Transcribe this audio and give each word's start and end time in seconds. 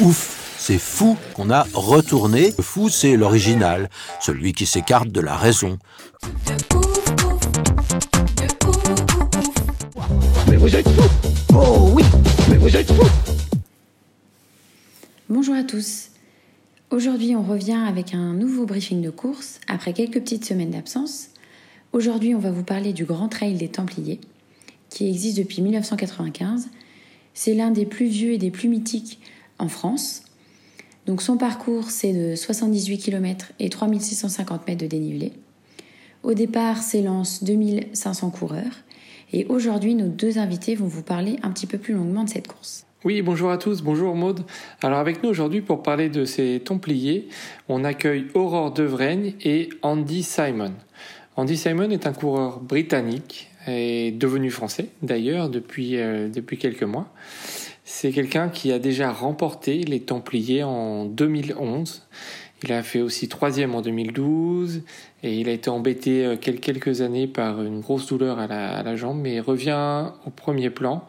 Ouf, 0.00 0.56
c'est 0.58 0.76
fou 0.76 1.16
qu'on 1.32 1.48
a 1.48 1.66
retourné. 1.72 2.52
Le 2.58 2.62
fou, 2.62 2.90
c'est 2.90 3.16
l'original, 3.16 3.88
celui 4.20 4.52
qui 4.52 4.66
s'écarte 4.66 5.08
de 5.08 5.22
la 5.22 5.34
raison. 5.34 5.78
Mais 10.50 10.56
vous 10.56 10.76
êtes 10.76 10.86
fous 10.86 11.30
Oh 11.54 11.92
oui 11.94 12.02
Mais 12.50 12.58
vous 12.58 12.76
êtes 12.76 12.92
fous 12.92 13.08
Bonjour 15.30 15.54
à 15.54 15.64
tous. 15.64 16.10
Aujourd'hui, 16.90 17.34
on 17.34 17.42
revient 17.42 17.82
avec 17.88 18.12
un 18.12 18.34
nouveau 18.34 18.66
briefing 18.66 19.00
de 19.00 19.10
course 19.10 19.60
après 19.66 19.94
quelques 19.94 20.20
petites 20.20 20.44
semaines 20.44 20.72
d'absence. 20.72 21.28
Aujourd'hui, 21.94 22.34
on 22.34 22.38
va 22.38 22.50
vous 22.50 22.64
parler 22.64 22.92
du 22.92 23.06
Grand 23.06 23.28
Trail 23.28 23.54
des 23.54 23.68
Templiers, 23.68 24.20
qui 24.90 25.08
existe 25.08 25.38
depuis 25.38 25.62
1995. 25.62 26.68
C'est 27.32 27.54
l'un 27.54 27.70
des 27.70 27.86
plus 27.86 28.06
vieux 28.06 28.32
et 28.32 28.38
des 28.38 28.50
plus 28.50 28.68
mythiques 28.68 29.20
en 29.58 29.68
France. 29.68 30.22
Donc 31.06 31.22
son 31.22 31.36
parcours, 31.36 31.90
c'est 31.90 32.12
de 32.12 32.34
78 32.34 32.98
km 32.98 33.52
et 33.58 33.68
3650 33.68 34.66
mètres 34.66 34.82
de 34.82 34.86
dénivelé. 34.86 35.32
Au 36.22 36.34
départ, 36.34 36.82
s'élancent 36.82 37.44
2500 37.44 38.30
coureurs. 38.30 38.82
Et 39.32 39.46
aujourd'hui, 39.46 39.94
nos 39.94 40.08
deux 40.08 40.38
invités 40.38 40.74
vont 40.74 40.86
vous 40.86 41.02
parler 41.02 41.36
un 41.42 41.50
petit 41.50 41.66
peu 41.66 41.78
plus 41.78 41.94
longuement 41.94 42.24
de 42.24 42.30
cette 42.30 42.48
course. 42.48 42.86
Oui, 43.04 43.22
bonjour 43.22 43.50
à 43.50 43.58
tous, 43.58 43.82
bonjour 43.82 44.16
Maude. 44.16 44.40
Alors 44.82 44.98
avec 44.98 45.22
nous 45.22 45.28
aujourd'hui 45.28 45.60
pour 45.60 45.82
parler 45.82 46.08
de 46.08 46.24
ces 46.24 46.60
Templiers, 46.64 47.28
on 47.68 47.84
accueille 47.84 48.26
Aurore 48.34 48.72
Devreigne 48.72 49.34
et 49.44 49.68
Andy 49.82 50.24
Simon. 50.24 50.72
Andy 51.36 51.56
Simon 51.56 51.90
est 51.90 52.06
un 52.06 52.12
coureur 52.12 52.58
britannique 52.58 53.48
et 53.68 54.10
devenu 54.10 54.50
français 54.50 54.88
d'ailleurs 55.02 55.50
depuis, 55.50 55.98
euh, 55.98 56.28
depuis 56.28 56.58
quelques 56.58 56.82
mois. 56.82 57.12
C'est 57.88 58.10
quelqu'un 58.10 58.48
qui 58.48 58.72
a 58.72 58.80
déjà 58.80 59.12
remporté 59.12 59.84
les 59.84 60.00
Templiers 60.00 60.64
en 60.64 61.04
2011. 61.04 62.02
Il 62.64 62.72
a 62.72 62.82
fait 62.82 63.00
aussi 63.00 63.28
troisième 63.28 63.76
en 63.76 63.80
2012 63.80 64.82
et 65.22 65.38
il 65.38 65.48
a 65.48 65.52
été 65.52 65.70
embêté 65.70 66.26
euh, 66.26 66.36
quel- 66.40 66.58
quelques 66.58 67.00
années 67.00 67.28
par 67.28 67.62
une 67.62 67.78
grosse 67.80 68.08
douleur 68.08 68.40
à 68.40 68.48
la, 68.48 68.96
jambe, 68.96 69.20
mais 69.22 69.38
revient 69.38 70.10
au 70.26 70.30
premier 70.30 70.68
plan 70.68 71.06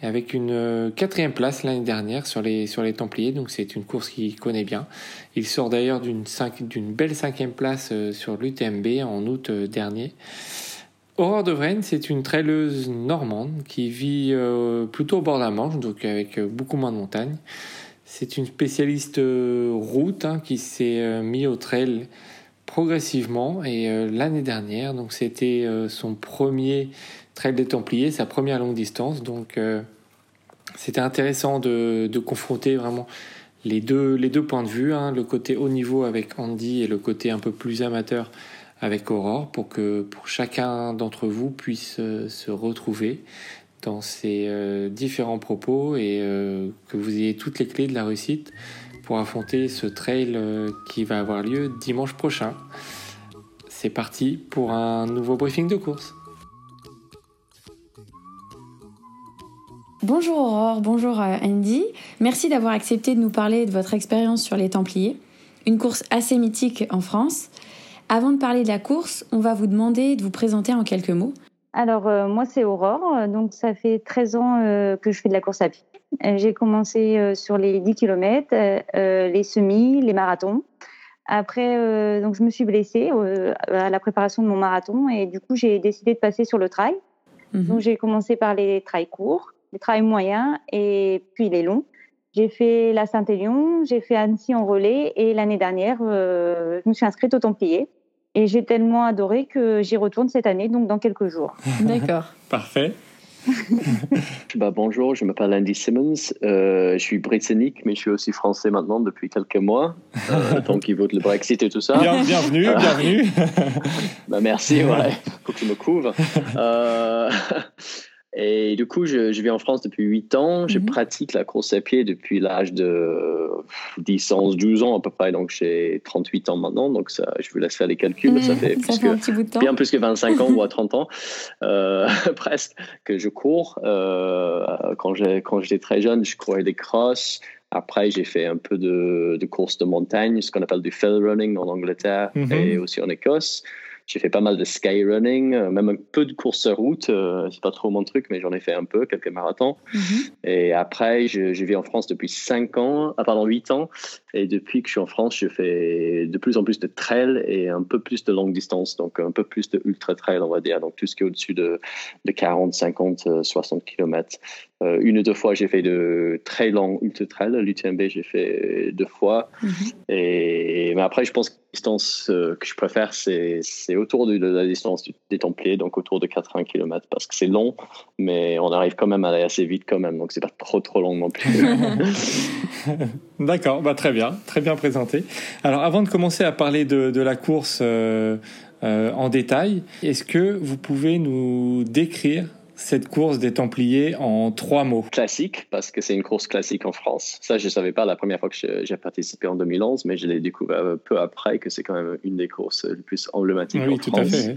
avec 0.00 0.32
une 0.32 0.52
euh, 0.52 0.90
quatrième 0.90 1.32
place 1.32 1.64
l'année 1.64 1.80
dernière 1.80 2.24
sur 2.28 2.40
les, 2.40 2.68
sur 2.68 2.84
les 2.84 2.92
Templiers. 2.92 3.32
Donc 3.32 3.50
c'est 3.50 3.74
une 3.74 3.82
course 3.82 4.08
qu'il 4.08 4.38
connaît 4.38 4.64
bien. 4.64 4.86
Il 5.34 5.44
sort 5.44 5.70
d'ailleurs 5.70 6.00
d'une 6.00 6.92
belle 6.92 7.16
cinquième 7.16 7.52
place 7.52 7.88
euh, 7.90 8.12
sur 8.12 8.36
l'UTMB 8.36 8.86
en 9.04 9.26
août 9.26 9.50
dernier. 9.50 10.14
Aurore 11.18 11.44
de 11.44 11.52
Vraine, 11.52 11.82
c'est 11.82 12.08
une 12.08 12.22
traileuse 12.22 12.88
normande 12.88 13.64
qui 13.68 13.90
vit 13.90 14.30
euh, 14.32 14.86
plutôt 14.86 15.18
au 15.18 15.20
bord 15.20 15.36
de 15.36 15.42
la 15.42 15.50
Manche, 15.50 15.78
donc 15.78 16.06
avec 16.06 16.38
euh, 16.38 16.46
beaucoup 16.46 16.78
moins 16.78 16.90
de 16.90 16.96
montagnes. 16.96 17.36
C'est 18.06 18.38
une 18.38 18.46
spécialiste 18.46 19.18
euh, 19.18 19.72
route 19.74 20.24
hein, 20.24 20.40
qui 20.42 20.56
s'est 20.56 21.00
euh, 21.00 21.22
mis 21.22 21.46
au 21.46 21.56
trail 21.56 22.08
progressivement 22.64 23.62
et 23.62 24.08
l'année 24.10 24.40
dernière, 24.40 24.94
donc 24.94 25.12
c'était 25.12 25.68
son 25.88 26.14
premier 26.14 26.88
trail 27.34 27.52
des 27.52 27.66
Templiers, 27.66 28.10
sa 28.10 28.24
première 28.24 28.58
longue 28.58 28.72
distance, 28.72 29.22
donc 29.22 29.60
c'était 30.74 31.02
intéressant 31.02 31.58
de, 31.58 32.10
confronter 32.24 32.76
vraiment 32.76 33.06
les 33.66 33.82
deux, 33.82 34.14
les 34.14 34.30
deux 34.30 34.46
points 34.46 34.62
de 34.62 34.68
vue, 34.68 34.94
hein, 34.94 35.12
le 35.12 35.22
côté 35.22 35.54
haut 35.54 35.68
niveau 35.68 36.04
avec 36.04 36.38
Andy 36.38 36.82
et 36.82 36.86
le 36.86 36.96
côté 36.96 37.30
un 37.30 37.38
peu 37.38 37.50
plus 37.50 37.82
amateur 37.82 38.30
avec 38.82 39.10
Aurore 39.12 39.50
pour 39.50 39.68
que 39.68 40.02
pour 40.02 40.28
chacun 40.28 40.92
d'entre 40.92 41.28
vous 41.28 41.50
puisse 41.50 41.96
euh, 42.00 42.28
se 42.28 42.50
retrouver 42.50 43.24
dans 43.82 44.00
ces 44.00 44.46
euh, 44.48 44.88
différents 44.88 45.38
propos 45.38 45.96
et 45.96 46.18
euh, 46.20 46.68
que 46.88 46.96
vous 46.96 47.10
ayez 47.10 47.36
toutes 47.36 47.60
les 47.60 47.66
clés 47.66 47.86
de 47.86 47.94
la 47.94 48.04
réussite 48.04 48.52
pour 49.04 49.18
affronter 49.18 49.68
ce 49.68 49.86
trail 49.86 50.38
qui 50.90 51.02
va 51.02 51.18
avoir 51.18 51.42
lieu 51.42 51.72
dimanche 51.80 52.12
prochain. 52.12 52.54
C'est 53.68 53.90
parti 53.90 54.36
pour 54.36 54.70
un 54.70 55.06
nouveau 55.06 55.36
briefing 55.36 55.66
de 55.66 55.74
course. 55.74 56.14
Bonjour 60.04 60.38
Aurore, 60.38 60.80
bonjour 60.80 61.18
Andy. 61.18 61.82
Merci 62.20 62.48
d'avoir 62.48 62.74
accepté 62.74 63.16
de 63.16 63.20
nous 63.20 63.30
parler 63.30 63.66
de 63.66 63.72
votre 63.72 63.92
expérience 63.92 64.44
sur 64.44 64.56
les 64.56 64.70
Templiers, 64.70 65.16
une 65.66 65.78
course 65.78 66.04
assez 66.10 66.38
mythique 66.38 66.84
en 66.90 67.00
France. 67.00 67.50
Avant 68.14 68.30
de 68.30 68.36
parler 68.36 68.62
de 68.62 68.68
la 68.68 68.78
course, 68.78 69.24
on 69.32 69.38
va 69.38 69.54
vous 69.54 69.66
demander 69.66 70.16
de 70.16 70.22
vous 70.22 70.30
présenter 70.30 70.74
en 70.74 70.84
quelques 70.84 71.08
mots. 71.08 71.32
Alors, 71.72 72.06
euh, 72.06 72.28
moi, 72.28 72.44
c'est 72.44 72.62
Aurore. 72.62 73.26
Donc, 73.26 73.54
ça 73.54 73.72
fait 73.72 74.00
13 74.00 74.36
ans 74.36 74.60
euh, 74.60 74.98
que 74.98 75.12
je 75.12 75.22
fais 75.22 75.30
de 75.30 75.32
la 75.32 75.40
course 75.40 75.62
à 75.62 75.70
pied. 75.70 75.82
Euh, 76.26 76.36
J'ai 76.36 76.52
commencé 76.52 77.16
euh, 77.16 77.34
sur 77.34 77.56
les 77.56 77.80
10 77.80 77.94
km, 77.94 78.48
les 78.52 79.42
semis, 79.42 80.02
les 80.02 80.12
marathons. 80.12 80.62
Après, 81.24 82.20
donc, 82.20 82.34
je 82.34 82.42
me 82.42 82.50
suis 82.50 82.66
blessée 82.66 83.10
à 83.68 83.88
la 83.88 83.98
préparation 83.98 84.42
de 84.42 84.48
mon 84.48 84.56
marathon 84.56 85.08
et 85.08 85.24
du 85.24 85.40
coup, 85.40 85.56
j'ai 85.56 85.78
décidé 85.78 86.12
de 86.12 86.18
passer 86.18 86.44
sur 86.44 86.58
le 86.58 86.68
trail. 86.68 86.94
Mhm. 87.54 87.64
Donc, 87.64 87.80
j'ai 87.80 87.96
commencé 87.96 88.36
par 88.36 88.54
les 88.54 88.82
trails 88.82 89.06
courts, 89.06 89.54
les 89.72 89.78
trails 89.78 90.02
moyens 90.02 90.58
et 90.70 91.24
puis 91.32 91.48
les 91.48 91.62
longs. 91.62 91.84
J'ai 92.34 92.50
fait 92.50 92.92
la 92.92 93.06
Saint-Élion, 93.06 93.84
j'ai 93.84 94.02
fait 94.02 94.16
Annecy 94.16 94.54
en 94.54 94.66
relais 94.66 95.14
et 95.16 95.32
l'année 95.32 95.56
dernière, 95.56 95.96
je 96.00 96.86
me 96.86 96.92
suis 96.92 97.06
inscrite 97.06 97.32
au 97.32 97.38
Templier. 97.38 97.88
Et 98.34 98.46
j'ai 98.46 98.64
tellement 98.64 99.04
adoré 99.04 99.44
que 99.46 99.82
j'y 99.82 99.96
retourne 99.96 100.28
cette 100.28 100.46
année, 100.46 100.68
donc 100.68 100.86
dans 100.88 100.98
quelques 100.98 101.28
jours. 101.28 101.54
D'accord. 101.80 102.32
Parfait. 102.48 102.92
Bah, 104.54 104.70
bonjour, 104.70 105.14
je 105.16 105.24
m'appelle 105.24 105.52
Andy 105.54 105.74
Simmons. 105.74 106.14
Euh, 106.44 106.92
je 106.92 106.98
suis 106.98 107.18
britannique, 107.18 107.84
mais 107.84 107.94
je 107.94 108.00
suis 108.00 108.10
aussi 108.10 108.30
français 108.30 108.70
maintenant 108.70 109.00
depuis 109.00 109.28
quelques 109.30 109.56
mois. 109.56 109.96
Euh, 110.30 110.60
donc, 110.66 110.86
il 110.88 110.94
vote 110.94 111.12
le 111.12 111.20
Brexit 111.20 111.60
et 111.62 111.70
tout 111.70 111.80
ça. 111.80 111.98
Bien- 111.98 112.22
bienvenue, 112.22 112.68
bienvenue. 112.76 113.24
Bah, 114.28 114.40
merci, 114.40 114.84
ouais, 114.84 115.10
faut 115.44 115.52
que 115.52 115.58
tu 115.58 115.64
me 115.64 115.74
couvres. 115.74 116.14
Et 118.34 118.76
du 118.76 118.86
coup, 118.86 119.04
je, 119.04 119.30
je 119.32 119.42
vis 119.42 119.50
en 119.50 119.58
France 119.58 119.82
depuis 119.82 120.04
8 120.04 120.34
ans. 120.34 120.66
Je 120.66 120.78
Mhm. 120.78 120.86
pratique 120.86 121.32
la 121.34 121.44
course 121.44 121.72
à 121.74 121.80
pied 121.82 122.02
depuis 122.04 122.40
l'âge 122.40 122.72
de 122.72 123.48
10, 123.98 124.32
11, 124.32 124.56
12 124.56 124.82
ans 124.82 124.96
à 124.98 125.02
peu 125.02 125.10
près. 125.10 125.32
Donc, 125.32 125.50
j'ai 125.50 126.00
38 126.04 126.48
ans 126.48 126.56
maintenant. 126.56 126.88
Donc, 126.88 127.10
ça, 127.10 127.34
je 127.40 127.50
vous 127.50 127.58
laisse 127.58 127.76
faire 127.76 127.86
les 127.88 127.96
calculs. 127.96 128.42
Ça 128.42 128.56
fait 128.56 128.74
plus 128.74 128.84
ça 128.84 128.92
fait 128.94 129.00
que 129.06 129.12
un 129.12 129.16
petit 129.18 129.32
bout 129.32 129.42
de 129.42 129.50
temps. 129.50 129.60
bien 129.60 129.74
plus 129.74 129.90
que 129.90 129.98
25 129.98 130.40
ans 130.40 130.50
ou 130.50 130.62
à 130.62 130.68
30 130.68 130.94
ans, 130.94 131.08
euh, 131.62 132.06
presque, 132.36 132.74
que 133.04 133.18
je 133.18 133.28
cours. 133.28 133.78
Euh, 133.84 134.64
quand 134.98 135.14
j'ai- 135.14 135.42
quand 135.42 135.60
j'étais 135.60 135.78
très 135.78 136.00
jeune, 136.00 136.24
je 136.24 136.36
courais 136.36 136.62
des 136.62 136.74
crosses. 136.74 137.40
Après, 137.70 138.10
j'ai 138.10 138.24
fait 138.24 138.44
un 138.46 138.56
peu 138.58 138.76
de, 138.78 139.36
de 139.40 139.46
courses 139.46 139.78
de 139.78 139.84
montagne, 139.84 140.40
ce 140.42 140.50
qu'on 140.50 140.60
appelle 140.62 140.82
du 140.82 140.90
fell 140.90 141.14
running 141.26 141.56
en 141.56 141.68
Angleterre 141.68 142.30
Mhm. 142.34 142.52
et 142.52 142.78
aussi 142.78 143.00
en 143.00 143.08
Écosse. 143.08 143.62
J'ai 144.06 144.18
fait 144.18 144.30
pas 144.30 144.40
mal 144.40 144.56
de 144.56 144.64
sky 144.64 145.04
running, 145.04 145.54
euh, 145.54 145.70
même 145.70 145.88
un 145.88 145.96
peu 146.12 146.24
de 146.24 146.32
course 146.32 146.66
route. 146.66 147.08
Euh, 147.10 147.48
c'est 147.50 147.60
pas 147.60 147.70
trop 147.70 147.90
mon 147.90 148.04
truc, 148.04 148.26
mais 148.30 148.40
j'en 148.40 148.52
ai 148.52 148.60
fait 148.60 148.74
un 148.74 148.84
peu, 148.84 149.06
quelques 149.06 149.28
marathons. 149.28 149.76
Mhm. 149.94 150.00
Et 150.44 150.72
après, 150.72 151.28
je, 151.28 151.52
je 151.52 151.64
vis 151.64 151.76
en 151.76 151.82
France 151.82 152.06
depuis 152.06 152.28
5 152.28 152.76
ans, 152.78 153.14
ah, 153.16 153.24
pardon, 153.24 153.46
8 153.46 153.70
ans. 153.70 153.90
Et 154.34 154.46
depuis 154.46 154.82
que 154.82 154.88
je 154.88 154.92
suis 154.92 155.00
en 155.00 155.06
France, 155.06 155.36
je 155.36 155.48
fais 155.48 156.26
de 156.26 156.38
plus 156.38 156.56
en 156.56 156.64
plus 156.64 156.80
de 156.80 156.86
trail 156.86 157.42
et 157.46 157.68
un 157.68 157.82
peu 157.82 158.00
plus 158.00 158.24
de 158.24 158.32
longue 158.32 158.52
distance, 158.52 158.96
donc 158.96 159.20
un 159.20 159.30
peu 159.30 159.44
plus 159.44 159.70
de 159.70 159.80
ultra 159.84 160.14
trail, 160.14 160.38
on 160.40 160.48
va 160.48 160.60
dire. 160.60 160.80
Donc 160.80 160.96
tout 160.96 161.06
ce 161.06 161.14
qui 161.14 161.22
est 161.22 161.26
au-dessus 161.26 161.54
de, 161.54 161.80
de 162.24 162.32
40, 162.32 162.74
50, 162.74 163.26
euh, 163.26 163.42
60 163.42 163.84
km. 163.84 164.38
Euh, 164.82 164.98
une 165.00 165.18
ou 165.18 165.22
deux 165.22 165.34
fois, 165.34 165.54
j'ai 165.54 165.68
fait 165.68 165.82
de 165.82 166.40
très 166.44 166.70
longs 166.70 166.98
ultra 167.02 167.26
trail. 167.26 167.52
L'UTMB, 167.52 168.02
j'ai 168.08 168.22
fait 168.22 168.90
deux 168.92 169.06
fois. 169.06 169.50
Mhm. 169.62 169.72
Et, 170.08 170.92
mais 170.94 171.02
après, 171.02 171.24
je 171.24 171.32
pense 171.32 171.50
que 171.50 171.61
distance 171.72 172.26
euh, 172.28 172.56
que 172.60 172.66
je 172.66 172.74
préfère, 172.74 173.14
c'est 173.14 173.96
autour 173.96 174.26
de, 174.26 174.36
la 174.36 174.66
distance 174.66 175.04
des 175.30 175.38
Templiers, 175.38 175.76
donc 175.76 175.96
autour 175.96 176.20
de 176.20 176.26
80 176.26 176.64
km, 176.64 177.06
parce 177.10 177.26
que 177.26 177.34
c'est 177.34 177.46
long, 177.46 177.74
mais 178.18 178.58
on 178.58 178.70
arrive 178.72 178.94
quand 178.94 179.06
même 179.06 179.24
à 179.24 179.30
aller 179.30 179.42
assez 179.42 179.64
vite 179.64 179.84
quand 179.86 179.98
même, 179.98 180.18
donc 180.18 180.32
c'est 180.32 180.40
pas 180.40 180.50
trop 180.58 180.80
trop 180.80 181.00
long 181.00 181.16
non 181.16 181.30
plus. 181.30 181.66
D'accord, 183.40 183.80
bah 183.80 183.94
très 183.94 184.12
bien, 184.12 184.36
très 184.46 184.60
bien 184.60 184.76
présenté. 184.76 185.24
Alors 185.64 185.82
avant 185.82 186.02
de 186.02 186.08
commencer 186.08 186.44
à 186.44 186.52
parler 186.52 186.84
de, 186.84 187.10
de 187.10 187.20
la 187.20 187.36
course 187.36 187.78
euh, 187.80 188.36
euh, 188.82 189.12
en 189.12 189.28
détail, 189.28 189.82
est-ce 190.02 190.24
que 190.24 190.52
vous 190.52 190.76
pouvez 190.76 191.18
nous 191.18 191.84
décrire 191.84 192.48
cette 192.82 193.08
course 193.08 193.38
des 193.38 193.54
Templiers 193.54 194.14
en 194.16 194.50
trois 194.50 194.84
mots 194.84 195.04
Classique, 195.10 195.68
parce 195.70 195.90
que 195.90 196.00
c'est 196.00 196.14
une 196.14 196.22
course 196.22 196.46
classique 196.46 196.84
en 196.84 196.92
France. 196.92 197.38
Ça, 197.40 197.58
je 197.58 197.64
ne 197.64 197.70
savais 197.70 197.92
pas 197.92 198.04
la 198.04 198.16
première 198.16 198.40
fois 198.40 198.48
que 198.48 198.56
j'ai 198.56 198.96
participé 198.96 199.46
en 199.46 199.54
2011, 199.54 200.04
mais 200.04 200.16
je 200.16 200.26
l'ai 200.26 200.40
découvert 200.40 200.96
peu 201.04 201.18
après 201.18 201.58
que 201.58 201.70
c'est 201.70 201.82
quand 201.82 201.94
même 201.94 202.18
une 202.24 202.36
des 202.36 202.48
courses 202.48 202.84
les 202.84 203.02
plus 203.02 203.28
emblématiques 203.32 203.82
oui, 203.86 203.94
en 203.94 203.98
tout 203.98 204.10
France. 204.10 204.20
À 204.20 204.24
fait, 204.24 204.56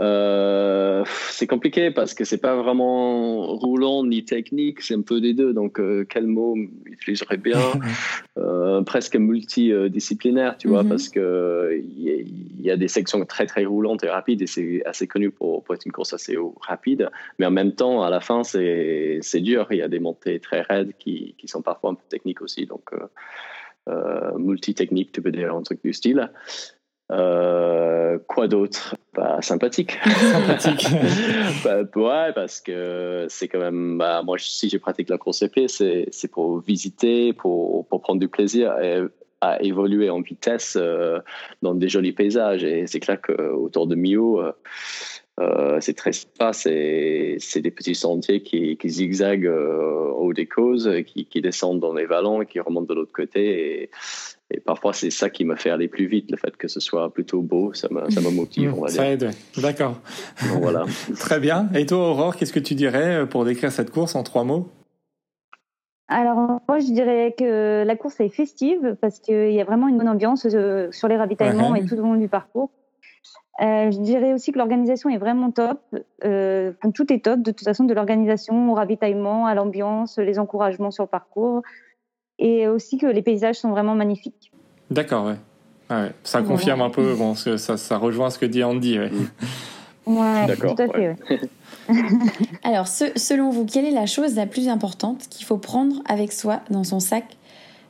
euh, 0.00 1.04
c'est 1.30 1.46
compliqué 1.46 1.90
parce 1.90 2.14
que 2.14 2.24
c'est 2.24 2.38
pas 2.38 2.56
vraiment 2.56 3.54
roulant 3.54 4.02
ni 4.04 4.24
technique, 4.24 4.80
c'est 4.80 4.94
un 4.94 5.02
peu 5.02 5.20
des 5.20 5.34
deux. 5.34 5.52
Donc, 5.52 5.78
euh, 5.78 6.06
quel 6.08 6.26
mot 6.26 6.56
utiliserait 6.86 7.36
bien? 7.36 7.60
Euh, 8.38 8.80
Presque 8.82 9.16
multidisciplinaire, 9.16 10.56
tu 10.56 10.68
vois, 10.68 10.82
mm 10.82 10.86
-hmm. 10.86 10.88
parce 10.88 11.08
que 11.10 11.78
il 11.78 12.62
y, 12.62 12.66
y, 12.66 12.70
a 12.70 12.76
des 12.76 12.88
sections 12.88 13.22
très 13.26 13.46
très 13.46 13.64
roulantes 13.64 14.02
et 14.04 14.08
rapides 14.08 14.40
et 14.40 14.46
c'est 14.46 14.82
assez 14.86 15.06
connu 15.06 15.30
pour, 15.30 15.62
pour, 15.62 15.74
être 15.74 15.84
une 15.84 15.92
course 15.92 16.14
assez 16.14 16.36
rapide. 16.68 17.10
Mais 17.38 17.46
en 17.46 17.50
même 17.50 17.72
temps, 17.74 17.96
à 18.02 18.08
la 18.08 18.20
fin, 18.20 18.42
c'est 18.44 19.42
dur. 19.50 19.66
Il 19.70 19.78
y 19.78 19.82
a 19.82 19.88
des 19.88 20.00
montées 20.00 20.38
très 20.40 20.62
raides 20.62 20.92
qui, 21.02 21.34
qui, 21.38 21.46
sont 21.48 21.62
parfois 21.70 21.90
un 21.90 21.96
peu 22.00 22.06
techniques 22.08 22.42
aussi. 22.46 22.62
Donc, 22.72 22.84
multi-technique, 24.48 25.10
tu 25.12 25.20
peux 25.24 25.32
dire 25.38 25.54
un 25.60 25.64
truc 25.68 25.80
du 25.84 25.92
style. 25.92 26.20
Euh, 27.10 28.18
quoi 28.26 28.48
d'autre? 28.48 28.96
Bah, 29.14 29.38
Sympathique. 29.40 29.98
Sympathique. 30.04 30.86
bah, 31.64 31.82
ouais, 31.96 32.32
parce 32.32 32.60
que 32.60 33.26
c'est 33.28 33.48
quand 33.48 33.58
même. 33.58 33.98
Bah, 33.98 34.22
moi, 34.24 34.36
si 34.38 34.68
je 34.68 34.78
pratique 34.78 35.08
la 35.08 35.18
course 35.18 35.42
épée, 35.42 35.66
c'est 35.68 36.30
pour 36.30 36.60
visiter, 36.60 37.32
pour, 37.32 37.86
pour 37.86 38.00
prendre 38.00 38.20
du 38.20 38.28
plaisir 38.28 38.78
et 38.80 39.02
à 39.40 39.62
évoluer 39.62 40.10
en 40.10 40.20
vitesse 40.20 40.76
euh, 40.78 41.20
dans 41.62 41.74
des 41.74 41.88
jolis 41.88 42.12
paysages. 42.12 42.62
Et 42.64 42.86
c'est 42.86 43.00
clair 43.00 43.20
qu'autour 43.20 43.86
de 43.86 43.94
Millau, 43.94 44.40
euh, 44.40 44.52
euh, 45.40 45.78
c'est 45.80 45.94
très 45.94 46.12
sympa. 46.12 46.52
C'est 46.52 47.60
des 47.60 47.70
petits 47.70 47.94
sentiers 47.94 48.42
qui, 48.42 48.76
qui 48.76 48.88
zigzaguent 48.88 49.46
au 49.46 50.16
haut 50.20 50.32
des 50.32 50.46
causes, 50.46 50.90
qui, 51.06 51.24
qui, 51.24 51.40
descendent 51.40 51.80
dans 51.80 51.94
les 51.94 52.06
vallons 52.06 52.42
et 52.42 52.46
qui 52.46 52.60
remontent 52.60 52.86
de 52.86 52.94
l'autre 52.94 53.12
côté. 53.12 53.82
Et, 53.82 53.90
et 54.52 54.60
parfois, 54.60 54.92
c'est 54.92 55.10
ça 55.10 55.30
qui 55.30 55.44
me 55.44 55.56
fait 55.56 55.70
aller 55.70 55.88
plus 55.88 56.06
vite, 56.06 56.30
le 56.30 56.36
fait 56.36 56.56
que 56.56 56.68
ce 56.68 56.80
soit 56.80 57.12
plutôt 57.12 57.40
beau, 57.40 57.72
ça 57.72 57.88
me, 57.90 58.10
ça 58.10 58.20
me 58.20 58.30
motive, 58.30 58.74
on 58.76 58.82
va 58.82 58.88
ça 58.88 59.02
dire. 59.14 59.28
aide, 59.28 59.34
d'accord. 59.56 60.00
voilà. 60.60 60.84
Très 61.18 61.38
bien. 61.40 61.68
Et 61.74 61.86
toi, 61.86 62.10
Aurore, 62.10 62.36
qu'est-ce 62.36 62.52
que 62.52 62.58
tu 62.60 62.74
dirais 62.74 63.26
pour 63.28 63.44
décrire 63.44 63.70
cette 63.70 63.90
course 63.90 64.14
en 64.16 64.22
trois 64.22 64.44
mots? 64.44 64.68
Alors, 66.08 66.60
moi, 66.68 66.80
je 66.80 66.92
dirais 66.92 67.34
que 67.38 67.84
la 67.84 67.94
course 67.94 68.18
est 68.18 68.28
festive 68.28 68.96
parce 69.00 69.20
qu'il 69.20 69.52
y 69.52 69.60
a 69.60 69.64
vraiment 69.64 69.86
une 69.86 69.96
bonne 69.96 70.08
ambiance 70.08 70.44
euh, 70.52 70.88
sur 70.90 71.06
les 71.06 71.16
ravitaillements 71.16 71.70
uh 71.70 71.78
-huh. 71.78 71.84
et 71.84 71.86
tout 71.86 71.94
au 71.94 72.02
long 72.02 72.16
du 72.16 72.28
parcours. 72.28 72.70
Euh, 73.60 73.90
je 73.90 73.98
dirais 73.98 74.32
aussi 74.32 74.52
que 74.52 74.58
l'organisation 74.58 75.10
est 75.10 75.18
vraiment 75.18 75.50
top. 75.50 75.80
Euh, 76.24 76.72
tout 76.94 77.12
est 77.12 77.24
top, 77.24 77.40
de 77.42 77.50
toute 77.50 77.64
façon, 77.64 77.84
de 77.84 77.92
l'organisation 77.92 78.70
au 78.70 78.74
ravitaillement, 78.74 79.46
à 79.46 79.54
l'ambiance, 79.54 80.18
les 80.18 80.38
encouragements 80.38 80.90
sur 80.90 81.04
le 81.04 81.08
parcours. 81.08 81.62
Et 82.38 82.68
aussi 82.68 82.96
que 82.96 83.06
les 83.06 83.22
paysages 83.22 83.56
sont 83.56 83.70
vraiment 83.70 83.94
magnifiques. 83.94 84.50
D'accord, 84.90 85.26
ouais. 85.26 85.36
Ah 85.90 86.02
ouais. 86.02 86.12
Ça 86.22 86.42
confirme 86.42 86.80
un 86.80 86.90
peu, 86.90 87.14
bon, 87.14 87.34
ça, 87.34 87.58
ça 87.58 87.98
rejoint 87.98 88.30
ce 88.30 88.38
que 88.38 88.46
dit 88.46 88.64
Andy. 88.64 88.98
Ouais. 88.98 89.10
Ouais, 90.06 90.46
D'accord. 90.46 90.74
tout 90.74 90.82
à 90.82 90.88
fait. 90.88 91.16
Alors, 92.64 92.88
ce, 92.88 93.04
selon 93.16 93.50
vous, 93.50 93.64
quelle 93.64 93.84
est 93.84 93.92
la 93.92 94.06
chose 94.06 94.34
la 94.34 94.46
plus 94.46 94.68
importante 94.68 95.28
qu'il 95.28 95.44
faut 95.46 95.58
prendre 95.58 96.02
avec 96.06 96.32
soi 96.32 96.60
dans 96.70 96.84
son 96.84 97.00
sac 97.00 97.36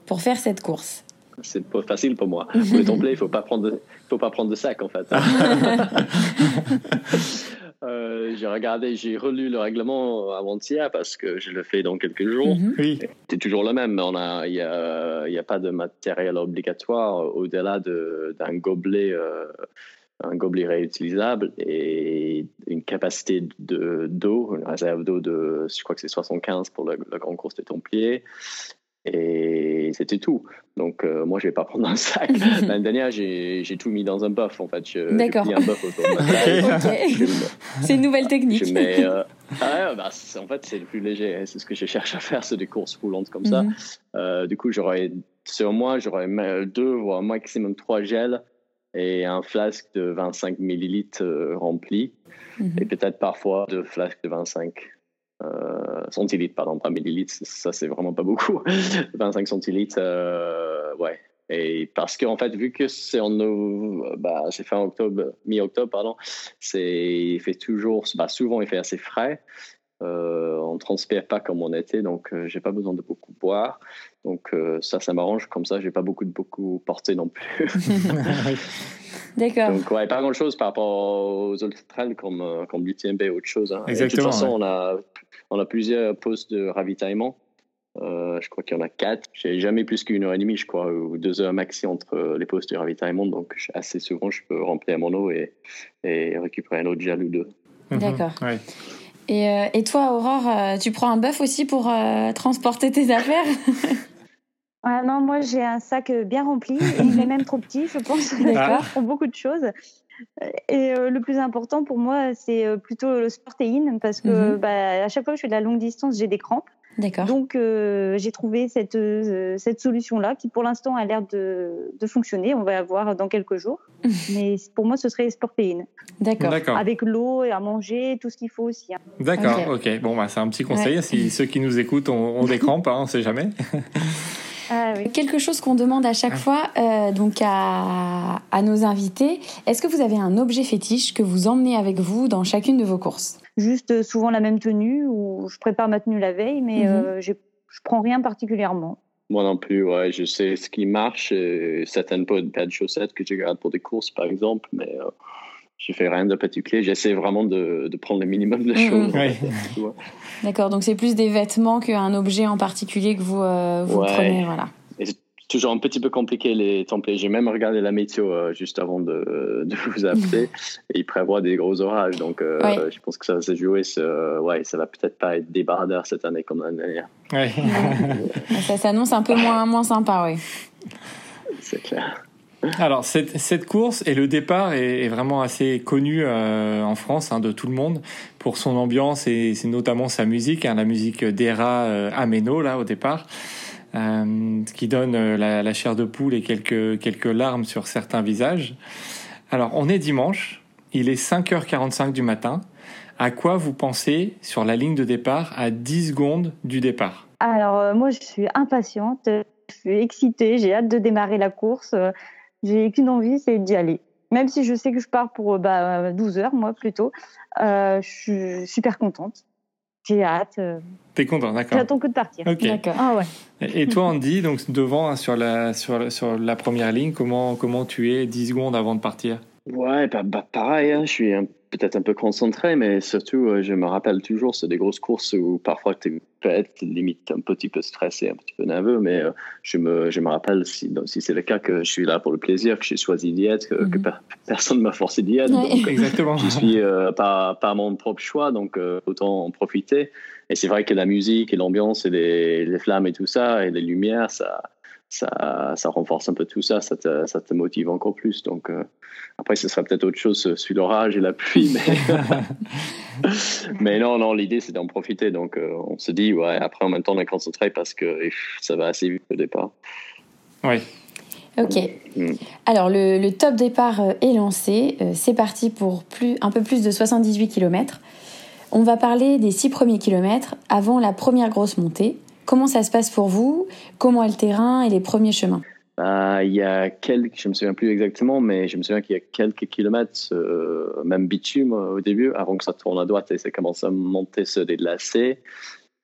pour 0.06 0.20
faire 0.20 0.37
cette 0.37 0.61
course? 0.61 1.05
C'est 1.43 1.65
pas 1.65 1.83
facile 1.83 2.17
pour 2.17 2.29
moi. 2.29 2.47
Pour 2.53 2.79
les 2.79 2.85
templés, 2.85 3.11
il 3.13 3.17
faut 3.17 3.29
pas 3.29 3.43
prendre, 3.43 3.71
de, 3.71 3.81
faut 4.09 4.19
pas 4.19 4.31
prendre 4.31 4.51
de 4.51 4.55
sac 4.55 4.83
en 4.83 4.89
fait. 4.89 5.07
euh, 7.83 8.35
j'ai 8.37 8.47
regardé, 8.47 8.97
j'ai 8.97 9.17
relu 9.17 9.49
le 9.49 9.59
règlement 9.59 10.33
avant-hier 10.33 10.91
parce 10.91 11.17
que 11.17 11.39
je 11.39 11.51
le 11.51 11.63
fais 11.63 11.83
dans 11.83 11.99
quelques 11.99 12.29
jours. 12.29 12.57
Mm 12.57 12.69
-hmm. 12.69 12.75
Oui. 12.79 12.99
C'est 13.29 13.39
toujours 13.39 13.65
le 13.65 13.73
même. 13.73 13.99
On 13.99 14.15
a, 14.17 14.47
il 14.47 14.55
y 14.55 14.61
a, 14.61 15.27
il 15.29 15.35
y 15.35 15.39
a 15.39 15.43
pas 15.43 15.59
de 15.59 15.71
matériel 15.71 16.37
obligatoire 16.37 17.37
au-delà 17.37 17.81
d'un 17.81 18.55
gobelet. 18.57 19.13
Euh, 19.13 19.47
un 20.23 20.37
gobelet 20.37 20.67
réutilisable 20.67 21.53
et 21.59 22.47
une 22.67 22.83
capacité 22.83 23.43
d'eau, 23.59 24.51
de, 24.53 24.59
une 24.59 24.67
réserve 24.67 25.03
d'eau 25.05 25.21
de, 25.21 25.67
je 25.69 25.83
crois 25.83 25.95
que 25.95 26.01
c'est 26.01 26.09
75 26.09 26.71
pour 26.71 26.85
le, 26.89 26.99
le 27.11 27.19
Grand 27.19 27.37
Course 27.37 27.55
des 27.55 27.63
Templiers. 27.63 28.23
Et 29.06 29.91
c'était 29.94 30.19
tout. 30.19 30.44
Donc, 30.76 31.05
euh, 31.05 31.25
moi, 31.25 31.38
je 31.41 31.49
vais 31.49 31.52
pas 31.52 31.64
prendre 31.64 31.88
un 31.88 31.97
sac. 31.97 32.31
L'année 32.67 32.82
dernière, 32.82 33.11
j'ai 33.11 33.76
tout 33.79 33.91
mis 33.91 34.05
dans 34.05 34.25
un 34.25 34.31
buff, 34.31 34.61
en 34.61 34.69
fait. 34.69 34.85
D'accord. 35.12 35.44
J'ai 35.44 35.50
mis 35.50 35.56
un 35.56 35.67
buff 35.67 35.85
autour 35.85 36.05
de 36.05 36.14
ma 36.14 36.32
taille. 36.32 36.61
okay. 37.17 37.26
C'est 37.82 37.94
une 37.94 38.02
nouvelle 38.02 38.29
technique. 38.29 38.64
Je 38.64 38.73
mets, 38.73 39.05
euh, 39.05 39.23
ah, 39.61 39.94
bah, 39.94 40.11
en 40.38 40.47
fait, 40.47 40.67
c'est 40.67 40.79
le 40.79 40.85
plus 40.85 41.00
léger. 41.00 41.43
C'est 41.47 41.58
ce 41.58 41.67
que 41.67 41.75
je 41.75 41.87
cherche 41.87 42.14
à 42.14 42.20
faire, 42.20 42.44
c'est 42.44 42.56
des 42.56 42.67
courses 42.67 42.97
roulantes 42.97 43.31
comme 43.31 43.47
ça. 43.47 43.62
Mhm. 43.62 43.75
Euh, 44.17 44.47
du 44.47 44.56
coup, 44.56 44.70
j'aurais, 44.70 45.11
sur 45.44 45.73
moi, 45.73 45.99
j'aurais 45.99 46.29
deux, 46.67 46.93
voire 46.94 47.23
maximum 47.23 47.75
trois 47.75 48.03
gels 48.03 48.43
et 48.94 49.25
un 49.25 49.43
flasque 49.43 49.87
de 49.94 50.03
25 50.03 50.58
millilitres 50.58 51.25
rempli, 51.55 52.12
Mhm. 52.61 52.76
et 52.81 52.85
peut-être 52.85 53.19
parfois 53.19 53.67
deux 53.69 53.85
flasques 53.85 54.19
de 54.23 54.29
25 54.29 54.75
euh, 55.43 56.03
centilitres, 56.11 56.55
pardon, 56.55 56.79
pas 56.79 56.91
millilitres, 56.91 57.35
ça 57.43 57.73
c'est 57.73 57.89
vraiment 57.89 58.13
pas 58.13 58.23
beaucoup. 58.23 58.63
25 59.15 59.49
centilitres, 59.49 59.97
euh, 59.99 60.95
ouais. 60.97 61.19
Et 61.53 61.91
parce 61.95 62.17
qu'en 62.17 62.37
fait, 62.37 62.55
vu 62.55 62.71
que 62.71 62.87
c'est 62.87 63.19
en 63.19 63.31
bah, 64.17 64.45
c'est 64.51 64.65
fin 64.65 64.79
octobre, 64.79 65.33
mi-octobre, 65.47 65.91
pardon, 65.91 66.15
c'est 66.61 67.19
il 67.35 67.41
fait 67.41 67.55
toujours, 67.55 68.05
bah, 68.15 68.29
souvent 68.29 68.61
il 68.61 68.69
fait 68.69 68.79
assez 68.79 68.99
frais. 68.99 69.43
Euh, 70.03 70.59
on 70.61 70.79
transpire 70.79 71.27
pas 71.27 71.41
comme 71.41 71.61
on 71.61 71.75
était, 71.75 72.01
donc 72.01 72.33
euh, 72.33 72.49
j'ai 72.49 72.61
pas 72.61 72.73
besoin 72.73 72.95
de 72.95 73.03
beaucoup 73.03 73.35
boire. 73.39 73.81
Donc 74.25 74.55
euh, 74.55 74.79
ça, 74.81 74.99
ça 74.99 75.13
m'arrange. 75.13 75.47
Comme 75.47 75.67
ça, 75.67 75.79
j'ai 75.81 75.91
pas 75.91 76.01
beaucoup 76.01 76.25
de 76.25 76.31
beaucoup 76.31 76.83
porter 76.87 77.15
non 77.15 77.29
plus. 77.29 77.67
D'accord. 79.37 79.73
Donc 79.73 79.91
ouais, 79.91 80.07
pas 80.07 80.23
grand 80.23 80.33
chose 80.33 80.57
par 80.57 80.69
rapport 80.69 80.87
aux 80.87 81.57
ultra 81.57 81.83
trails 81.89 82.17
comme 82.17 82.67
comme 82.69 82.87
l'UTMB 82.87 83.23
ou 83.31 83.37
autre 83.37 83.49
chose. 83.49 83.73
Hein. 83.73 83.85
Et 83.89 83.93
de 83.93 83.97
toute 83.97 84.05
Exactement, 84.05 84.33
façon, 84.33 84.47
ouais. 84.47 84.55
on 84.55 84.63
a 84.63 84.97
on 85.50 85.58
a 85.58 85.67
plusieurs 85.67 86.17
postes 86.17 86.50
de 86.52 86.69
ravitaillement. 86.69 87.37
Euh, 88.00 88.41
je 88.41 88.49
crois 88.49 88.62
qu'il 88.62 88.76
y 88.76 88.81
en 88.81 88.85
a 88.85 88.88
quatre. 88.88 89.29
J'ai 89.32 89.58
jamais 89.58 89.85
plus 89.85 90.05
qu'une 90.05 90.25
heure 90.25 90.32
et 90.32 90.38
demie, 90.38 90.56
je 90.56 90.67
crois, 90.67 90.93
ou 90.93 91.19
deux 91.19 91.41
heures 91.41 91.52
maxi 91.52 91.87
entre 91.87 92.37
les 92.38 92.47
postes 92.47 92.70
de 92.70 92.76
ravitaillement. 92.76 93.26
Donc 93.26 93.55
assez 93.75 93.99
souvent, 93.99 94.31
je 94.31 94.43
peux 94.49 94.62
remplir 94.62 94.99
mon 94.99 95.12
eau 95.12 95.31
et, 95.31 95.55
et 96.05 96.38
récupérer 96.38 96.81
un 96.81 96.87
autre 96.87 97.00
gel 97.00 97.23
ou 97.25 97.29
deux. 97.29 97.49
Mhm. 97.91 97.99
D'accord. 97.99 98.35
Ouais. 98.43 98.58
Et, 99.29 99.49
euh, 99.49 99.67
et 99.75 99.85
toi, 99.85 100.12
Aurore, 100.12 100.49
euh, 100.49 100.79
tu 100.79 100.91
prends 100.91 101.11
un 101.11 101.17
bœuf 101.17 101.41
aussi 101.41 101.64
pour 101.64 101.88
euh, 101.88 102.32
transporter 102.32 102.91
tes 102.91 103.12
affaires? 103.12 103.44
Ah 104.82 105.03
non, 105.05 105.20
moi 105.20 105.43
j'ai 105.43 105.63
un 105.63 105.79
sac 105.79 106.10
bien 106.10 106.43
rempli 106.43 106.79
et 106.79 107.03
il 107.03 107.20
est 107.20 107.27
même 107.27 107.44
trop 107.44 107.58
petit, 107.58 107.86
je 107.86 107.98
pense. 107.98 108.32
D'accord. 108.41 108.82
pour 108.94 109.03
beaucoup 109.03 109.27
de 109.27 109.34
choses. 109.34 109.67
Et 110.69 110.93
euh, 110.93 111.10
le 111.10 111.20
plus 111.20 111.39
important 111.39 111.84
pour 111.84 111.98
moi, 111.98 112.34
c'est 112.34 112.65
euh, 112.67 112.77
plutôt 112.77 113.20
le 113.20 113.29
sportéine 113.29 113.98
parce 114.00 114.20
que 114.20 114.53
Mhm. 114.55 114.56
bah, 114.58 115.05
à 115.05 115.08
chaque 115.08 115.24
fois 115.24 115.34
que 115.34 115.36
je 115.39 115.43
fais 115.43 115.48
de 115.48 115.53
la 115.53 115.60
longue 115.60 115.79
distance, 115.79 116.17
j'ai 116.19 116.27
des 116.27 116.39
crampes. 116.39 116.69
D'accord. 116.98 117.24
Donc 117.24 117.55
euh, 117.55 118.19
j'ai 118.19 118.32
trouvé 118.32 118.69
cette, 118.69 118.96
euh, 118.96 119.56
cette 119.58 119.81
solution-là 119.81 120.34
qui 120.34 120.48
pour 120.48 120.62
l'instant 120.65 120.96
a 120.96 121.05
l'air 121.05 121.22
de, 121.22 121.93
de 121.98 122.06
fonctionner. 122.06 122.53
On 122.55 122.62
va 122.65 122.82
voir 122.82 123.15
dans 123.17 123.29
quelques 123.29 123.56
jours. 123.56 123.81
Mais 124.34 124.56
pour 124.74 124.84
moi, 124.86 124.96
ce 124.96 125.08
serait 125.08 125.31
sportéine. 125.31 125.86
D'accord. 126.20 126.50
D'accord. 126.50 126.77
Avec 126.77 127.03
l'eau 127.03 127.44
et 127.44 127.53
à 127.53 127.60
manger, 127.60 128.19
tout 128.20 128.29
ce 128.29 128.36
qu'il 128.36 128.50
faut 128.50 128.65
aussi. 128.65 128.93
hein. 128.93 128.98
D'accord, 129.20 129.69
Ok. 129.74 129.86
ok. 129.86 130.00
Bon, 130.00 130.17
bah, 130.17 130.27
c'est 130.29 130.41
un 130.41 130.48
petit 130.48 130.65
conseil. 130.65 131.03
Si 131.03 131.31
ceux 131.31 131.44
qui 131.46 131.60
nous 131.60 131.79
écoutent 131.79 132.08
ont, 132.08 132.41
ont 132.41 132.44
des 132.44 132.58
crampes, 132.67 132.89
hein, 132.89 132.96
on 132.98 133.06
sait 133.06 133.22
jamais. 133.22 133.50
Ah 134.70 134.94
oui. 134.96 135.10
Quelque 135.10 135.39
chose 135.39 135.60
qu'on 135.60 135.74
demande 135.74 136.06
à 136.06 136.12
chaque 136.12 136.36
fois 136.36 136.62
euh, 136.79 137.12
donc 137.12 137.34
à, 137.43 138.41
à 138.53 138.62
nos 138.62 138.84
invités. 138.84 139.41
Est-ce 139.67 139.82
que 139.82 139.89
vous 139.89 140.00
avez 140.00 140.17
un 140.17 140.39
objet 140.39 140.62
fétiche 140.62 141.12
que 141.12 141.22
vous 141.22 141.48
emmenez 141.48 141.77
avec 141.77 141.98
vous 141.98 142.29
dans 142.29 142.44
chacune 142.44 142.77
de 142.79 142.84
vos 142.84 142.98
courses? 142.98 143.39
Juste 143.56 143.91
euh, 143.91 144.03
souvent 144.03 144.31
la 144.31 144.41
même 144.41 144.58
tenue 144.60 145.06
ou 145.06 145.48
je 145.48 145.58
prépare 145.58 145.89
ma 145.89 145.98
tenue 146.00 146.19
la 146.20 146.32
veille, 146.32 146.62
mais 146.62 146.84
Mhm. 146.84 146.86
euh, 146.86 147.20
je 147.20 147.32
prends 147.84 148.00
rien 148.00 148.20
particulièrement. 148.20 148.98
Moi 149.29 149.44
non 149.44 149.56
plus, 149.56 149.84
ouais, 149.84 150.10
je 150.10 150.24
sais 150.24 150.56
ce 150.56 150.69
qui 150.69 150.86
marche, 150.86 151.32
certaines 151.86 152.27
paires 152.27 152.67
de 152.67 152.70
chaussettes 152.72 153.12
que 153.12 153.24
je 153.24 153.34
garde 153.34 153.58
pour 153.58 153.70
des 153.70 153.79
courses, 153.79 154.10
par 154.10 154.24
exemple, 154.27 154.69
mais 154.72 154.96
euh, 155.00 155.05
je 155.81 155.93
fais 155.94 156.08
rien 156.08 156.27
de 156.27 156.34
particulier. 156.37 156.82
J'essaie 156.84 157.15
vraiment 157.15 157.43
de, 157.43 157.89
de 157.91 157.96
prendre 157.96 158.20
le 158.20 158.27
minimum 158.27 158.63
de 158.63 158.72
Mhm. 158.75 158.89
choses. 158.91 159.93
D'accord, 160.44 160.69
donc 160.70 160.82
c'est 160.84 160.94
plus 160.94 161.15
des 161.17 161.29
vêtements 161.29 161.81
qu'un 161.81 162.15
objet 162.15 162.46
en 162.46 162.56
particulier 162.58 163.17
que 163.17 163.22
vous, 163.22 163.41
euh, 163.43 163.84
vous 163.87 164.01
Ouais. 164.01 164.06
prenez, 164.15 164.44
voilà. 164.44 164.69
Et 164.99 165.06
c'est 165.06 165.17
toujours 165.49 165.72
un 165.72 165.79
petit 165.79 165.99
peu 165.99 166.10
compliqué 166.10 166.55
les 166.55 166.84
templés. 166.84 167.17
J'ai 167.17 167.29
même 167.31 167.49
regardé 167.49 167.81
la 167.81 167.93
météo 167.93 168.31
euh, 168.31 168.53
juste 168.53 168.79
avant 168.79 169.01
de, 169.01 169.63
de 169.65 169.77
vous 169.87 170.05
appeler 170.06 170.49
et 170.94 170.99
il 171.01 171.05
prévoit 171.06 171.41
des 171.41 171.56
gros 171.56 171.81
orages. 171.81 172.17
Donc 172.17 172.41
euh, 172.43 172.60
Ouais. 172.63 172.91
je 172.91 173.01
pense 173.01 173.17
que 173.19 173.25
ça 173.27 173.34
va 173.34 173.41
se 173.41 173.55
jouer. 173.55 173.81
ouais, 174.43 174.65
ça 174.65 174.77
va 174.77 174.87
peut-être 174.87 175.19
pas 175.19 175.39
être 175.39 175.51
débardeur 175.51 176.06
cette 176.06 176.25
année 176.27 176.43
comme 176.44 176.63
l'année 176.63 176.77
dernière. 176.77 177.08
Ouais. 177.32 177.51
Ça 178.67 178.77
s'annonce 178.77 179.13
un 179.13 179.22
peu 179.22 179.34
moins, 179.34 179.65
moins 179.67 179.82
sympa, 179.84 180.25
oui. 180.27 180.39
C'est 181.60 181.82
clair. 181.82 182.22
Alors 182.79 183.06
cette, 183.06 183.64
course 183.64 184.02
et 184.06 184.14
le 184.14 184.29
départ 184.29 184.74
est, 184.74 185.08
vraiment 185.08 185.40
assez 185.40 185.81
connu 185.81 186.22
euh, 186.22 186.82
en 186.82 186.94
France 186.94 187.32
hein, 187.32 187.40
de 187.40 187.52
tout 187.52 187.67
le 187.67 187.72
monde 187.72 188.02
pour 188.38 188.58
son 188.58 188.76
ambiance 188.76 189.26
et 189.26 189.55
c'est 189.55 189.69
notamment 189.69 190.08
sa 190.08 190.26
musique, 190.26 190.67
hein, 190.67 190.74
la 190.74 190.84
musique 190.84 191.24
d'Era 191.24 191.84
euh, 191.84 192.10
Ameno 192.14 192.60
là 192.60 192.79
au 192.79 192.84
départ, 192.84 193.26
euh, 193.94 194.62
qui 194.74 194.88
donne 194.88 195.36
la, 195.36 195.62
la, 195.62 195.72
chair 195.72 195.96
de 195.96 196.05
poule 196.05 196.34
et 196.34 196.43
quelques 196.43 196.98
quelques 196.98 197.24
larmes 197.24 197.64
sur 197.64 197.86
certains 197.86 198.20
visages. 198.20 198.74
Alors 199.50 199.70
on 199.72 199.88
est 199.88 199.98
dimanche, 199.98 200.62
il 200.93 201.08
est 201.08 201.20
5h45 201.20 202.12
du 202.12 202.22
matin. 202.22 202.60
À 203.19 203.31
quoi 203.31 203.56
vous 203.56 203.72
pensez 203.72 204.34
sur 204.43 204.67
la 204.67 204.76
ligne 204.76 204.94
de 204.94 205.05
départ 205.05 205.55
à 205.56 205.70
10 205.70 206.08
secondes 206.08 206.52
du 206.64 206.81
départ? 206.81 207.26
Alors 207.40 207.94
moi 207.94 208.10
je 208.10 208.20
suis 208.20 208.48
impatiente, 208.55 209.26
je 209.26 209.74
suis 209.74 209.98
excitée, 209.98 210.58
j'ai 210.58 210.74
hâte 210.74 210.88
de 210.88 210.98
démarrer 210.98 211.38
la 211.38 211.48
course. 211.48 211.94
J'ai 212.62 212.90
qu'une 212.90 213.08
envie, 213.08 213.38
c'est 213.38 213.58
d'y 213.58 213.76
aller. 213.76 214.00
Même 214.31 214.48
si 214.48 214.64
je 214.64 214.74
sais 214.74 214.93
que 214.93 215.00
je 215.00 215.08
pars 215.08 215.32
pour 215.32 215.58
bah, 215.58 216.12
12 216.12 216.38
heures, 216.38 216.55
moi 216.55 216.72
plutôt, 216.72 217.10
euh, 217.60 218.00
je 218.00 218.08
suis 218.08 218.67
super 218.67 218.98
contente. 218.98 219.44
J'ai 220.06 220.22
hâte. 220.22 220.55
Euh... 220.58 220.81
T'es 221.14 221.26
content, 221.26 221.52
d'accord. 221.52 221.79
J'attends 221.79 221.98
que 221.98 222.06
de 222.06 222.12
partir. 222.12 222.46
Ok. 222.46 222.62
D'accord. 222.62 222.94
Ah 222.98 223.17
ouais. 223.17 223.69
Et 223.74 223.86
toi, 223.86 224.05
Andy, 224.05 224.40
donc 224.40 224.70
devant 224.70 225.08
hein, 225.08 225.17
sur 225.17 225.36
la 225.36 225.74
sur 225.74 226.10
sur 226.10 226.38
la 226.38 226.56
première 226.56 226.90
ligne, 226.90 227.12
comment 227.12 227.55
comment 227.55 227.84
tu 227.84 228.12
es 228.12 228.26
10 228.26 228.48
secondes 228.48 228.76
avant 228.76 228.94
de 228.94 229.00
partir? 229.00 229.40
Ouais, 229.70 230.06
bah, 230.06 230.22
bah 230.22 230.46
pareil. 230.50 230.93
Hein, 230.93 231.02
je 231.05 231.10
suis 231.10 231.34
un 231.34 231.44
peut-être 231.70 231.96
un 231.96 232.03
peu 232.03 232.15
concentré, 232.15 232.74
mais 232.77 233.00
surtout, 233.00 233.46
euh, 233.48 233.62
je 233.62 233.72
me 233.74 233.86
rappelle 233.86 234.22
toujours, 234.22 234.55
c'est 234.55 234.67
des 234.69 234.77
grosses 234.77 234.98
courses 234.98 235.32
où 235.34 235.58
parfois 235.58 235.94
tu 235.94 236.20
peux 236.41 236.48
être 236.48 236.81
limite 236.82 237.31
un 237.31 237.41
petit 237.41 237.69
peu 237.69 237.81
stressé, 237.81 238.29
un 238.29 238.34
petit 238.34 238.55
peu 238.56 238.65
nerveux, 238.65 238.98
mais 238.98 239.20
euh, 239.20 239.31
je, 239.62 239.79
me, 239.79 240.10
je 240.10 240.20
me 240.20 240.29
rappelle, 240.29 240.67
si, 240.67 240.93
si 241.06 241.20
c'est 241.20 241.32
le 241.34 241.43
cas, 241.43 241.58
que 241.60 241.84
je 241.84 241.91
suis 241.91 242.05
là 242.05 242.19
pour 242.19 242.32
le 242.32 242.39
plaisir, 242.39 242.79
que 242.79 242.84
j'ai 242.84 242.96
choisi 242.96 243.32
d'y 243.32 243.46
être, 243.46 243.69
que, 243.69 243.74
que 243.84 243.98
Mhm. 243.98 244.03
per- 244.03 244.10
personne 244.46 244.79
ne 244.79 244.82
m'a 244.82 244.93
forcé 244.93 245.22
d'y 245.22 245.39
être. 245.39 245.53
Ouais. 245.53 245.69
Donc, 245.69 245.86
Exactement. 245.89 246.36
je 246.36 246.48
suis 246.48 246.81
euh, 246.81 247.12
par, 247.12 247.58
par 247.60 247.77
mon 247.77 247.94
propre 247.94 248.20
choix, 248.20 248.50
donc 248.53 248.77
euh, 248.77 249.00
autant 249.06 249.44
en 249.46 249.50
profiter. 249.50 250.10
Et 250.48 250.56
c'est 250.56 250.67
vrai 250.67 250.82
que 250.84 250.94
la 250.94 251.06
musique 251.06 251.53
et 251.53 251.56
l'ambiance 251.56 252.05
et 252.05 252.10
les, 252.10 252.67
les 252.67 252.79
flammes 252.81 253.06
et 253.06 253.12
tout 253.12 253.27
ça, 253.27 253.65
et 253.65 253.70
les 253.70 253.81
lumières, 253.81 254.31
ça, 254.31 254.62
ça, 255.10 255.72
ça 255.74 255.90
renforce 255.90 256.29
un 256.29 256.34
peu 256.34 256.46
tout 256.46 256.62
ça, 256.62 256.81
ça 256.81 256.96
te, 256.96 257.26
ça 257.26 257.40
te 257.40 257.52
motive 257.52 257.90
encore 257.90 258.14
plus. 258.14 258.44
Donc 258.44 258.70
euh, 258.70 258.84
après, 259.38 259.56
ce 259.56 259.69
sera 259.69 259.82
peut-être 259.82 260.05
autre 260.05 260.19
chose 260.19 260.46
euh, 260.46 260.56
sur 260.56 260.76
l'orage 260.76 261.17
et 261.17 261.20
la 261.20 261.32
pluie, 261.32 261.74
mais, 261.74 263.24
mais 263.81 263.98
non, 263.98 264.19
non, 264.19 264.32
l'idée 264.32 264.60
c'est 264.60 264.72
d'en 264.72 264.86
profiter. 264.86 265.32
Donc 265.32 265.58
euh, 265.58 265.74
on 265.88 265.98
se 265.98 266.12
dit, 266.12 266.32
ouais, 266.32 266.56
après 266.56 266.84
en 266.84 266.88
même 266.88 267.02
temps 267.02 267.14
on 267.17 267.19
est 267.19 267.26
concentré 267.26 267.70
parce 267.70 267.93
que 267.93 268.20
pff, 268.20 268.58
ça 268.60 268.76
va 268.76 268.86
assez 268.86 269.10
vite 269.10 269.22
au 269.31 269.34
départ. 269.34 269.70
Oui. 270.62 270.76
Ok. 271.58 271.76
Mm. 272.14 272.34
Alors 272.64 272.88
le, 272.88 273.19
le 273.19 273.32
top 273.32 273.56
départ 273.56 274.00
est 274.20 274.32
lancé. 274.32 274.96
C'est 275.14 275.34
parti 275.34 275.70
pour 275.70 276.05
plus, 276.05 276.36
un 276.40 276.52
peu 276.52 276.62
plus 276.62 276.84
de 276.84 276.90
78 276.93 277.48
km. 277.48 278.00
On 278.70 278.84
va 278.84 278.96
parler 278.96 279.38
des 279.38 279.50
six 279.50 279.70
premiers 279.70 279.98
kilomètres 279.98 280.55
avant 280.69 281.00
la 281.00 281.12
première 281.12 281.48
grosse 281.48 281.76
montée. 281.76 282.17
Comment 282.44 282.67
ça 282.67 282.82
se 282.82 282.91
passe 282.91 283.11
pour 283.11 283.29
vous? 283.29 283.69
Comment 283.99 284.23
est 284.25 284.29
le 284.29 284.35
terrain 284.35 284.82
et 284.82 284.89
les 284.89 285.01
premiers 285.01 285.32
chemins? 285.32 285.63
Bah, 285.97 286.43
il 286.43 286.53
y 286.53 286.63
a 286.63 286.89
quelques, 286.89 287.39
je 287.39 287.49
me 287.49 287.55
souviens 287.55 287.75
plus 287.75 287.91
exactement, 287.91 288.41
mais 288.41 288.69
je 288.69 288.77
me 288.79 288.82
souviens 288.82 289.03
qu'il 289.03 289.15
y 289.15 289.19
a 289.19 289.20
quelques 289.20 289.67
kilomètres, 289.67 290.32
euh, 290.32 291.03
même 291.05 291.27
bitume 291.29 291.73
au 291.73 292.01
début, 292.01 292.32
avant 292.35 292.56
que 292.56 292.65
ça 292.65 292.73
tourne 292.73 292.99
à 292.99 293.05
droite 293.05 293.31
et 293.31 293.39
ça 293.39 293.51
commence 293.51 293.85
à 293.85 293.91
monter, 293.91 294.44
se 294.47 294.61
délacer. 294.61 295.39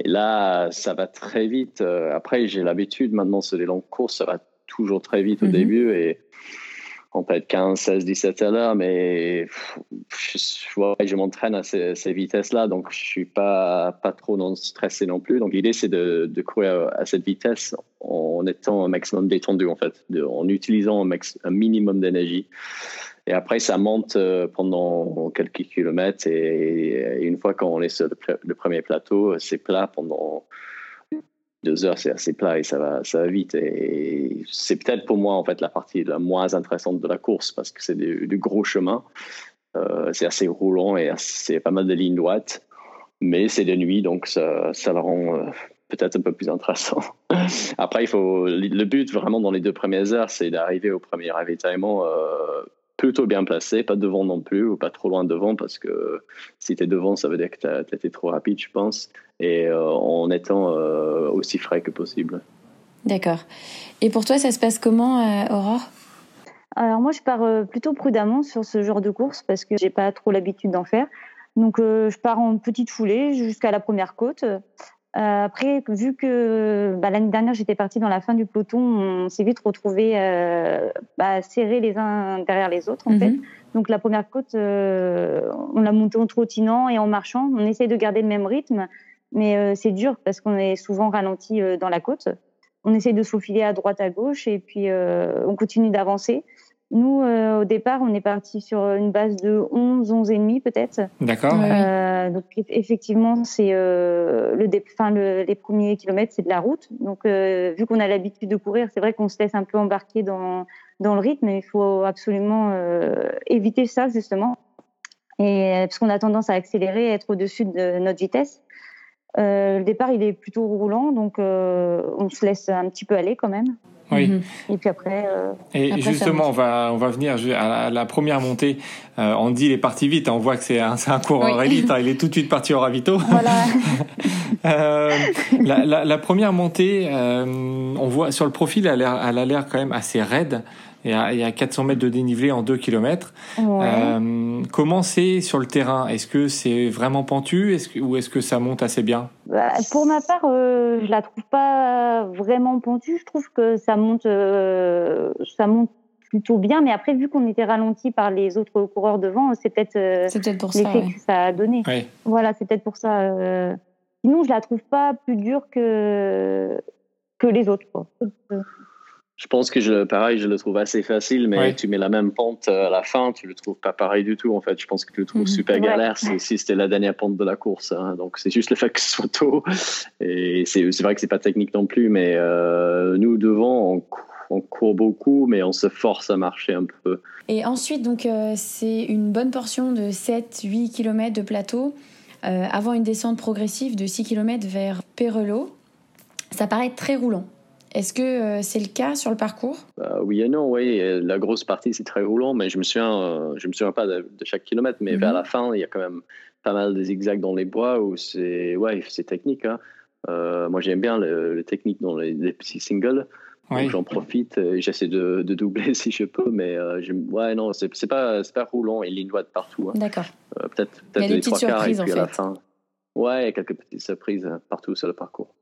Et 0.04 0.08
là, 0.08 0.68
ça 0.70 0.92
va 0.92 1.06
très 1.06 1.46
vite. 1.46 1.80
Euh, 1.80 2.14
Après, 2.14 2.46
j'ai 2.46 2.62
l'habitude 2.62 3.12
maintenant, 3.14 3.40
sur 3.40 3.56
les 3.56 3.64
longues 3.64 3.88
courses, 3.88 4.16
ça 4.18 4.26
va 4.26 4.38
toujours 4.66 5.00
très 5.00 5.22
vite 5.22 5.42
au 5.42 5.46
Mhm. 5.46 5.52
début 5.52 5.92
et 5.94 6.18
on 7.16 7.22
peut 7.22 7.34
être 7.34 7.46
15, 7.46 7.78
16, 7.78 8.04
17 8.04 8.42
à 8.42 8.50
l'heure, 8.50 8.74
mais 8.74 9.46
je, 10.10 11.16
m'entraîne 11.16 11.54
à 11.54 11.62
ces, 11.62 11.94
vitesses-là, 12.12 12.68
donc 12.68 12.92
je 12.92 12.98
suis 12.98 13.24
pas, 13.24 13.92
pas 14.02 14.12
trop 14.12 14.36
non 14.36 14.54
stressé 14.54 15.06
non 15.06 15.20
plus. 15.20 15.38
Donc 15.38 15.52
l'idée, 15.52 15.72
c'est 15.72 15.88
de, 15.88 16.42
courir 16.42 16.90
à 16.96 17.06
cette 17.06 17.24
vitesse 17.24 17.74
en 18.00 18.44
étant 18.46 18.84
un 18.84 18.88
maximum 18.88 19.28
détendu, 19.28 19.66
en 19.66 19.76
fait, 19.76 20.04
en 20.22 20.48
utilisant 20.48 21.08
un, 21.08 21.50
minimum 21.50 22.00
d'énergie. 22.00 22.46
Et 23.26 23.32
après, 23.32 23.58
ça 23.58 23.76
monte 23.76 24.14
euh, 24.14 24.46
pendant 24.46 25.30
quelques 25.30 25.64
kilomètres, 25.64 26.28
et, 26.28 27.18
une 27.22 27.38
fois 27.38 27.54
qu'on 27.54 27.82
est 27.82 27.88
sur 27.88 28.08
le, 28.42 28.54
premier 28.54 28.82
plateau, 28.82 29.38
c'est 29.38 29.58
plat 29.58 29.88
pendant 29.92 30.44
deux 31.66 31.84
heures, 31.84 31.98
c'est 31.98 32.10
assez 32.10 32.32
plat 32.32 32.58
et 32.58 32.62
ça 32.62 32.78
va, 32.78 33.00
ça 33.02 33.18
va 33.20 33.26
vite. 33.26 33.54
Et 33.54 34.44
c'est 34.50 34.76
peut-être 34.76 35.04
pour 35.04 35.18
moi 35.18 35.34
en 35.34 35.44
fait 35.44 35.60
la 35.60 35.68
partie 35.68 36.04
la 36.04 36.18
moins 36.18 36.54
intéressante 36.54 37.00
de 37.00 37.08
la 37.08 37.18
course 37.18 37.52
parce 37.52 37.70
que 37.72 37.82
c'est 37.82 37.96
du, 37.96 38.38
gros 38.38 38.64
chemin. 38.64 39.02
Euh, 39.76 40.10
c'est 40.12 40.26
assez 40.26 40.48
roulant 40.48 40.96
et 40.96 41.12
c'est 41.16 41.60
pas 41.60 41.70
mal 41.70 41.86
de 41.86 41.92
lignes 41.92 42.14
droites, 42.14 42.62
mais 43.20 43.48
c'est 43.48 43.64
de 43.64 43.74
nuit 43.74 44.00
donc 44.00 44.26
ça, 44.26 44.72
ça 44.72 44.92
le 44.92 45.00
rend 45.00 45.36
euh, 45.36 45.50
peut-être 45.88 46.16
un 46.16 46.22
peu 46.22 46.32
plus 46.32 46.48
intéressant. 46.48 47.00
Après, 47.78 48.04
il 48.04 48.06
faut 48.06 48.46
le 48.46 48.84
but 48.84 49.12
vraiment 49.12 49.40
dans 49.40 49.50
les 49.50 49.60
deux 49.60 49.72
premières 49.72 50.12
heures, 50.12 50.30
c'est 50.30 50.50
d'arriver 50.50 50.90
au 50.90 50.98
premier 50.98 51.30
ravitaillement 51.30 52.06
euh, 52.06 52.62
plutôt 52.96 53.26
bien 53.26 53.44
placé, 53.44 53.82
pas 53.82 53.96
devant 53.96 54.24
non 54.24 54.40
plus 54.40 54.66
ou 54.66 54.76
pas 54.76 54.90
trop 54.90 55.08
loin 55.08 55.24
devant 55.24 55.54
parce 55.54 55.78
que 55.78 56.22
si 56.58 56.76
tu 56.76 56.84
es 56.84 56.86
devant, 56.86 57.16
ça 57.16 57.28
veut 57.28 57.36
dire 57.36 57.50
que 57.50 57.58
tu 57.58 57.66
as, 57.66 57.80
été 57.80 58.10
trop 58.10 58.30
rapide, 58.30 58.58
je 58.58 58.70
pense, 58.70 59.10
et 59.38 59.66
euh, 59.66 59.90
en 59.90 60.30
étant 60.30 60.76
euh, 60.76 61.28
aussi 61.28 61.58
frais 61.58 61.82
que 61.82 61.90
possible. 61.90 62.40
D'accord. 63.04 63.38
Et 64.00 64.10
pour 64.10 64.24
toi, 64.24 64.38
ça 64.38 64.50
se 64.50 64.58
passe 64.58 64.78
comment, 64.78 65.20
euh, 65.20 65.54
Aurore? 65.54 65.88
Alors 66.74 67.00
moi, 67.00 67.12
je 67.12 67.22
pars 67.22 67.42
euh, 67.42 67.64
plutôt 67.64 67.94
prudemment 67.94 68.42
sur 68.42 68.64
ce 68.64 68.82
genre 68.82 69.00
de 69.00 69.10
course 69.10 69.42
parce 69.42 69.64
que 69.64 69.76
j'ai 69.78 69.90
pas 69.90 70.12
trop 70.12 70.30
l'habitude 70.30 70.72
d'en 70.72 70.84
faire. 70.84 71.06
Donc 71.56 71.78
euh, 71.78 72.10
je 72.10 72.18
pars 72.18 72.38
en 72.38 72.58
petite 72.58 72.90
foulée 72.90 73.32
jusqu'à 73.32 73.70
la 73.70 73.80
première 73.80 74.14
côte. 74.14 74.44
Euh, 75.16 75.44
après, 75.46 75.82
vu 75.88 76.14
que 76.14 76.94
bah, 76.98 77.08
l'année 77.10 77.30
dernière 77.30 77.54
j'étais 77.54 77.74
partie 77.74 77.98
dans 78.00 78.08
la 78.08 78.20
fin 78.20 78.34
du 78.34 78.44
peloton, 78.44 78.78
on 78.78 79.28
s'est 79.30 79.44
vite 79.44 79.60
retrouvés 79.64 80.12
euh, 80.16 80.90
bah, 81.16 81.40
serrés 81.40 81.80
les 81.80 81.96
uns 81.96 82.40
derrière 82.40 82.68
les 82.68 82.88
autres 82.88 83.08
en 83.08 83.12
Mhm. 83.12 83.18
fait. 83.20 83.34
Donc 83.74 83.88
la 83.88 83.98
première 83.98 84.28
côte, 84.28 84.54
euh, 84.54 85.50
on 85.74 85.80
l'a 85.80 85.92
montée 85.92 86.18
en 86.18 86.26
trottinant 86.26 86.88
et 86.90 86.98
en 86.98 87.06
marchant. 87.06 87.50
On 87.56 87.66
essaye 87.66 87.88
de 87.88 87.96
garder 87.96 88.20
le 88.20 88.28
même 88.28 88.46
rythme, 88.46 88.88
mais 89.32 89.56
euh, 89.56 89.74
c'est 89.74 89.92
dur 89.92 90.16
parce 90.22 90.40
qu'on 90.40 90.56
est 90.56 90.76
souvent 90.76 91.08
ralenti 91.08 91.60
dans 91.80 91.88
la 91.88 92.00
côte. 92.00 92.28
On 92.84 92.92
essaye 92.94 93.14
de 93.14 93.22
se 93.22 93.30
faufiler 93.30 93.62
à 93.62 93.72
droite, 93.72 94.00
à 94.00 94.10
gauche, 94.10 94.46
et 94.46 94.58
puis 94.58 94.86
on 94.90 95.56
continue 95.56 95.90
d'avancer. 95.90 96.44
Nous, 96.92 97.20
euh, 97.20 97.62
au 97.62 97.64
départ, 97.64 98.00
on 98.00 98.14
est 98.14 98.20
parti 98.20 98.60
sur 98.60 98.78
une 98.94 99.10
base 99.10 99.34
de 99.36 99.60
11, 99.72 100.12
11 100.12 100.30
et 100.30 100.38
demi 100.38 100.60
peut-être. 100.60 101.00
D'accord. 101.20 101.54
Euh, 101.60 102.30
donc 102.30 102.44
eff- 102.56 102.64
effectivement, 102.68 103.42
c'est 103.42 103.70
euh, 103.72 104.54
le, 104.54 104.68
enfin, 104.92 105.10
le- 105.10 105.42
les 105.42 105.54
premiers 105.56 105.96
kilomètres, 105.96 106.32
c'est 106.32 106.42
de 106.42 106.48
la 106.48 106.60
route. 106.60 106.86
Donc 107.00 107.26
euh, 107.26 107.74
vu 107.76 107.86
qu'on 107.86 107.98
a 107.98 108.06
l'habitude 108.06 108.48
de 108.48 108.54
courir, 108.56 108.88
c'est 108.94 109.00
vrai 109.00 109.14
qu'on 109.14 109.28
se 109.28 109.36
laisse 109.40 109.54
un 109.56 109.64
peu 109.64 109.78
embarquer 109.78 110.22
dans 110.22 110.64
dans 111.00 111.14
le 111.14 111.20
rythme. 111.20 111.46
Mais 111.46 111.58
il 111.58 111.62
faut 111.64 112.04
absolument 112.04 112.70
euh, 112.72 113.30
éviter 113.48 113.86
ça 113.86 114.06
justement, 114.08 114.56
et 115.40 115.72
parce 115.88 115.98
qu'on 115.98 116.08
a 116.08 116.18
tendance 116.20 116.50
à 116.50 116.54
accélérer, 116.54 117.10
à 117.10 117.14
être 117.14 117.30
au-dessus 117.30 117.64
de 117.64 117.98
notre 117.98 118.18
vitesse. 118.20 118.62
Euh, 119.38 119.78
le 119.78 119.84
départ, 119.84 120.12
il 120.12 120.22
est 120.22 120.32
plutôt 120.32 120.66
roulant, 120.66 121.10
donc 121.12 121.38
euh, 121.40 122.00
on 122.16 122.28
se 122.30 122.46
laisse 122.46 122.68
un 122.68 122.88
petit 122.88 123.04
peu 123.04 123.16
aller 123.16 123.34
quand 123.36 123.48
même. 123.50 123.74
Oui. 124.12 124.28
Mhm. 124.28 124.40
Et 124.70 124.76
puis 124.76 124.88
après, 124.88 125.26
euh, 125.28 125.52
Et 125.74 125.90
Après, 125.92 126.02
justement, 126.02 126.48
on 126.48 126.52
va, 126.52 126.90
on 126.92 126.96
va 126.96 127.08
venir 127.08 127.34
à 127.58 127.68
la, 127.68 127.90
la 127.90 128.06
première 128.06 128.40
montée. 128.40 128.78
Euh, 129.18 129.34
Andy, 129.34 129.66
il 129.66 129.72
est 129.72 129.78
parti 129.78 130.06
vite. 130.08 130.28
hein. 130.28 130.32
On 130.34 130.38
voit 130.38 130.56
que 130.56 130.62
c'est 130.64 130.78
un, 130.80 130.96
c'est 130.96 131.10
un 131.10 131.18
coureur 131.18 131.56
Oui. 131.58 131.66
élite. 131.66 131.90
hein. 131.90 131.96
Il 131.98 132.06
est 132.08 132.14
tout 132.20 132.28
de 132.28 132.32
suite 132.32 132.48
parti 132.48 132.72
au 132.74 132.80
ravito. 132.80 133.18
voilà. 133.18 133.50
Euh, 134.64 135.10
la, 135.62 135.84
la, 135.84 136.04
la 136.04 136.18
première 136.18 136.52
montée, 136.52 137.08
euh, 137.12 137.44
on 138.00 138.08
voit 138.08 138.32
sur 138.32 138.44
le 138.44 138.50
profil, 138.50 138.86
elle 138.86 138.94
a 138.94 138.96
l'air- 138.96 139.20
elle 139.28 139.38
a 139.38 139.44
l'air 139.44 139.66
quand 139.70 139.78
même 139.78 139.92
assez 139.92 140.20
raide. 140.22 140.62
Il 141.04 141.10
y, 141.12 141.14
a, 141.14 141.32
il 141.32 141.38
y 141.38 141.44
a 141.44 141.52
400 141.52 141.84
mètres 141.84 142.00
de 142.00 142.08
dénivelé 142.08 142.50
en 142.50 142.62
2 142.62 142.76
km. 142.78 143.32
Ouais. 143.58 143.86
Comment 144.72 145.02
c'est 145.02 145.40
sur 145.40 145.58
le 145.58 145.66
terrain? 145.66 146.08
Est-ce 146.08 146.26
que 146.26 146.48
c'est 146.48 146.88
vraiment 146.88 147.24
pentu? 147.24 147.76
Que, 147.92 148.00
ou 148.00 148.16
est-ce 148.16 148.30
que 148.30 148.40
ça 148.40 148.58
monte 148.58 148.82
assez 148.82 149.02
bien? 149.02 149.30
Bah, 149.46 149.72
pour 149.90 150.06
ma 150.06 150.20
part, 150.20 150.44
euh, 150.44 151.00
je 151.02 151.10
la 151.10 151.22
trouve 151.22 151.44
pas 151.50 152.24
vraiment 152.24 152.78
pentue. 152.80 153.18
Je 153.18 153.24
trouve 153.24 153.48
que 153.52 153.76
ça 153.76 153.96
monte, 153.96 154.26
euh, 154.26 155.32
ça 155.56 155.66
monte 155.66 155.90
plutôt 156.28 156.58
bien. 156.58 156.80
Mais 156.80 156.92
après, 156.92 157.14
vu 157.14 157.28
qu'on 157.28 157.46
était 157.46 157.64
ralenti 157.64 158.10
par 158.10 158.30
les 158.30 158.58
autres 158.58 158.86
coureurs 158.86 159.18
devant, 159.18 159.52
c'est 159.54 159.70
peut-être 159.70 159.96
euh, 159.96 160.28
l'effet 160.74 160.84
ouais. 160.84 161.12
que 161.14 161.20
ça 161.20 161.44
a 161.44 161.52
donné. 161.52 161.82
Voilà, 162.24 162.52
c'est 162.54 162.66
peut-être 162.66 162.84
pour 162.84 162.96
ça. 162.96 163.20
euh. 163.20 163.74
Sinon, 164.24 164.42
je 164.42 164.48
la 164.48 164.60
trouve 164.60 164.80
pas 164.90 165.14
plus 165.24 165.36
dure 165.36 165.62
que 165.70 166.80
que 167.38 167.46
les 167.46 167.68
autres. 167.68 167.86
Quoi. 167.92 168.06
Je 169.36 169.46
pense 169.48 169.70
que 169.70 169.80
je, 169.80 170.04
pareil, 170.04 170.38
je 170.38 170.48
le 170.48 170.56
trouve 170.58 170.78
assez 170.78 171.02
facile, 171.02 171.46
mais 171.46 171.58
Ouais. 171.58 171.74
tu 171.74 171.88
mets 171.88 171.98
la 171.98 172.08
même 172.08 172.32
pente 172.32 172.68
à 172.68 172.88
la 172.88 173.02
fin, 173.02 173.32
tu 173.32 173.46
le 173.46 173.54
trouves 173.54 173.76
pas 173.76 173.92
pareil 173.92 174.24
du 174.24 174.36
tout. 174.38 174.54
En 174.56 174.62
fait, 174.62 174.80
je 174.80 174.86
pense 174.86 175.04
que 175.04 175.12
tu 175.12 175.20
le 175.20 175.26
trouves 175.26 175.42
Mhm. 175.42 175.46
super 175.46 175.74
Ouais. 175.76 175.82
galère 175.82 176.16
si, 176.16 176.40
si 176.40 176.56
c'était 176.56 176.74
la 176.74 176.88
dernière 176.88 177.14
pente 177.14 177.36
de 177.36 177.44
la 177.44 177.54
course. 177.54 177.92
hein. 177.92 178.14
Donc 178.16 178.38
c'est 178.38 178.50
juste 178.50 178.70
le 178.70 178.76
fait 178.76 178.88
que 178.88 179.00
ce 179.00 179.10
soit 179.10 179.28
tôt. 179.30 179.62
Et 180.20 180.64
c'est 180.66 180.90
vrai 181.02 181.14
que 181.14 181.20
c'est 181.20 181.26
pas 181.26 181.38
technique 181.38 181.74
non 181.74 181.84
plus, 181.84 182.08
mais 182.08 182.32
euh, 182.34 183.18
nous 183.18 183.36
devant, 183.36 183.92
on, 183.92 184.00
cou- 184.00 184.20
on 184.48 184.60
court 184.62 184.94
beaucoup, 184.94 185.46
mais 185.46 185.62
on 185.62 185.72
se 185.72 185.90
force 185.90 186.30
à 186.30 186.38
marcher 186.38 186.72
un 186.72 186.86
peu. 187.04 187.20
Et 187.48 187.64
ensuite, 187.66 188.00
donc, 188.02 188.24
euh, 188.24 188.54
c'est 188.56 189.02
une 189.04 189.32
bonne 189.32 189.50
portion 189.50 189.92
de 189.92 190.10
7-8 190.10 190.90
km 190.94 191.34
de 191.34 191.42
plateau 191.42 191.94
euh, 192.44 192.64
avant 192.70 192.94
une 192.94 193.02
descente 193.02 193.36
progressive 193.36 193.96
de 193.96 194.06
6 194.06 194.24
km 194.24 194.66
vers 194.66 195.02
Perelot. 195.14 195.76
Ça 196.52 196.66
paraît 196.66 196.90
très 196.96 197.16
roulant. 197.16 197.44
Est-ce 197.96 198.12
que 198.12 198.22
euh, 198.22 198.62
c'est 198.62 198.78
le 198.78 198.88
cas 198.88 199.14
sur 199.14 199.30
le 199.30 199.36
parcours? 199.36 199.78
Bah, 199.96 200.20
Oui 200.22 200.42
et 200.42 200.48
non, 200.48 200.70
oui. 200.70 201.00
La 201.22 201.38
grosse 201.38 201.64
partie, 201.64 201.94
c'est 201.94 202.04
très 202.04 202.22
roulant, 202.22 202.52
mais 202.54 202.68
je 202.68 202.76
me 202.78 202.82
souviens, 202.82 203.12
euh, 203.22 203.54
je 203.56 203.66
me 203.68 203.72
souviens 203.72 203.92
pas 203.92 204.06
de, 204.06 204.28
de 204.38 204.44
chaque 204.44 204.64
kilomètre, 204.64 204.98
mais 205.00 205.12
Mhm. 205.14 205.20
vers 205.20 205.32
la 205.32 205.44
fin, 205.44 205.74
il 205.74 205.80
y 205.80 205.84
a 205.84 205.86
quand 205.86 206.00
même 206.00 206.20
pas 206.62 206.72
mal 206.72 206.94
de 206.94 207.02
zigzags 207.02 207.40
dans 207.40 207.54
les 207.54 207.64
bois 207.64 208.00
où 208.00 208.16
c'est 208.16 208.76
ouais, 208.76 209.02
c'est 209.08 209.24
technique. 209.24 209.64
hein. 209.64 209.78
Euh, 210.28 210.68
moi, 210.68 210.80
j'aime 210.80 211.00
bien 211.00 211.16
le, 211.18 211.54
le 211.54 211.64
technique 211.64 212.00
dans 212.02 212.16
les, 212.16 212.32
les 212.32 212.52
petits 212.52 212.80
singles. 212.80 213.26
Oui. 213.70 213.82
Donc, 213.82 213.90
j'en 213.90 214.04
profite 214.04 214.60
j'essaie 214.78 215.08
de, 215.08 215.42
de 215.42 215.54
doubler 215.54 215.94
si 216.02 216.10
je 216.12 216.24
peux, 216.24 216.50
mais 216.50 216.76
euh, 216.76 217.00
ouais, 217.30 217.54
non, 217.54 217.72
c'est 217.72 217.88
pas, 218.08 218.42
pas 218.54 218.64
roulant 218.64 219.02
et 219.02 219.10
ligne 219.10 219.28
droite 219.28 219.48
partout. 219.54 219.90
hein. 219.90 219.98
D'accord. 219.98 220.26
Peut-être 220.54 221.02
peut-être 221.12 221.28
des 221.28 221.28
les 221.28 221.40
petites 221.40 221.54
trois 221.54 221.68
quarts 221.68 221.88
et 221.88 221.92
puis 221.94 222.12
à 222.12 222.16
la 222.16 222.26
fin. 222.28 222.54
Ouais, 223.14 223.52
quelques 223.54 223.74
petites 223.74 224.00
surprises 224.02 224.44
euh, 224.46 224.58
partout 224.68 224.94
sur 224.94 225.06
le 225.08 225.14
parcours. 225.14 225.54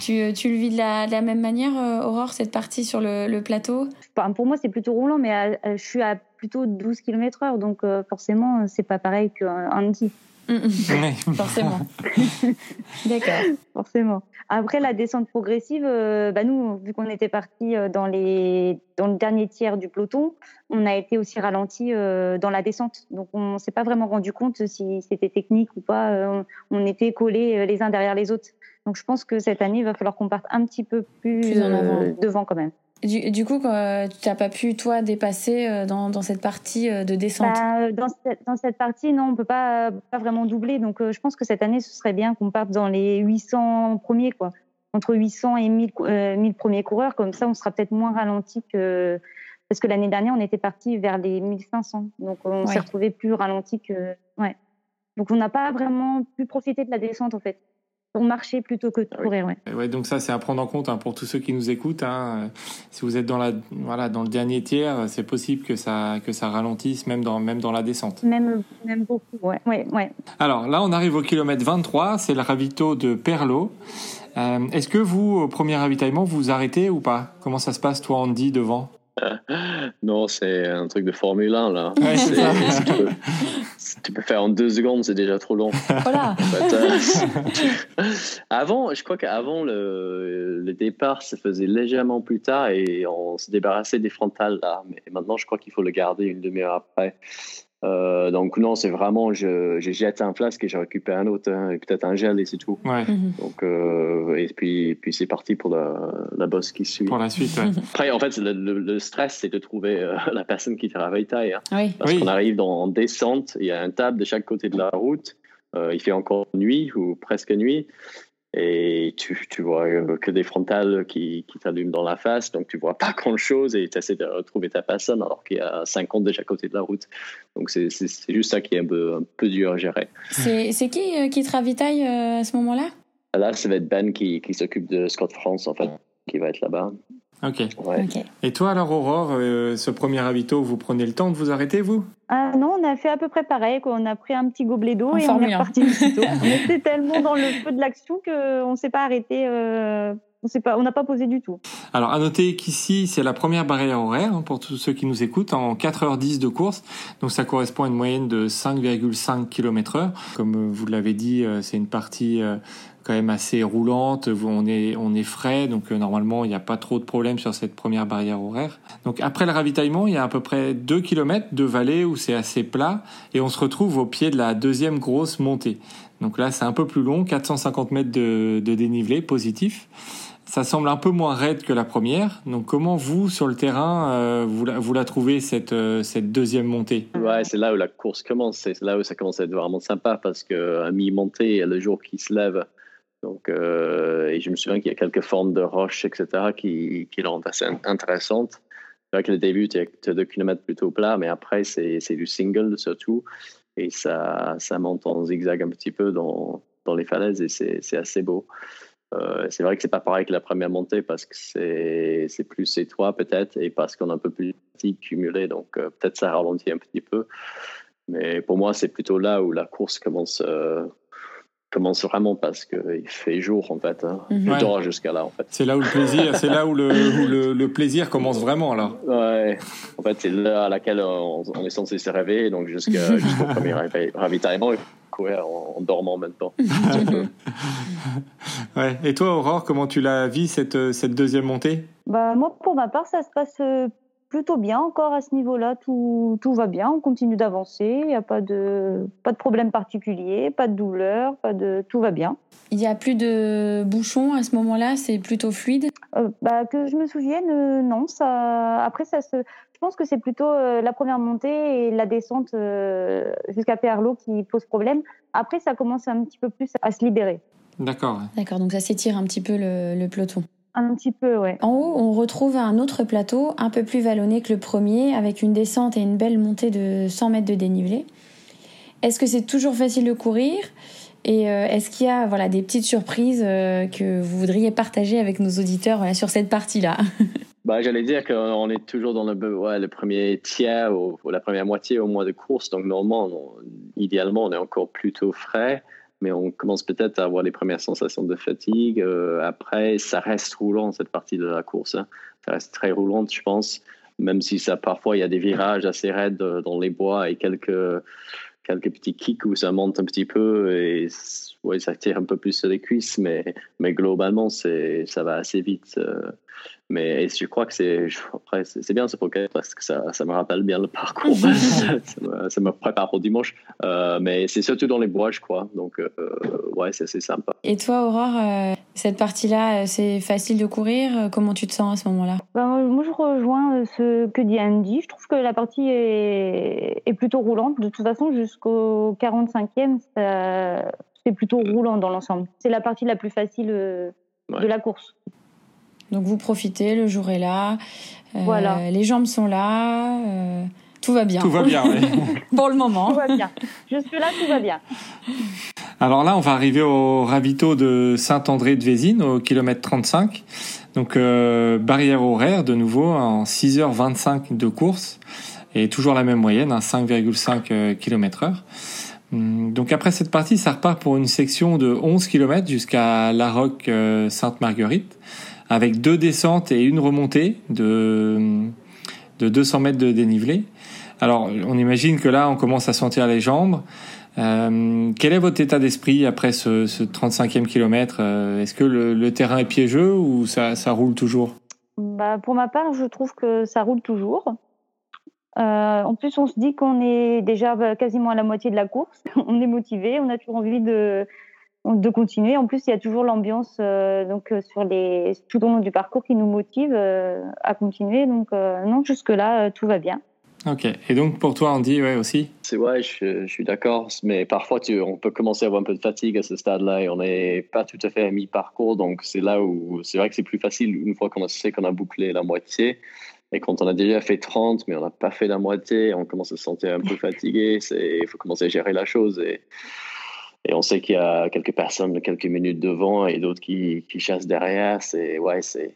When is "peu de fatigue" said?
415.84-416.38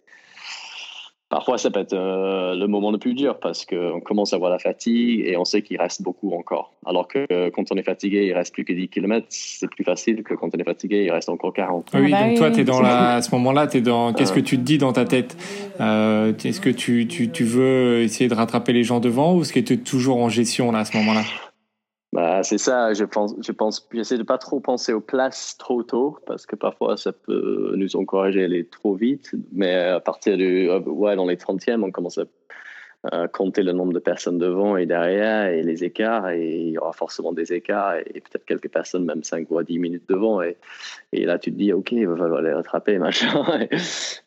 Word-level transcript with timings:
Parfois, 1.31 1.59
ça 1.59 1.71
peut 1.71 1.81
être 1.81 1.93
euh, 1.93 2.55
le 2.55 2.67
moment 2.69 2.91
le 2.91 2.97
plus 2.97 3.13
dur 3.13 3.39
parce 3.39 3.67
qu'on 3.67 4.01
commence 4.01 4.33
à 4.33 4.37
avoir 4.37 4.51
la 4.51 4.59
fatigue 4.59 5.21
et 5.27 5.37
on 5.37 5.45
sait 5.45 5.61
qu'il 5.61 5.79
reste 5.79 6.01
beaucoup 6.01 6.33
encore. 6.33 6.73
Alors 6.87 7.07
que 7.07 7.27
euh, 7.31 7.51
quand 7.53 7.71
on 7.71 7.77
est 7.77 7.83
fatigué, 7.83 8.25
il 8.27 8.33
reste 8.33 8.55
plus 8.55 8.65
que 8.65 8.73
10 8.73 8.89
km, 8.89 9.27
c'est 9.29 9.69
plus 9.69 9.85
facile 9.85 10.23
que 10.23 10.33
quand 10.33 10.49
on 10.55 10.59
est 10.59 10.65
fatigué, 10.65 11.05
il 11.05 11.11
reste 11.11 11.29
encore 11.29 11.53
40. 11.53 11.91
Ah 11.93 11.99
oui, 12.01 12.11
bah 12.11 12.29
donc 12.29 12.39
toi, 12.39 12.51
t'es 12.51 12.65
dans 12.65 12.81
la, 12.81 13.17
à 13.17 13.23
ce 13.23 13.35
moment-là, 13.35 13.67
t'es 13.67 13.83
dans. 13.83 14.15
Qu'est-ce 14.15 14.33
que 14.33 14.41
tu 14.41 14.57
te 14.57 14.63
dis 14.63 14.79
dans 14.79 14.93
ta 14.93 15.05
tête? 15.05 15.37
Euh, 15.81 16.33
Est-ce 16.43 16.63
que 16.63 16.71
tu, 16.71 17.07
tu, 17.07 17.31
tu 17.31 17.45
veux 17.45 18.01
essayer 18.01 18.29
de 18.29 18.35
rattraper 18.35 18.73
les 18.73 18.83
gens 18.83 18.99
devant 18.99 19.35
ou 19.35 19.43
est-ce 19.43 19.53
que 19.53 19.61
tu 19.61 19.75
es 19.75 19.77
toujours 19.77 20.23
en 20.23 20.31
gestion 20.31 20.73
là 20.73 20.79
à 20.79 20.85
ce 20.87 20.97
moment-là? 20.97 21.23
Bah, 22.13 22.43
c'est 22.43 22.59
ça, 22.59 22.95
je 22.95 23.05
pense, 23.05 23.35
je 23.41 23.53
pense, 23.53 23.87
j'essaie 23.93 24.17
de 24.17 24.23
pas 24.23 24.39
trop 24.39 24.61
penser 24.61 24.95
aux 24.95 25.01
places 25.01 25.57
trop 25.59 25.83
tôt 25.83 26.19
parce 26.27 26.47
que 26.47 26.57
parfois 26.57 26.97
ça 26.97 27.13
peut 27.13 27.75
nous 27.77 27.97
encourager 27.97 28.43
à 28.43 28.45
aller 28.45 28.65
trop 28.65 28.95
vite. 28.95 29.35
Mais 29.53 29.75
à 29.75 30.01
partir 30.01 30.39
du, 30.39 30.71
euh, 30.71 30.81
ouais, 30.81 31.17
dans 31.17 31.27
les 31.27 31.37
30e, 31.37 31.85
on 31.85 31.91
commence 31.91 32.17
à 32.17 32.25
euh, 33.13 33.29
compter 33.29 33.63
le 33.63 33.71
nombre 33.73 33.93
de 33.93 34.01
personnes 34.01 34.39
devant 34.39 34.77
et 34.77 34.85
derrière 34.85 35.47
et 35.47 35.63
les 35.63 35.85
écarts 35.85 36.31
et 36.31 36.63
il 36.63 36.71
y 36.71 36.79
aura 36.79 36.93
forcément 36.93 37.33
des 37.33 37.53
écarts 37.53 37.95
et, 37.95 38.21
peut-être 38.21 38.45
quelques 38.45 38.69
personnes 38.69 39.05
même 39.05 39.23
5 39.23 39.49
ou 39.53 39.63
10 39.63 39.79
minutes 39.79 40.03
devant 40.09 40.43
et, 40.43 40.57
là 41.13 41.39
tu 41.39 41.53
te 41.53 41.57
dis 41.57 41.73
ok 41.73 41.93
il 41.93 42.09
va 42.09 42.17
falloir 42.17 42.43
les 42.43 42.53
rattraper 42.53 42.99
machin. 42.99 43.45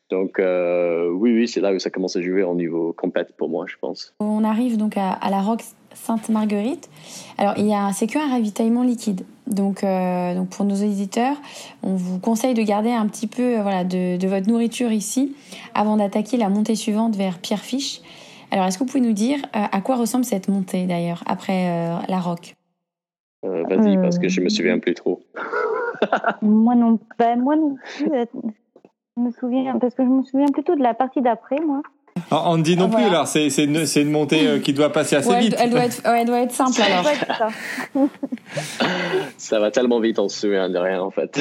Donc 0.10 0.40
euh, 0.40 1.10
oui 1.10 1.34
oui 1.34 1.50
c'est 1.50 1.60
là 1.60 1.74
où 1.74 1.80
ça 1.80 1.90
commence 1.90 2.16
à 2.16 2.22
jouer 2.22 2.44
au 2.44 2.56
niveau 2.56 2.94
compète 2.94 3.36
pour 3.36 3.50
moi 3.50 3.66
je 3.68 3.76
pense. 3.76 4.16
On 4.22 4.46
arrive 4.46 4.78
donc 4.78 4.96
à, 4.96 5.12
à 5.12 5.30
la 5.30 5.42
Roque 5.42 5.64
Sainte-Marguerite. 5.94 6.90
Alors, 7.38 7.54
il 7.58 7.68
y 7.68 7.74
a, 7.74 7.92
c'est 7.94 8.08
qu'un 8.08 8.30
ravitaillement 8.30 8.84
liquide. 8.84 9.26
Donc, 9.48 9.84
euh, 9.84 10.34
donc, 10.36 10.50
pour 10.50 10.66
nos 10.66 10.76
auditeurs, 10.76 11.36
on 11.84 11.96
vous 11.96 12.20
conseille 12.20 12.54
de 12.54 12.62
garder 12.64 12.92
un 12.92 13.08
petit 13.08 13.28
peu 13.28 13.58
euh, 13.60 13.62
voilà, 13.62 13.84
de, 13.84 14.18
de 14.18 14.28
votre 14.28 14.48
nourriture 14.48 14.92
ici 14.92 15.36
avant 15.74 15.98
d'attaquer 15.98 16.38
la 16.38 16.50
montée 16.50 16.76
suivante 16.76 17.16
vers 17.16 17.40
Pierrefiche. 17.40 18.02
Alors, 18.52 18.66
est-ce 18.66 18.78
que 18.78 18.84
vous 18.84 18.90
pouvez 18.90 19.02
nous 19.06 19.14
dire 19.14 19.40
euh, 19.56 19.64
à 19.72 19.82
quoi 19.82 19.96
ressemble 19.96 20.26
cette 20.26 20.48
montée 20.48 20.86
d'ailleurs 20.86 21.24
après 21.26 21.70
euh, 21.70 21.98
la 22.08 22.20
Roque? 22.20 22.56
Euh, 23.46 23.64
vas-y 23.64 23.98
Euh. 23.98 24.02
parce 24.02 24.20
que 24.20 24.28
je 24.30 24.40
me 24.42 24.50
souviens 24.50 24.78
plus 24.80 24.94
trop 24.94 25.22
Moi 26.42 26.76
non, 26.76 27.00
bah, 27.18 27.36
moi 27.36 27.56
non 27.56 27.76
plus. 27.76 28.10
Je 29.18 29.22
me 29.22 29.32
souviens 29.32 29.78
parce 29.80 29.96
que 29.96 30.04
je 30.04 30.10
me 30.10 30.24
souviens 30.24 30.48
plutôt 30.48 30.76
de 30.76 30.84
la 30.84 30.94
partie 30.94 31.22
d'après, 31.22 31.60
moi. 31.60 31.82
Ah, 32.30 32.50
Andy 32.50 32.78
non 32.78 32.90
Ah, 32.92 32.96
plus, 32.96 33.06
alors 33.06 33.28
c'est 33.28 33.50
c'est 33.50 33.64
une, 33.66 33.86
c'est 33.86 34.02
une 34.02 34.12
montée 34.12 34.48
euh, 34.48 34.60
qui 34.60 34.74
doit 34.74 34.92
passer 34.92 35.16
assez 35.18 35.30
Ouais, 35.30 35.40
vite. 35.40 35.56
elle 35.60 35.70
doit 35.70 35.86
être, 35.86 36.02
ouais, 36.10 36.22
elle 36.22 36.28
doit 36.28 36.42
être 36.42 36.52
simple 36.54 36.82
alors. 36.82 37.06
Ouais, 37.06 37.14
c'est 37.20 37.34
ça. 37.34 37.50
ça 39.38 39.60
va 39.60 39.72
tellement 39.72 40.00
vite 40.00 40.20
on 40.20 40.30
se 40.30 40.40
souvient 40.42 40.70
de 40.70 40.78
rien 40.78 41.02
en 41.02 41.12
fait 41.12 41.40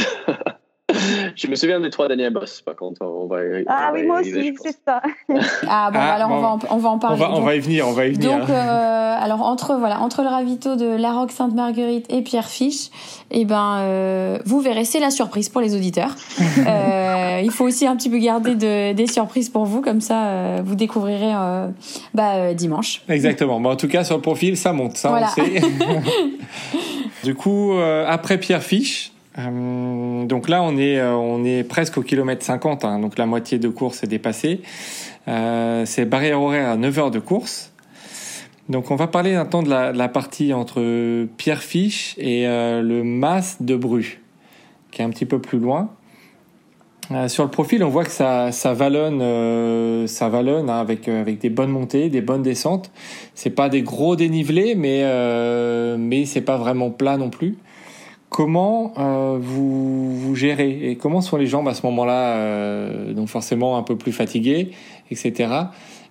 je 1.37 1.47
me 1.47 1.55
souviens 1.55 1.81
des 1.81 1.91
trois 1.91 2.09
derniers 2.09 2.31
boss, 2.31 2.61
par 2.63 2.77
contre. 2.77 3.03
On 3.05 3.27
va, 3.27 3.39
ah 3.69 3.91
on 3.91 3.95
oui, 3.95 4.03
moi 4.07 4.21
aussi, 4.21 4.55
c'est 4.63 4.77
ça. 4.87 5.01
Ah 5.69 5.91
bon, 5.93 5.99
Ah, 6.01 6.15
alors 6.15 6.29
bon. 6.29 6.35
On, 6.37 6.41
va 6.41 6.49
en, 6.49 6.59
on 6.71 6.77
va 6.79 6.89
en 6.91 6.95
On 6.95 6.99
parler. 6.99 7.19
va, 7.19 7.31
on 7.33 7.41
va 7.41 7.55
y 7.57 7.61
venir, 7.61 7.87
on 7.89 7.93
va 7.93 8.07
y 8.07 8.13
venir. 8.13 8.39
Donc, 8.39 8.51
euh, 8.51 9.17
alors 9.21 9.43
entre 9.43 9.75
voilà, 9.77 10.01
entre 10.01 10.23
le 10.23 10.29
ravito 10.29 10.77
de 10.77 10.87
La 10.87 11.13
Roque 11.13 11.33
Sainte-Marguerite 11.33 12.07
et 12.13 12.23
Pierre 12.23 12.49
Fiche, 12.49 12.89
eh 13.31 13.45
ben, 13.45 13.79
euh, 13.81 14.39
vous 14.45 14.61
verrez, 14.61 14.85
c'est 14.85 15.01
la 15.01 15.11
surprise 15.11 15.49
pour 15.49 15.61
les 15.61 15.75
auditeurs. 15.77 16.15
Euh, 16.67 17.41
il 17.43 17.51
faut 17.51 17.65
aussi 17.65 17.87
un 17.87 17.97
petit 17.97 18.11
peu 18.11 18.19
garder 18.19 18.55
de- 18.55 18.93
des 18.93 19.07
surprises 19.07 19.49
pour 19.49 19.65
vous, 19.65 19.81
comme 19.81 20.01
ça, 20.01 20.27
euh, 20.27 20.63
vous 20.65 20.75
découvrirez 20.75 21.33
euh, 21.35 21.69
bah, 22.15 22.35
euh, 22.35 22.55
dimanche. 22.55 23.03
Exactement. 23.09 23.61
Bon, 23.61 23.71
en 23.71 23.77
tout 23.77 23.89
cas, 23.89 24.05
sur 24.05 24.17
le 24.17 24.23
profil, 24.23 24.57
ça 24.57 24.73
monte, 24.73 24.97
ça 24.97 25.09
Voilà. 25.11 25.29
on 25.39 25.43
le 25.43 25.47
sait. 25.61 25.63
du 27.25 27.35
coup, 27.35 27.73
euh, 27.75 28.05
après 28.09 28.39
Pierre 28.39 28.63
Fiche, 28.63 29.13
euh, 29.49 30.25
donc 30.27 30.49
là, 30.49 30.63
on 30.63 30.77
est, 30.77 30.99
euh, 30.99 31.15
on 31.15 31.45
est 31.45 31.65
presque 31.65 31.99
au 31.99 32.03
kilomètre 32.03 32.45
50, 32.45 32.85
hein, 32.85 32.99
donc 32.99 33.19
la 33.19 33.27
moitié 33.27 33.59
de 33.59 33.69
course 33.69 34.03
est 34.03 34.07
dépassée. 34.07 34.61
Euh, 35.29 35.85
c'est 35.87 36.05
barrière 36.05 36.41
horaire 36.41 36.71
à 36.71 36.77
9 36.77 36.99
heures 36.99 37.11
de 37.11 37.19
course. 37.19 37.73
Donc 38.69 38.91
on 38.91 38.97
va 38.97 39.09
parler 39.09 39.33
de 39.33 39.69
la, 39.69 39.93
de 39.93 39.99
la 39.99 40.09
partie 40.09 40.53
entre 40.53 41.27
Pierre 41.37 41.63
Fiche 41.63 42.15
et 42.19 42.45
le 42.47 43.03
Mas 43.03 43.57
de 43.61 43.75
Bru, 43.75 44.21
qui 44.93 45.03
est 45.03 45.05
un 45.05 45.11
petit 45.11 45.27
peu 45.27 45.41
plus 45.41 45.59
loin. 45.59 45.91
Sur 47.27 47.43
le 47.43 47.51
profil, 47.51 47.83
on 47.83 47.89
voit 47.89 48.05
que 48.05 48.13
ça, 48.13 48.53
ça 48.53 48.73
vallonne, 48.73 50.07
ça 50.07 50.29
vallonne 50.29 50.71
hein, 50.71 50.79
avec, 50.79 51.09
avec 51.09 51.41
des 51.41 51.51
bonnes 51.51 51.73
montées, 51.73 52.11
des 52.11 52.21
bonnes 52.21 52.43
descentes. 52.43 52.93
C'est 53.35 53.51
pas 53.51 53.69
des 53.69 53.83
gros 53.83 54.15
dénivelés, 54.15 54.77
mais 54.77 55.03
mais 55.99 56.25
c'est 56.25 56.41
pas 56.41 56.57
vraiment 56.57 56.91
plat 56.91 57.17
non 57.17 57.29
plus. 57.29 57.57
Comment 58.31 58.93
euh, 58.97 59.39
vous, 59.41 60.17
vous 60.17 60.35
gérez 60.37 60.91
et 60.91 60.97
comment 60.97 61.21
sont 61.21 61.37
les 61.37 61.47
jambes 61.47 61.69
à 61.69 61.75
ce 61.75 61.85
moment-là 61.87 62.37
euh, 62.37 63.13
Donc 63.13 63.29
forcément 63.29 63.77
un 63.77 63.83
peu 63.83 63.97
plus 63.97 64.13
fatiguées, 64.13 64.71
etc. 65.11 65.53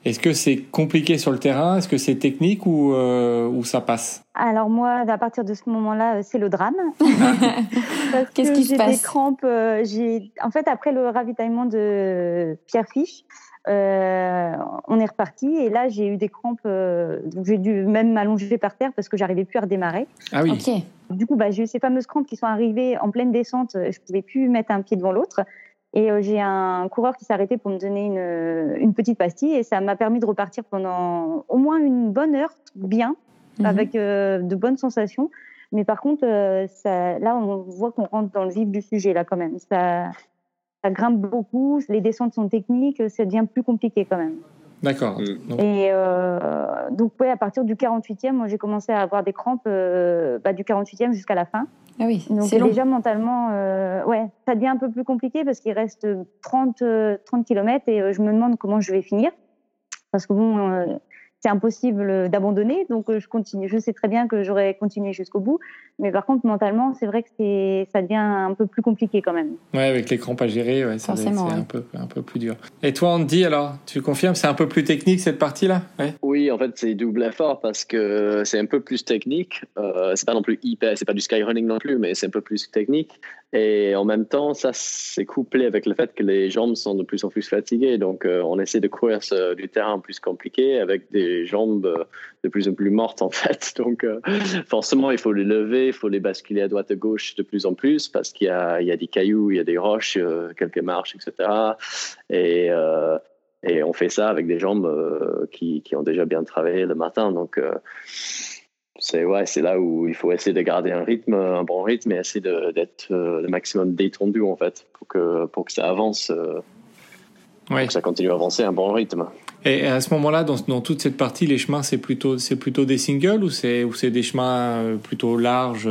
Est-ce 0.05 0.19
que 0.19 0.32
c'est 0.34 0.58
compliqué 0.58 1.17
sur 1.17 1.32
le 1.32 1.39
terrain? 1.39 1.77
Est-ce 1.77 1.88
que 1.88 1.97
c'est 1.97 2.15
technique 2.15 2.65
ou, 2.65 2.93
euh, 2.93 3.47
ou 3.47 3.63
ça 3.63 3.82
passe? 3.82 4.23
Alors 4.34 4.69
moi, 4.69 5.03
à 5.08 5.17
partir 5.17 5.43
de 5.43 5.53
ce 5.53 5.69
moment-là, 5.69 6.21
c'est 6.23 6.38
le 6.38 6.49
drame. 6.49 6.75
Qu'est-ce 8.34 8.51
que 8.51 8.55
qui 8.55 8.63
se 8.63 8.69
j'ai 8.69 8.77
passe? 8.77 8.97
des 8.97 9.03
crampes. 9.03 9.43
euh, 9.43 9.84
j'ai, 9.86 10.32
en 10.41 10.51
fait, 10.51 10.67
après 10.67 10.91
le 10.91 11.10
ravitaillement 11.10 11.65
de 11.65 12.58
Pierre 12.67 12.88
Fiche, 12.93 13.23
euh, 13.67 14.53
on 14.99 15.01
est 15.01 15.05
reparti 15.09 15.47
et 15.55 15.69
là 15.69 15.88
j'ai 15.88 16.07
eu 16.07 16.17
des 16.17 16.29
crampes. 16.29 16.59
euh, 16.65 17.19
donc 17.23 17.45
j'ai 17.45 17.57
dû 17.57 17.83
même 17.85 18.12
m'allonger 18.13 18.57
par 18.57 18.75
terre 18.75 18.91
parce 18.95 19.07
que 19.07 19.15
j'arrivais 19.17 19.45
plus 19.45 19.57
à 19.57 19.62
redémarrer. 19.62 20.07
Ah 20.33 20.43
oui. 20.43 20.51
Ok. 20.51 20.83
Du 21.15 21.25
coup, 21.25 21.35
bah, 21.35 21.49
j'ai 21.51 21.63
eu 21.63 21.67
ces 21.67 21.79
fameuses 21.79 22.05
crampes 22.05 22.27
qui 22.27 22.35
sont 22.35 22.45
arrivées 22.45 22.97
en 22.99 23.09
pleine 23.09 23.31
descente. 23.31 23.75
euh, 23.75 23.91
Je 23.91 23.99
pouvais 24.01 24.21
plus 24.21 24.49
mettre 24.49 24.71
un 24.71 24.81
pied 24.81 24.97
devant 24.97 25.12
l'autre. 25.12 25.41
Et 25.93 26.12
euh, 26.12 26.21
j'ai 26.21 26.39
un 26.39 26.88
coureur 26.89 27.15
qui 27.17 27.25
s'est 27.25 27.33
arrêté 27.33 27.57
pour 27.57 27.71
me 27.71 27.79
donner 27.79 28.05
une, 28.05 28.81
une 28.81 28.93
petite 28.93 29.17
pastille 29.17 29.53
et 29.55 29.63
ça 29.63 29.81
m'a 29.81 29.95
permis 29.95 30.19
de 30.19 30.25
repartir 30.25 30.63
pendant 30.65 31.45
au 31.47 31.57
moins 31.57 31.79
une 31.79 32.12
bonne 32.12 32.35
heure, 32.35 32.53
bien, 32.75 33.15
Mhm. 33.59 33.65
avec 33.65 33.95
euh, 33.95 34.39
de 34.39 34.55
bonnes 34.55 34.77
sensations. 34.77 35.31
Mais 35.71 35.83
par 35.83 35.99
contre, 36.01 36.25
euh, 36.25 36.67
ça, 36.67 37.17
là, 37.19 37.35
on 37.35 37.57
voit 37.63 37.91
qu'on 37.91 38.05
rentre 38.05 38.31
dans 38.31 38.43
le 38.43 38.51
vif 38.51 38.67
du 38.69 38.81
sujet, 38.81 39.12
là, 39.13 39.23
quand 39.23 39.35
même. 39.38 39.57
Ça, 39.59 40.12
ça 40.83 40.91
grimpe 40.91 41.17
beaucoup, 41.17 41.81
les 41.89 41.99
descentes 42.01 42.33
sont 42.35 42.47
techniques, 42.47 43.01
ça 43.09 43.25
devient 43.25 43.45
plus 43.51 43.63
compliqué 43.63 44.05
quand 44.05 44.17
même. 44.17 44.35
D'accord. 44.81 45.19
Mm. 45.19 45.59
Et 45.59 45.89
euh, 45.91 46.89
donc, 46.91 47.13
ouais, 47.19 47.29
à 47.29 47.37
partir 47.37 47.63
du 47.63 47.75
48e, 47.75 48.31
moi, 48.31 48.47
j'ai 48.47 48.57
commencé 48.57 48.91
à 48.91 49.01
avoir 49.01 49.23
des 49.23 49.33
crampes 49.33 49.63
euh, 49.67 50.39
bah, 50.43 50.53
du 50.53 50.63
48e 50.63 51.11
jusqu'à 51.11 51.35
la 51.35 51.45
fin. 51.45 51.67
Ah 51.99 52.05
oui, 52.05 52.25
Donc, 52.29 52.43
c'est 52.43 52.59
long. 52.59 52.67
déjà, 52.67 52.85
mentalement, 52.85 53.49
euh, 53.51 54.03
ouais, 54.05 54.27
ça 54.47 54.55
devient 54.55 54.67
un 54.67 54.77
peu 54.77 54.89
plus 54.89 55.03
compliqué 55.03 55.43
parce 55.43 55.59
qu'il 55.59 55.73
reste 55.73 56.07
30, 56.41 56.81
euh, 56.81 57.17
30 57.25 57.45
km 57.45 57.83
et 57.87 58.01
euh, 58.01 58.13
je 58.13 58.21
me 58.21 58.31
demande 58.31 58.57
comment 58.57 58.79
je 58.79 58.91
vais 58.91 59.01
finir. 59.01 59.31
Parce 60.11 60.25
que 60.25 60.33
bon, 60.33 60.57
euh, 60.57 60.85
c'est 61.41 61.49
impossible 61.49 62.30
d'abandonner. 62.30 62.86
Donc, 62.89 63.10
euh, 63.10 63.19
je 63.19 63.28
continue. 63.28 63.69
Je 63.69 63.78
sais 63.78 63.93
très 63.93 64.08
bien 64.08 64.28
que 64.28 64.43
j'aurais 64.43 64.75
continué 64.75 65.13
jusqu'au 65.13 65.39
bout. 65.39 65.60
Mais 65.97 66.12
par 66.12 66.25
contre, 66.25 66.45
mentalement, 66.45 66.93
c'est 66.93 67.06
vrai 67.06 67.23
que 67.23 67.30
c'est, 67.38 67.88
ça 67.91 68.02
devient 68.02 68.15
un 68.15 68.54
peu 68.54 68.65
plus 68.65 68.82
compliqué 68.82 69.21
quand 69.21 69.34
même. 69.34 69.52
ouais, 69.73 69.84
avec 69.84 70.10
les 70.10 70.17
crampes 70.17 70.41
à 70.41 70.47
gérer, 70.47 70.86
ouais, 70.86 70.97
c'est 70.97 71.12
ouais. 71.12 71.28
un 71.28 71.63
peu 71.63 71.84
un 71.93 72.08
peu 72.08 72.21
plus 72.21 72.39
dur. 72.39 72.56
Et 72.84 72.93
toi, 72.93 73.10
Andy, 73.10 73.43
alors, 73.43 73.75
tu 73.86 74.02
confirmes, 74.02 74.36
c'est 74.36 74.47
un 74.47 74.54
peu 74.54 74.67
plus 74.67 74.84
technique 74.84 75.19
cette 75.19 75.39
partie-là? 75.39 75.82
Ouais. 75.97 76.13
Oui, 76.21 76.52
en 76.52 76.58
fait, 76.58 76.71
c'est 76.75 76.93
double 76.93 77.23
effort 77.23 77.60
parce 77.60 77.84
que 77.84 78.43
c'est 78.45 78.60
un 78.60 78.65
peu 78.65 78.80
plus 78.80 79.04
technique. 79.04 79.65
Euh, 79.78 80.13
c'est 80.15 80.25
pas 80.25 80.34
non 80.34 80.41
plus 80.41 80.60
hyper, 80.63 80.97
c'est 80.97 81.06
pas 81.06 81.13
du 81.13 81.21
skyrunning 81.21 81.65
non 81.65 81.80
plus, 81.80 81.97
mais 81.97 82.15
c'est 82.15 82.28
un 82.28 82.32
peu 82.32 82.41
plus 82.41 82.71
technique. 82.71 83.19
Et 83.51 83.95
en 83.95 84.05
même 84.05 84.27
temps, 84.27 84.53
ça, 84.53 84.69
c'est 84.73 85.25
couplé 85.25 85.65
avec 85.65 85.88
le 85.88 85.95
fait 85.95 86.13
que 86.13 86.21
les 86.21 86.51
jambes 86.51 86.75
sont 86.75 86.93
de 86.93 87.03
plus 87.03 87.23
en 87.23 87.29
plus 87.29 87.47
fatiguées. 87.47 87.97
Donc, 87.97 88.25
euh, 88.25 88.43
on 88.43 88.59
essaie 88.59 88.79
de 88.79 88.88
courir 88.88 89.23
sur 89.23 89.55
du 89.55 89.67
terrain 89.69 89.97
plus 89.99 90.19
compliqué 90.19 90.79
avec 90.79 91.12
des 91.12 91.47
jambes 91.47 91.88
euh, 91.88 92.03
de 92.43 92.49
plus 92.49 92.67
en 92.67 92.73
plus 92.73 92.91
mortes, 92.91 93.23
en 93.23 93.29
fait. 93.31 93.73
Donc, 93.77 94.03
euh, 94.03 94.19
forcément, 94.67 95.09
il 95.09 95.17
faut 95.17 95.33
les 95.33 95.43
lever, 95.43 95.88
il 95.88 95.93
faut 95.93 96.09
les 96.09 96.19
basculer 96.19 96.62
à 96.62 96.67
droite 96.67 96.91
et 96.91 96.95
gauche 96.95 97.33
de 97.35 97.41
plus 97.41 97.65
en 97.65 97.73
plus 97.73 98.07
parce 98.07 98.31
qu'il 98.31 98.45
y 98.45 98.51
a, 98.51 98.97
des 98.97 99.07
cailloux, 99.07 99.49
il 99.49 99.57
y 99.57 99.59
a 99.59 99.63
des 99.63 99.79
roches, 99.79 100.19
quelques 100.55 100.81
marches, 100.81 101.15
etc. 101.15 101.49
Et, 102.29 102.71
on 103.83 103.93
fait 103.93 104.09
ça 104.09 104.29
avec 104.29 104.45
des 104.45 104.59
jambes 104.59 105.47
qui, 105.51 105.81
qui 105.81 105.95
ont 105.95 106.03
déjà 106.03 106.25
bien 106.25 106.43
travaillé 106.43 106.85
le 106.85 106.95
matin. 106.95 107.31
Donc, 107.31 107.59
c'est 108.99 109.25
ouais, 109.25 109.45
c'est 109.45 109.62
là 109.62 109.79
où 109.79 110.07
il 110.07 110.13
faut 110.13 110.31
essayer 110.31 110.53
de 110.53 110.62
garder 110.62 110.91
un 110.91 111.03
rythme, 111.03 111.33
un 111.33 111.63
bon 111.63 111.81
rythme, 111.83 112.12
et 112.12 112.17
essayer 112.17 112.41
d'être 112.41 113.07
euh, 113.12 113.41
le 113.41 113.47
maximum 113.47 113.95
détendu 113.95 114.41
en 114.41 114.55
fait, 114.55 114.85
pour 114.93 115.07
que 115.07 115.45
pour 115.47 115.65
que 115.65 115.71
ça 115.71 115.89
avance, 115.89 116.29
euh, 116.31 116.59
Ouais. 117.69 117.81
pour 117.81 117.88
que 117.88 117.93
ça 117.93 118.01
continue 118.01 118.31
à 118.31 118.33
avancer 118.33 118.63
à 118.63 118.69
un 118.69 118.71
bon 118.71 118.91
rythme. 118.91 119.25
Et 119.63 119.85
à 119.85 120.01
ce 120.01 120.12
moment-là, 120.15 120.43
dans, 120.43 120.55
dans 120.67 120.81
toute 120.81 121.01
cette 121.01 121.17
partie, 121.17 121.45
les 121.45 121.59
chemins, 121.59 121.83
c'est 121.83 121.99
plutôt, 121.99 122.39
c'est 122.39 122.55
plutôt 122.55 122.83
des 122.85 122.97
singles 122.97 123.43
ou 123.43 123.49
c'est, 123.51 123.83
ou 123.83 123.93
c'est 123.93 124.09
des 124.09 124.23
chemins 124.23 124.77
euh, 124.77 124.95
plutôt 124.95 125.38
larges, 125.38 125.88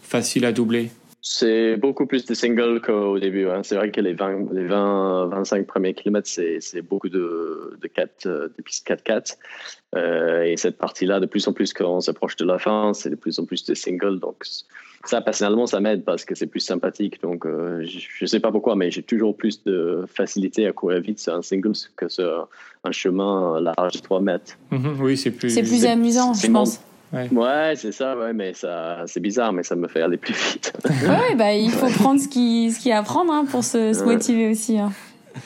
faciles 0.00 0.46
à 0.46 0.52
doubler? 0.52 0.90
C'est 1.26 1.78
beaucoup 1.78 2.04
plus 2.04 2.26
de 2.26 2.34
singles 2.34 2.82
qu'au 2.82 3.18
début. 3.18 3.48
hein. 3.48 3.62
C'est 3.62 3.76
vrai 3.76 3.90
que 3.90 3.98
les 3.98 4.12
20, 4.12 4.52
les 4.52 4.66
20, 4.66 5.28
25 5.28 5.66
premiers 5.66 5.94
kilomètres, 5.94 6.28
c'est, 6.28 6.82
beaucoup 6.82 7.08
de, 7.08 7.78
de, 7.80 7.88
4, 7.88 8.26
euh, 8.26 8.48
de 8.54 8.62
pistes 8.62 8.86
4x4. 8.86 9.38
Euh, 9.96 10.42
et 10.42 10.58
cette 10.58 10.76
partie-là, 10.76 11.20
de 11.20 11.26
plus 11.26 11.48
en 11.48 11.54
plus 11.54 11.72
quand 11.72 11.86
on 11.96 12.00
s'approche 12.02 12.36
de 12.36 12.44
la 12.44 12.58
fin, 12.58 12.92
c'est 12.92 13.08
de 13.08 13.14
plus 13.14 13.38
en 13.38 13.46
plus 13.46 13.64
de 13.64 13.72
singles. 13.74 14.20
Donc 14.20 14.44
ça, 15.06 15.22
personnellement, 15.22 15.66
ça 15.66 15.80
m'aide 15.80 16.04
parce 16.04 16.26
que 16.26 16.34
c'est 16.34 16.46
plus 16.46 16.60
sympathique. 16.60 17.22
Donc 17.22 17.46
euh, 17.46 17.82
je 17.86 18.00
ne 18.24 18.26
sais 18.26 18.40
pas 18.40 18.52
pourquoi, 18.52 18.76
mais 18.76 18.90
j'ai 18.90 19.02
toujours 19.02 19.34
plus 19.34 19.64
de 19.64 20.04
facilité 20.06 20.66
à 20.66 20.72
courir 20.72 21.00
vite 21.00 21.20
sur 21.20 21.34
un 21.34 21.40
single 21.40 21.72
que 21.96 22.06
sur 22.06 22.48
un 22.84 22.92
chemin 22.92 23.58
large 23.62 23.94
de 23.94 24.00
3 24.00 24.20
mètres. 24.20 24.58
Mhm, 24.70 24.98
Oui, 25.00 25.16
c'est 25.16 25.30
plus. 25.30 25.48
C'est 25.48 25.62
plus 25.62 25.86
amusant, 25.86 26.34
je 26.34 26.48
mon- 26.48 26.60
pense. 26.60 26.80
Ouais, 27.32 27.74
c'est 27.76 27.92
ça, 27.92 28.16
ouais, 28.16 28.32
mais 28.32 28.54
ça, 28.54 28.98
c'est 29.06 29.20
bizarre, 29.20 29.52
mais 29.52 29.62
ça 29.62 29.76
me 29.76 29.88
fait 29.88 30.02
aller 30.02 30.16
plus 30.16 30.34
vite. 30.34 30.72
Ouais, 31.08 31.34
bah, 31.36 31.52
il 31.54 31.70
faut 31.70 31.86
prendre 31.88 32.20
ce 32.20 32.28
qui, 32.28 32.70
ce 32.70 32.78
qu'il 32.80 32.90
y 32.90 32.92
a 32.92 32.98
à 32.98 33.02
prendre 33.02 33.32
hein, 33.32 33.44
pour 33.50 33.64
se, 33.64 33.92
se 33.92 34.00
Ouais. 34.04 34.14
motiver 34.14 34.50
aussi. 34.50 34.78
Hein. 34.78 34.92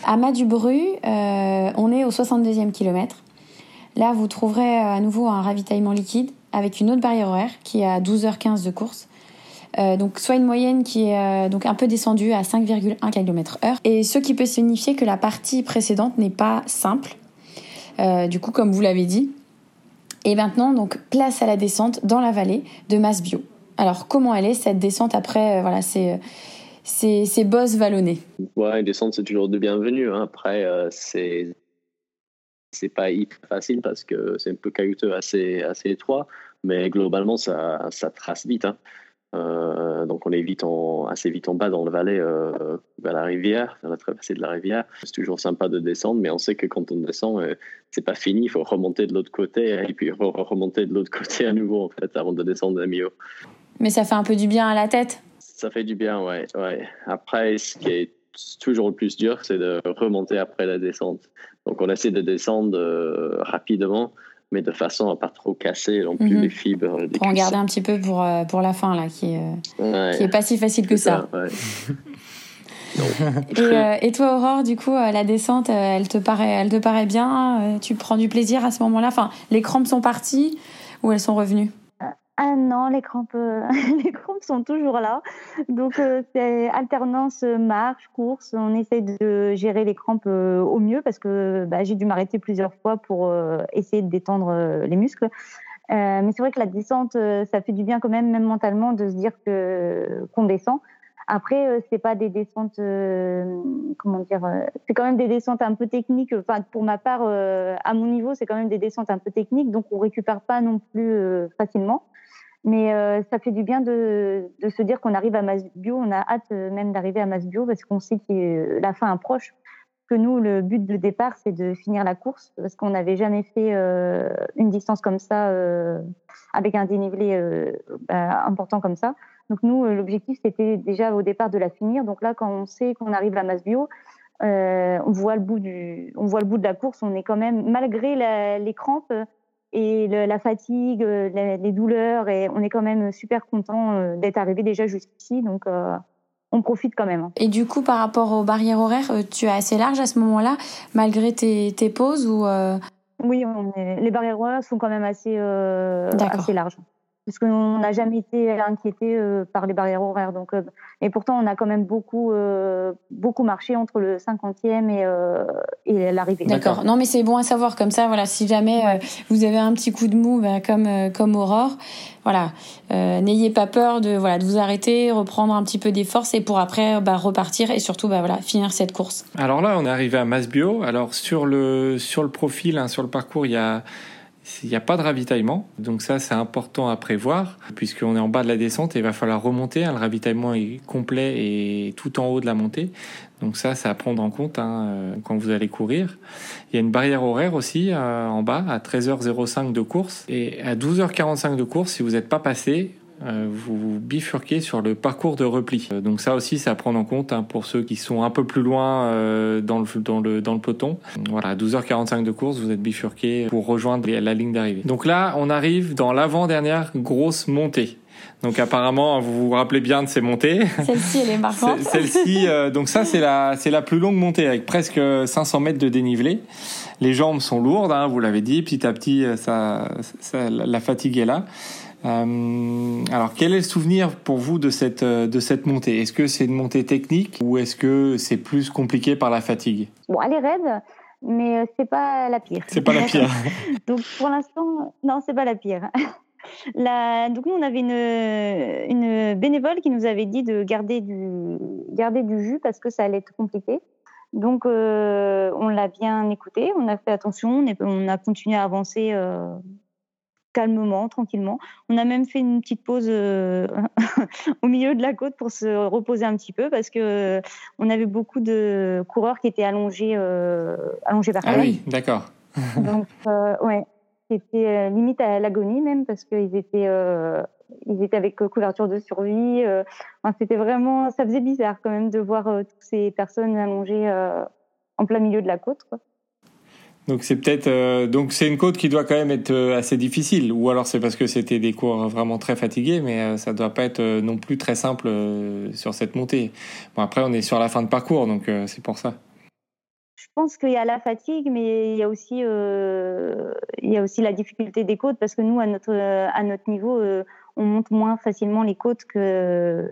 À 0.04 0.16
Madubru, 0.16 0.78
euh, 0.78 1.70
on 1.76 1.92
est 1.92 2.04
au 2.04 2.10
62e 2.10 2.72
kilomètre. 2.72 3.16
Là, 3.96 4.12
vous 4.14 4.26
trouverez 4.28 4.78
euh, 4.78 4.94
à 4.96 5.00
nouveau 5.00 5.26
un 5.28 5.42
ravitaillement 5.42 5.92
liquide 5.92 6.30
avec 6.52 6.80
une 6.80 6.90
autre 6.90 7.00
barrière 7.00 7.28
horaire 7.28 7.50
qui 7.64 7.80
est 7.80 7.86
à 7.86 8.00
12h15 8.00 8.64
de 8.64 8.70
course. 8.70 9.08
Euh, 9.78 9.96
donc, 9.96 10.18
soit 10.18 10.34
une 10.36 10.44
moyenne 10.44 10.82
qui 10.82 11.04
est 11.08 11.18
euh, 11.18 11.48
donc 11.48 11.66
un 11.66 11.74
peu 11.74 11.86
descendue 11.86 12.32
à 12.32 12.42
5,1 12.42 13.10
km 13.10 13.58
heure. 13.64 13.76
Et 13.84 14.02
ce 14.02 14.18
qui 14.18 14.34
peut 14.34 14.46
signifier 14.46 14.94
que 14.96 15.04
la 15.04 15.16
partie 15.16 15.62
précédente 15.62 16.16
n'est 16.18 16.30
pas 16.30 16.62
simple. 16.66 17.16
Euh, 18.00 18.26
du 18.28 18.40
coup, 18.40 18.50
comme 18.50 18.72
vous 18.72 18.80
l'avez 18.80 19.04
dit. 19.04 19.30
Et 20.24 20.34
maintenant, 20.34 20.72
donc, 20.72 20.98
place 21.10 21.42
à 21.42 21.46
la 21.46 21.56
descente 21.56 22.04
dans 22.04 22.20
la 22.20 22.32
vallée 22.32 22.64
de 22.88 22.98
Masbio. 22.98 23.42
Alors, 23.76 24.08
comment 24.08 24.34
elle 24.34 24.46
est 24.46 24.54
cette 24.54 24.78
descente 24.78 25.14
après 25.14 25.58
euh, 25.58 25.62
voilà, 25.62 25.82
ces, 25.82 26.12
euh, 26.12 26.16
ces, 26.82 27.24
ces 27.24 27.44
bosses 27.44 27.76
vallonnées? 27.76 28.18
Ouais, 28.56 28.80
une 28.80 28.84
descente, 28.84 29.14
c'est 29.14 29.22
toujours 29.22 29.48
de 29.48 29.58
bienvenue. 29.58 30.10
hein. 30.12 30.22
Après, 30.22 30.64
euh, 30.64 30.88
c'est 30.90 31.54
pas 32.94 33.10
hyper 33.10 33.38
facile 33.48 33.80
parce 33.80 34.04
que 34.04 34.36
c'est 34.38 34.50
un 34.50 34.54
peu 34.56 34.70
caillouteux, 34.70 35.14
assez, 35.14 35.62
assez 35.62 35.90
étroit, 35.90 36.26
mais 36.64 36.90
globalement, 36.90 37.36
ça, 37.36 37.86
ça 37.90 38.10
trace 38.10 38.46
vite. 38.46 38.64
hein. 38.64 38.76
Euh, 39.34 40.06
donc, 40.06 40.26
on 40.26 40.30
est 40.32 40.40
vite 40.42 40.64
en, 40.64 41.06
assez 41.06 41.28
vite 41.30 41.48
en 41.48 41.54
bas 41.54 41.68
dans 41.68 41.84
le 41.84 41.92
euh, 41.94 42.78
vers 43.02 43.12
la 43.12 43.24
rivière, 43.24 43.78
dans 43.82 43.90
la 43.90 43.96
traversée 43.96 44.34
de 44.34 44.40
la 44.40 44.48
rivière. 44.48 44.84
C'est 45.02 45.12
toujours 45.12 45.38
sympa 45.38 45.68
de 45.68 45.78
descendre, 45.78 46.20
mais 46.20 46.30
on 46.30 46.38
sait 46.38 46.54
que 46.54 46.66
quand 46.66 46.90
on 46.90 46.96
descend, 46.96 47.42
euh, 47.42 47.54
c'est 47.90 48.04
pas 48.04 48.14
fini. 48.14 48.44
Il 48.44 48.48
faut 48.48 48.62
remonter 48.62 49.06
de 49.06 49.12
l'autre 49.12 49.30
côté 49.30 49.84
et 49.86 49.92
puis 49.92 50.10
re- 50.10 50.42
remonter 50.42 50.86
de 50.86 50.94
l'autre 50.94 51.10
côté 51.10 51.46
à 51.46 51.52
nouveau, 51.52 51.84
en 51.84 51.88
fait, 51.90 52.16
avant 52.16 52.32
de 52.32 52.42
descendre 52.42 52.80
à 52.80 52.86
mi-haut. 52.86 53.12
Mais 53.80 53.90
ça 53.90 54.04
fait 54.04 54.14
un 54.14 54.24
peu 54.24 54.34
du 54.34 54.48
bien 54.48 54.66
à 54.66 54.74
la 54.74 54.88
tête. 54.88 55.22
Ça 55.38 55.70
fait 55.70 55.84
du 55.84 55.94
bien, 55.94 56.22
ouais, 56.22 56.46
ouais. 56.54 56.88
Après, 57.06 57.58
ce 57.58 57.76
qui 57.76 57.88
est 57.90 58.12
toujours 58.60 58.88
le 58.88 58.94
plus 58.94 59.16
dur, 59.16 59.44
c'est 59.44 59.58
de 59.58 59.80
remonter 59.84 60.38
après 60.38 60.64
la 60.66 60.78
descente. 60.78 61.28
Donc, 61.66 61.82
on 61.82 61.88
essaie 61.90 62.10
de 62.10 62.20
descendre 62.20 62.78
euh, 62.78 63.36
rapidement, 63.40 64.12
mais 64.52 64.62
de 64.62 64.72
façon 64.72 65.10
à 65.10 65.16
pas 65.16 65.28
trop 65.28 65.54
casser 65.54 66.00
non 66.04 66.16
plus 66.16 66.36
Mhm. 66.36 66.42
les 66.42 66.50
fibres. 66.50 67.00
des 67.06 67.18
Pour 67.18 67.26
en 67.26 67.32
garder 67.32 67.56
un 67.56 67.66
petit 67.66 67.82
peu 67.82 68.00
pour, 68.00 68.22
euh, 68.22 68.44
pour 68.44 68.60
la 68.62 68.72
fin, 68.72 68.94
là, 68.96 69.08
qui 69.08 69.34
est, 69.34 69.38
euh, 69.80 70.10
Ouais, 70.10 70.16
qui 70.16 70.22
est 70.24 70.28
pas 70.28 70.42
si 70.42 70.56
facile 70.58 70.86
que 70.86 70.96
ça. 70.96 71.28
ouais. 71.32 71.48
et, 74.00 74.06
et, 74.08 74.12
toi, 74.12 74.36
Aurore, 74.36 74.62
du 74.62 74.76
coup, 74.76 74.92
la 74.92 75.24
descente, 75.24 75.68
elle 75.68 76.08
te 76.08 76.18
paraît, 76.18 76.48
elle 76.48 76.68
te 76.70 76.76
paraît 76.76 77.06
bien 77.06 77.78
Tu 77.80 77.94
prends 77.94 78.16
du 78.16 78.28
plaisir 78.28 78.64
à 78.64 78.70
ce 78.70 78.82
moment-là? 78.82 79.08
Enfin, 79.08 79.30
les 79.50 79.60
crampes 79.62 79.86
sont 79.86 80.00
parties 80.00 80.58
ou 81.02 81.12
elles 81.12 81.20
sont 81.20 81.34
revenues? 81.34 81.70
Ah 82.40 82.54
non, 82.54 82.86
les 82.88 83.02
crampes, 83.02 83.34
euh, 83.34 83.66
les 84.04 84.12
crampes 84.12 84.44
sont 84.44 84.62
toujours 84.62 85.00
là. 85.00 85.22
Donc 85.68 85.98
euh, 85.98 86.22
c'est 86.32 86.68
alternance 86.68 87.42
euh, 87.42 87.58
marche, 87.58 88.08
course. 88.14 88.54
On 88.56 88.76
essaye 88.76 89.02
de 89.02 89.56
gérer 89.56 89.84
les 89.84 89.96
crampes 89.96 90.26
au 90.26 90.78
mieux 90.78 91.02
parce 91.02 91.18
que 91.18 91.66
bah, 91.68 91.82
j'ai 91.82 91.96
dû 91.96 92.04
m'arrêter 92.06 92.38
plusieurs 92.38 92.72
fois 92.74 92.96
pour 92.96 93.34
essayer 93.72 94.02
de 94.02 94.08
détendre 94.08 94.52
les 94.86 94.96
muscles. 94.96 95.28
mais 95.88 96.30
c'est 96.30 96.42
vrai 96.42 96.52
que 96.52 96.60
la 96.60 96.66
descente, 96.66 97.14
ça 97.14 97.60
fait 97.60 97.72
du 97.72 97.82
bien 97.82 97.98
quand 97.98 98.08
même, 98.08 98.30
même 98.30 98.44
mentalement, 98.44 98.92
de 98.92 99.08
se 99.08 99.14
dire 99.14 99.32
que 99.44 100.28
qu'on 100.32 100.44
descend. 100.44 100.78
Après, 101.26 101.84
c'est 101.90 101.98
pas 101.98 102.14
des 102.14 102.28
descentes, 102.28 102.80
comment 103.98 104.20
dire, 104.20 104.42
c'est 104.86 104.94
quand 104.94 105.04
même 105.04 105.16
des 105.16 105.28
descentes 105.28 105.62
un 105.62 105.74
peu 105.74 105.88
techniques. 105.88 106.32
Enfin, 106.32 106.62
pour 106.62 106.84
ma 106.84 106.98
part, 106.98 107.22
à 107.22 107.94
mon 107.94 108.06
niveau, 108.06 108.34
c'est 108.34 108.46
quand 108.46 108.56
même 108.56 108.68
des 108.68 108.78
descentes 108.78 109.10
un 109.10 109.18
peu 109.18 109.32
techniques, 109.32 109.72
donc 109.72 109.86
on 109.90 109.98
récupère 109.98 110.40
pas 110.40 110.60
non 110.60 110.78
plus 110.92 111.48
facilement. 111.58 112.04
Mais 112.64 112.92
euh, 112.92 113.22
ça 113.30 113.38
fait 113.38 113.52
du 113.52 113.62
bien 113.62 113.80
de, 113.80 114.50
se 114.68 114.82
dire 114.82 115.00
qu'on 115.00 115.14
arrive 115.14 115.34
à 115.34 115.42
Masbio. 115.42 115.96
On 115.96 116.10
a 116.10 116.20
hâte 116.20 116.50
euh, 116.52 116.70
même 116.70 116.92
d'arriver 116.92 117.20
à 117.20 117.26
Masbio 117.26 117.66
parce 117.66 117.84
qu'on 117.84 118.00
sait 118.00 118.18
que 118.28 118.78
la 118.80 118.92
fin 118.92 119.10
approche. 119.10 119.54
Que 120.08 120.14
nous, 120.14 120.40
le 120.40 120.62
but 120.62 120.86
de 120.86 120.96
départ, 120.96 121.36
c'est 121.36 121.52
de 121.52 121.74
finir 121.74 122.02
la 122.02 122.14
course 122.14 122.54
parce 122.56 122.74
qu'on 122.76 122.90
n'avait 122.90 123.16
jamais 123.16 123.42
fait 123.42 123.74
euh, 123.74 124.30
une 124.56 124.70
distance 124.70 125.02
comme 125.02 125.18
ça 125.18 125.52
avec 126.54 126.74
un 126.74 126.86
dénivelé 126.86 127.72
bah, 128.08 128.42
important 128.46 128.80
comme 128.80 128.96
ça. 128.96 129.14
Donc 129.50 129.62
nous, 129.62 129.84
l'objectif, 129.84 130.38
c'était 130.42 130.78
déjà 130.78 131.14
au 131.14 131.20
départ 131.20 131.50
de 131.50 131.58
la 131.58 131.68
finir. 131.68 132.04
Donc 132.04 132.22
là, 132.22 132.32
quand 132.32 132.50
on 132.50 132.64
sait 132.64 132.94
qu'on 132.94 133.12
arrive 133.12 133.36
à 133.36 133.42
Masbio, 133.42 133.90
on 134.40 135.10
voit 135.12 135.36
le 135.36 135.42
bout 135.42 135.62
on 136.16 136.24
voit 136.24 136.40
le 136.40 136.46
bout 136.46 136.56
de 136.56 136.64
la 136.64 136.72
course. 136.72 137.02
On 137.02 137.14
est 137.14 137.22
quand 137.22 137.36
même, 137.36 137.70
malgré 137.70 138.58
les 138.58 138.72
crampes, 138.72 139.12
et 139.72 140.08
la 140.08 140.38
fatigue, 140.38 141.02
euh, 141.02 141.28
les, 141.58 141.72
douleurs, 141.72 142.28
et 142.28 142.48
on 142.48 142.60
est 142.60 142.70
quand 142.70 142.82
même 142.82 143.12
super 143.12 143.46
content 143.46 143.92
euh, 143.92 144.16
d'être 144.16 144.38
arrivé 144.38 144.62
déjà 144.62 144.86
jusqu'ici, 144.86 145.42
donc 145.42 145.66
euh, 145.66 145.96
on 146.52 146.62
profite 146.62 146.94
quand 146.96 147.06
même. 147.06 147.24
Hein. 147.24 147.32
Et 147.36 147.48
du 147.48 147.66
coup, 147.66 147.82
par 147.82 147.98
rapport 147.98 148.32
aux 148.32 148.44
barrières 148.44 148.80
horaires, 148.80 149.12
tu 149.30 149.44
es 149.44 149.50
assez 149.50 149.76
large 149.76 150.00
à 150.00 150.06
ce 150.06 150.18
moment-là, 150.20 150.56
malgré 150.94 151.32
tes, 151.32 151.72
tes 151.72 151.90
pauses 151.90 152.26
ou 152.26 152.46
Oui, 153.22 153.44
les 153.76 154.10
barrières 154.10 154.40
horaires 154.40 154.64
sont 154.64 154.78
quand 154.78 154.88
même 154.88 155.04
assez, 155.04 155.36
assez 155.36 156.52
larges 156.52 156.78
parce 157.28 157.38
qu'on 157.38 157.78
n'a 157.78 157.92
jamais 157.92 158.18
été 158.18 158.58
inquiété 158.58 159.14
euh, 159.14 159.44
par 159.52 159.66
les 159.66 159.74
barrières 159.74 160.00
horaires. 160.00 160.32
Donc, 160.32 160.54
euh, 160.54 160.62
et 161.02 161.10
pourtant, 161.10 161.38
on 161.38 161.46
a 161.46 161.56
quand 161.56 161.66
même 161.66 161.84
beaucoup, 161.84 162.32
euh, 162.32 162.94
beaucoup 163.10 163.42
marché 163.42 163.76
entre 163.76 164.00
le 164.00 164.16
50e 164.16 164.88
et, 164.88 165.04
et 165.84 166.10
l'arrivée. 166.10 166.46
D'accord. 166.46 166.84
Non, 166.84 166.96
mais 166.96 167.04
c'est 167.04 167.22
bon 167.22 167.36
à 167.36 167.42
savoir. 167.42 167.76
Comme 167.76 167.90
ça, 167.90 168.06
voilà, 168.06 168.24
si 168.24 168.48
jamais 168.48 168.98
vous 169.28 169.44
avez 169.44 169.58
un 169.58 169.74
petit 169.74 169.92
coup 169.92 170.06
de 170.06 170.16
mou, 170.16 170.40
ben, 170.40 170.62
comme, 170.62 170.88
comme 171.12 171.36
Aurore, 171.36 171.76
voilà, 172.24 172.52
n'ayez 172.90 173.50
pas 173.50 173.66
peur 173.66 174.00
de, 174.00 174.16
voilà, 174.16 174.38
de 174.38 174.44
vous 174.44 174.56
arrêter, 174.56 175.12
reprendre 175.12 175.54
un 175.54 175.62
petit 175.64 175.78
peu 175.78 175.92
des 175.92 176.04
forces 176.04 176.32
et 176.32 176.40
pour 176.40 176.58
après 176.58 177.00
bah, 177.02 177.16
repartir 177.16 177.70
et 177.70 177.78
surtout 177.78 178.08
bah, 178.08 178.20
voilà, 178.20 178.38
finir 178.38 178.72
cette 178.72 178.92
course. 178.92 179.26
Alors 179.36 179.60
là, 179.60 179.76
on 179.78 179.84
est 179.84 179.90
arrivé 179.90 180.16
à 180.16 180.24
Masbio. 180.24 180.82
Alors 180.82 181.12
sur 181.12 181.44
le, 181.44 181.98
sur 181.98 182.22
le 182.22 182.30
profil, 182.30 182.78
hein, 182.78 182.88
sur 182.88 183.02
le 183.02 183.08
parcours, 183.08 183.44
il 183.44 183.52
y 183.52 183.56
a 183.56 183.82
il 184.62 184.68
n'y 184.68 184.76
a 184.76 184.80
pas 184.80 184.96
de 184.96 185.02
ravitaillement, 185.02 185.68
donc 185.78 186.02
ça 186.02 186.18
c'est 186.18 186.34
important 186.34 186.88
à 186.88 186.96
prévoir, 186.96 187.58
puisqu'on 187.74 188.16
est 188.16 188.20
en 188.20 188.28
bas 188.28 188.42
de 188.42 188.48
la 188.48 188.56
descente 188.56 188.96
et 188.96 189.00
il 189.00 189.02
va 189.02 189.12
falloir 189.12 189.42
remonter. 189.42 189.84
Hein. 189.84 189.92
le 189.92 189.98
ravitaillement 189.98 190.54
est 190.54 190.80
complet 190.86 191.34
et 191.36 191.92
tout 191.96 192.18
en 192.20 192.26
haut 192.26 192.40
de 192.40 192.46
la 192.46 192.54
montée, 192.54 192.90
donc 193.40 193.56
ça 193.56 193.74
c'est 193.74 193.88
à 193.88 193.94
prendre 193.94 194.22
en 194.22 194.30
compte 194.30 194.58
hein, 194.58 194.86
euh, 194.88 195.14
quand 195.22 195.36
vous 195.36 195.50
allez 195.50 195.68
courir. 195.68 196.18
Il 196.70 196.76
y 196.76 196.78
a 196.78 196.80
une 196.80 196.90
barrière 196.90 197.22
horaire 197.22 197.54
aussi 197.54 197.90
euh, 197.92 198.26
en 198.26 198.42
bas 198.42 198.64
à 198.68 198.78
13h05 198.78 199.72
de 199.72 199.80
course 199.80 200.24
et 200.28 200.62
à 200.62 200.74
12h45 200.74 201.56
de 201.56 201.64
course, 201.64 201.92
si 201.92 202.02
vous 202.02 202.10
n'êtes 202.10 202.28
pas 202.28 202.38
passé, 202.38 202.94
vous 203.20 203.98
bifurquez 204.00 204.60
sur 204.60 204.80
le 204.80 204.94
parcours 204.94 205.36
de 205.36 205.44
repli. 205.44 205.88
Euh, 205.92 206.00
donc 206.00 206.20
ça 206.20 206.34
aussi, 206.34 206.58
c'est 206.58 206.70
à 206.70 206.74
prendre 206.74 206.98
en 206.98 207.04
compte 207.04 207.32
hein, 207.32 207.42
pour 207.42 207.66
ceux 207.66 207.82
qui 207.82 207.96
sont 207.96 208.22
un 208.22 208.30
peu 208.30 208.44
plus 208.44 208.62
loin 208.62 209.04
euh, 209.04 209.60
dans, 209.60 209.80
le, 209.80 209.86
dans, 210.00 210.20
le, 210.20 210.40
dans 210.40 210.54
le 210.54 210.60
peloton. 210.60 210.98
Voilà, 211.28 211.48
à 211.48 211.56
12h45 211.56 212.22
de 212.22 212.30
course, 212.30 212.58
vous 212.58 212.70
êtes 212.70 212.82
bifurqué 212.82 213.46
pour 213.48 213.66
rejoindre 213.66 214.08
la 214.08 214.34
ligne 214.34 214.52
d'arrivée. 214.52 214.82
Donc 214.84 215.06
là, 215.06 215.34
on 215.36 215.50
arrive 215.50 215.94
dans 215.94 216.12
l'avant-dernière 216.12 216.92
grosse 216.94 217.48
montée. 217.48 217.98
Donc 218.42 218.58
apparemment, 218.58 219.20
vous 219.20 219.48
vous 219.48 219.50
rappelez 219.50 219.80
bien 219.80 220.02
de 220.02 220.08
ces 220.08 220.20
montées. 220.20 220.66
Celle-ci, 220.84 221.20
elle 221.22 221.30
est 221.30 221.38
marquante. 221.38 221.80
Celle-ci, 221.80 222.46
donc 222.72 222.88
ça, 222.88 223.04
c'est 223.04 223.20
la, 223.20 223.54
c'est 223.56 223.70
la 223.70 223.82
plus 223.82 223.98
longue 223.98 224.16
montée 224.16 224.46
avec 224.46 224.66
presque 224.66 225.00
500 225.26 225.60
mètres 225.60 225.78
de 225.78 225.88
dénivelé. 225.88 226.40
Les 227.00 227.14
jambes 227.14 227.40
sont 227.40 227.60
lourdes, 227.60 227.92
hein, 227.92 228.08
vous 228.08 228.18
l'avez 228.18 228.40
dit. 228.40 228.62
Petit 228.62 228.86
à 228.86 228.92
petit, 228.92 229.24
ça, 229.36 229.88
ça, 230.20 230.50
la 230.50 230.80
fatigue 230.80 231.18
est 231.18 231.26
là. 231.26 231.46
Euh, 232.04 233.04
alors, 233.10 233.34
quel 233.34 233.52
est 233.52 233.56
le 233.56 233.62
souvenir 233.62 234.14
pour 234.16 234.38
vous 234.38 234.58
de 234.58 234.70
cette, 234.70 235.02
euh, 235.02 235.26
de 235.26 235.40
cette 235.40 235.66
montée? 235.66 236.00
Est-ce 236.00 236.12
que 236.12 236.26
c'est 236.26 236.44
une 236.44 236.54
montée 236.54 236.84
technique 236.86 237.38
ou 237.42 237.58
est-ce 237.58 237.74
que 237.74 238.16
c'est 238.16 238.36
plus 238.36 238.70
compliqué 238.70 239.16
par 239.16 239.30
la 239.30 239.40
fatigue? 239.40 239.88
Bon, 240.08 240.20
elle 240.22 240.32
est 240.32 240.38
raide, 240.38 240.82
mais 241.22 241.58
euh, 241.58 241.66
c'est 241.76 241.88
pas 241.88 242.28
la 242.28 242.40
pire. 242.40 242.64
C'est 242.68 242.82
pas 242.82 242.92
la 242.92 243.02
pire. 243.06 243.28
Donc, 243.86 244.00
pour 244.18 244.28
l'instant, 244.28 244.94
non, 245.02 245.20
c'est 245.24 245.34
pas 245.34 245.44
la 245.44 245.54
pire. 245.54 245.88
La... 246.74 247.28
Donc, 247.28 247.44
nous, 247.44 247.52
on 247.52 247.62
avait 247.62 247.80
une, 247.80 247.90
une 248.90 249.34
bénévole 249.34 249.80
qui 249.82 249.90
nous 249.90 250.06
avait 250.06 250.24
dit 250.24 250.42
de 250.42 250.62
garder 250.62 251.02
du, 251.02 251.58
garder 251.90 252.22
du 252.22 252.42
jus 252.42 252.58
parce 252.62 252.78
que 252.78 252.88
ça 252.88 253.04
allait 253.04 253.18
être 253.18 253.34
compliqué. 253.36 253.80
Donc, 254.32 254.64
on 254.64 255.68
l'a 255.68 255.88
bien 255.88 256.30
écouté, 256.30 256.72
on 256.78 256.88
a 256.88 256.96
fait 256.96 257.10
attention, 257.10 257.64
on 257.80 258.08
a 258.08 258.16
continué 258.16 258.56
à 258.56 258.62
avancer 258.62 259.12
calmement, 260.58 261.08
tranquillement. 261.08 261.60
On 261.88 261.96
a 261.98 262.04
même 262.04 262.24
fait 262.24 262.40
une 262.40 262.60
petite 262.60 262.82
pause 262.82 263.06
euh, 263.08 263.68
au 264.62 264.66
milieu 264.66 264.96
de 264.96 265.02
la 265.02 265.14
côte 265.14 265.36
pour 265.36 265.52
se 265.52 265.86
reposer 265.86 266.24
un 266.24 266.36
petit 266.36 266.52
peu 266.52 266.68
parce 266.68 266.90
que 266.90 266.98
euh, 266.98 267.40
on 267.78 267.88
avait 267.90 268.06
beaucoup 268.06 268.40
de 268.40 269.04
coureurs 269.06 269.38
qui 269.38 269.46
étaient 269.46 269.62
allongés, 269.62 270.14
euh, 270.16 270.76
allongés 271.04 271.32
par 271.32 271.44
terre. 271.44 271.54
Ah 271.56 271.60
oui, 271.60 271.80
d'accord. 271.86 272.24
Donc, 272.76 273.06
ouais, 273.62 273.84
c'était 274.28 274.90
limite 274.90 275.20
à 275.20 275.38
l'agonie 275.38 275.80
même 275.80 276.04
parce 276.04 276.24
qu'ils 276.24 276.56
étaient, 276.56 276.88
ils 277.86 278.02
étaient 278.02 278.16
avec 278.16 278.34
couverture 278.34 278.88
de 278.88 278.98
survie. 278.98 279.62
c'était 280.40 280.56
vraiment, 280.56 281.12
ça 281.12 281.24
faisait 281.24 281.40
bizarre 281.40 281.76
quand 281.84 281.90
même 281.90 282.10
de 282.10 282.18
voir 282.18 282.46
toutes 282.68 282.82
ces 282.82 283.12
personnes 283.12 283.56
allongées 283.56 284.10
en 284.96 285.06
plein 285.06 285.20
milieu 285.20 285.40
de 285.40 285.46
la 285.46 285.58
côte. 285.58 285.84
Quoi. 285.88 286.00
Donc 287.08 287.22
c'est 287.22 287.36
peut-être 287.36 287.68
euh, 287.68 288.06
donc 288.06 288.32
c'est 288.32 288.46
une 288.46 288.58
côte 288.58 288.76
qui 288.76 288.90
doit 288.90 289.02
quand 289.02 289.14
même 289.14 289.30
être 289.30 289.50
euh, 289.50 289.78
assez 289.78 289.96
difficile 289.96 290.52
ou 290.52 290.68
alors 290.68 290.86
c'est 290.86 291.00
parce 291.00 291.16
que 291.16 291.26
c'était 291.26 291.58
des 291.58 291.72
cours 291.72 292.06
vraiment 292.06 292.36
très 292.36 292.54
fatigués 292.54 293.00
mais 293.00 293.20
euh, 293.20 293.36
ça 293.38 293.54
doit 293.54 293.72
pas 293.72 293.84
être 293.84 294.02
non 294.20 294.36
plus 294.36 294.58
très 294.58 294.74
simple 294.74 295.08
sur 295.72 295.94
cette 295.94 296.14
montée. 296.14 296.52
Bon 296.94 297.00
après 297.02 297.22
on 297.24 297.32
est 297.32 297.40
sur 297.40 297.58
la 297.58 297.70
fin 297.70 297.82
de 297.82 297.88
parcours 297.88 298.26
donc 298.26 298.50
c'est 298.66 298.82
pour 298.82 298.98
ça. 298.98 299.14
Je 300.16 300.26
pense 300.34 300.58
qu'il 300.58 300.70
y 300.70 300.76
a 300.76 300.84
la 300.84 301.00
fatigue 301.00 301.50
mais 301.50 301.94
il 301.94 301.98
y 301.98 302.02
a 302.02 302.10
aussi 302.10 302.40
il 302.40 303.92
y 303.92 303.96
a 303.96 304.02
aussi 304.02 304.20
la 304.20 304.34
difficulté 304.34 304.84
des 304.84 304.98
côtes 304.98 305.16
parce 305.18 305.34
que 305.34 305.40
nous 305.40 305.60
à 305.60 305.66
notre 305.66 305.94
à 305.94 306.42
notre 306.42 306.68
niveau 306.68 307.00
on 307.56 307.64
monte 307.64 307.90
moins 307.90 308.18
facilement 308.18 308.62
les 308.62 308.74
côtes 308.74 309.06
que 309.06 309.90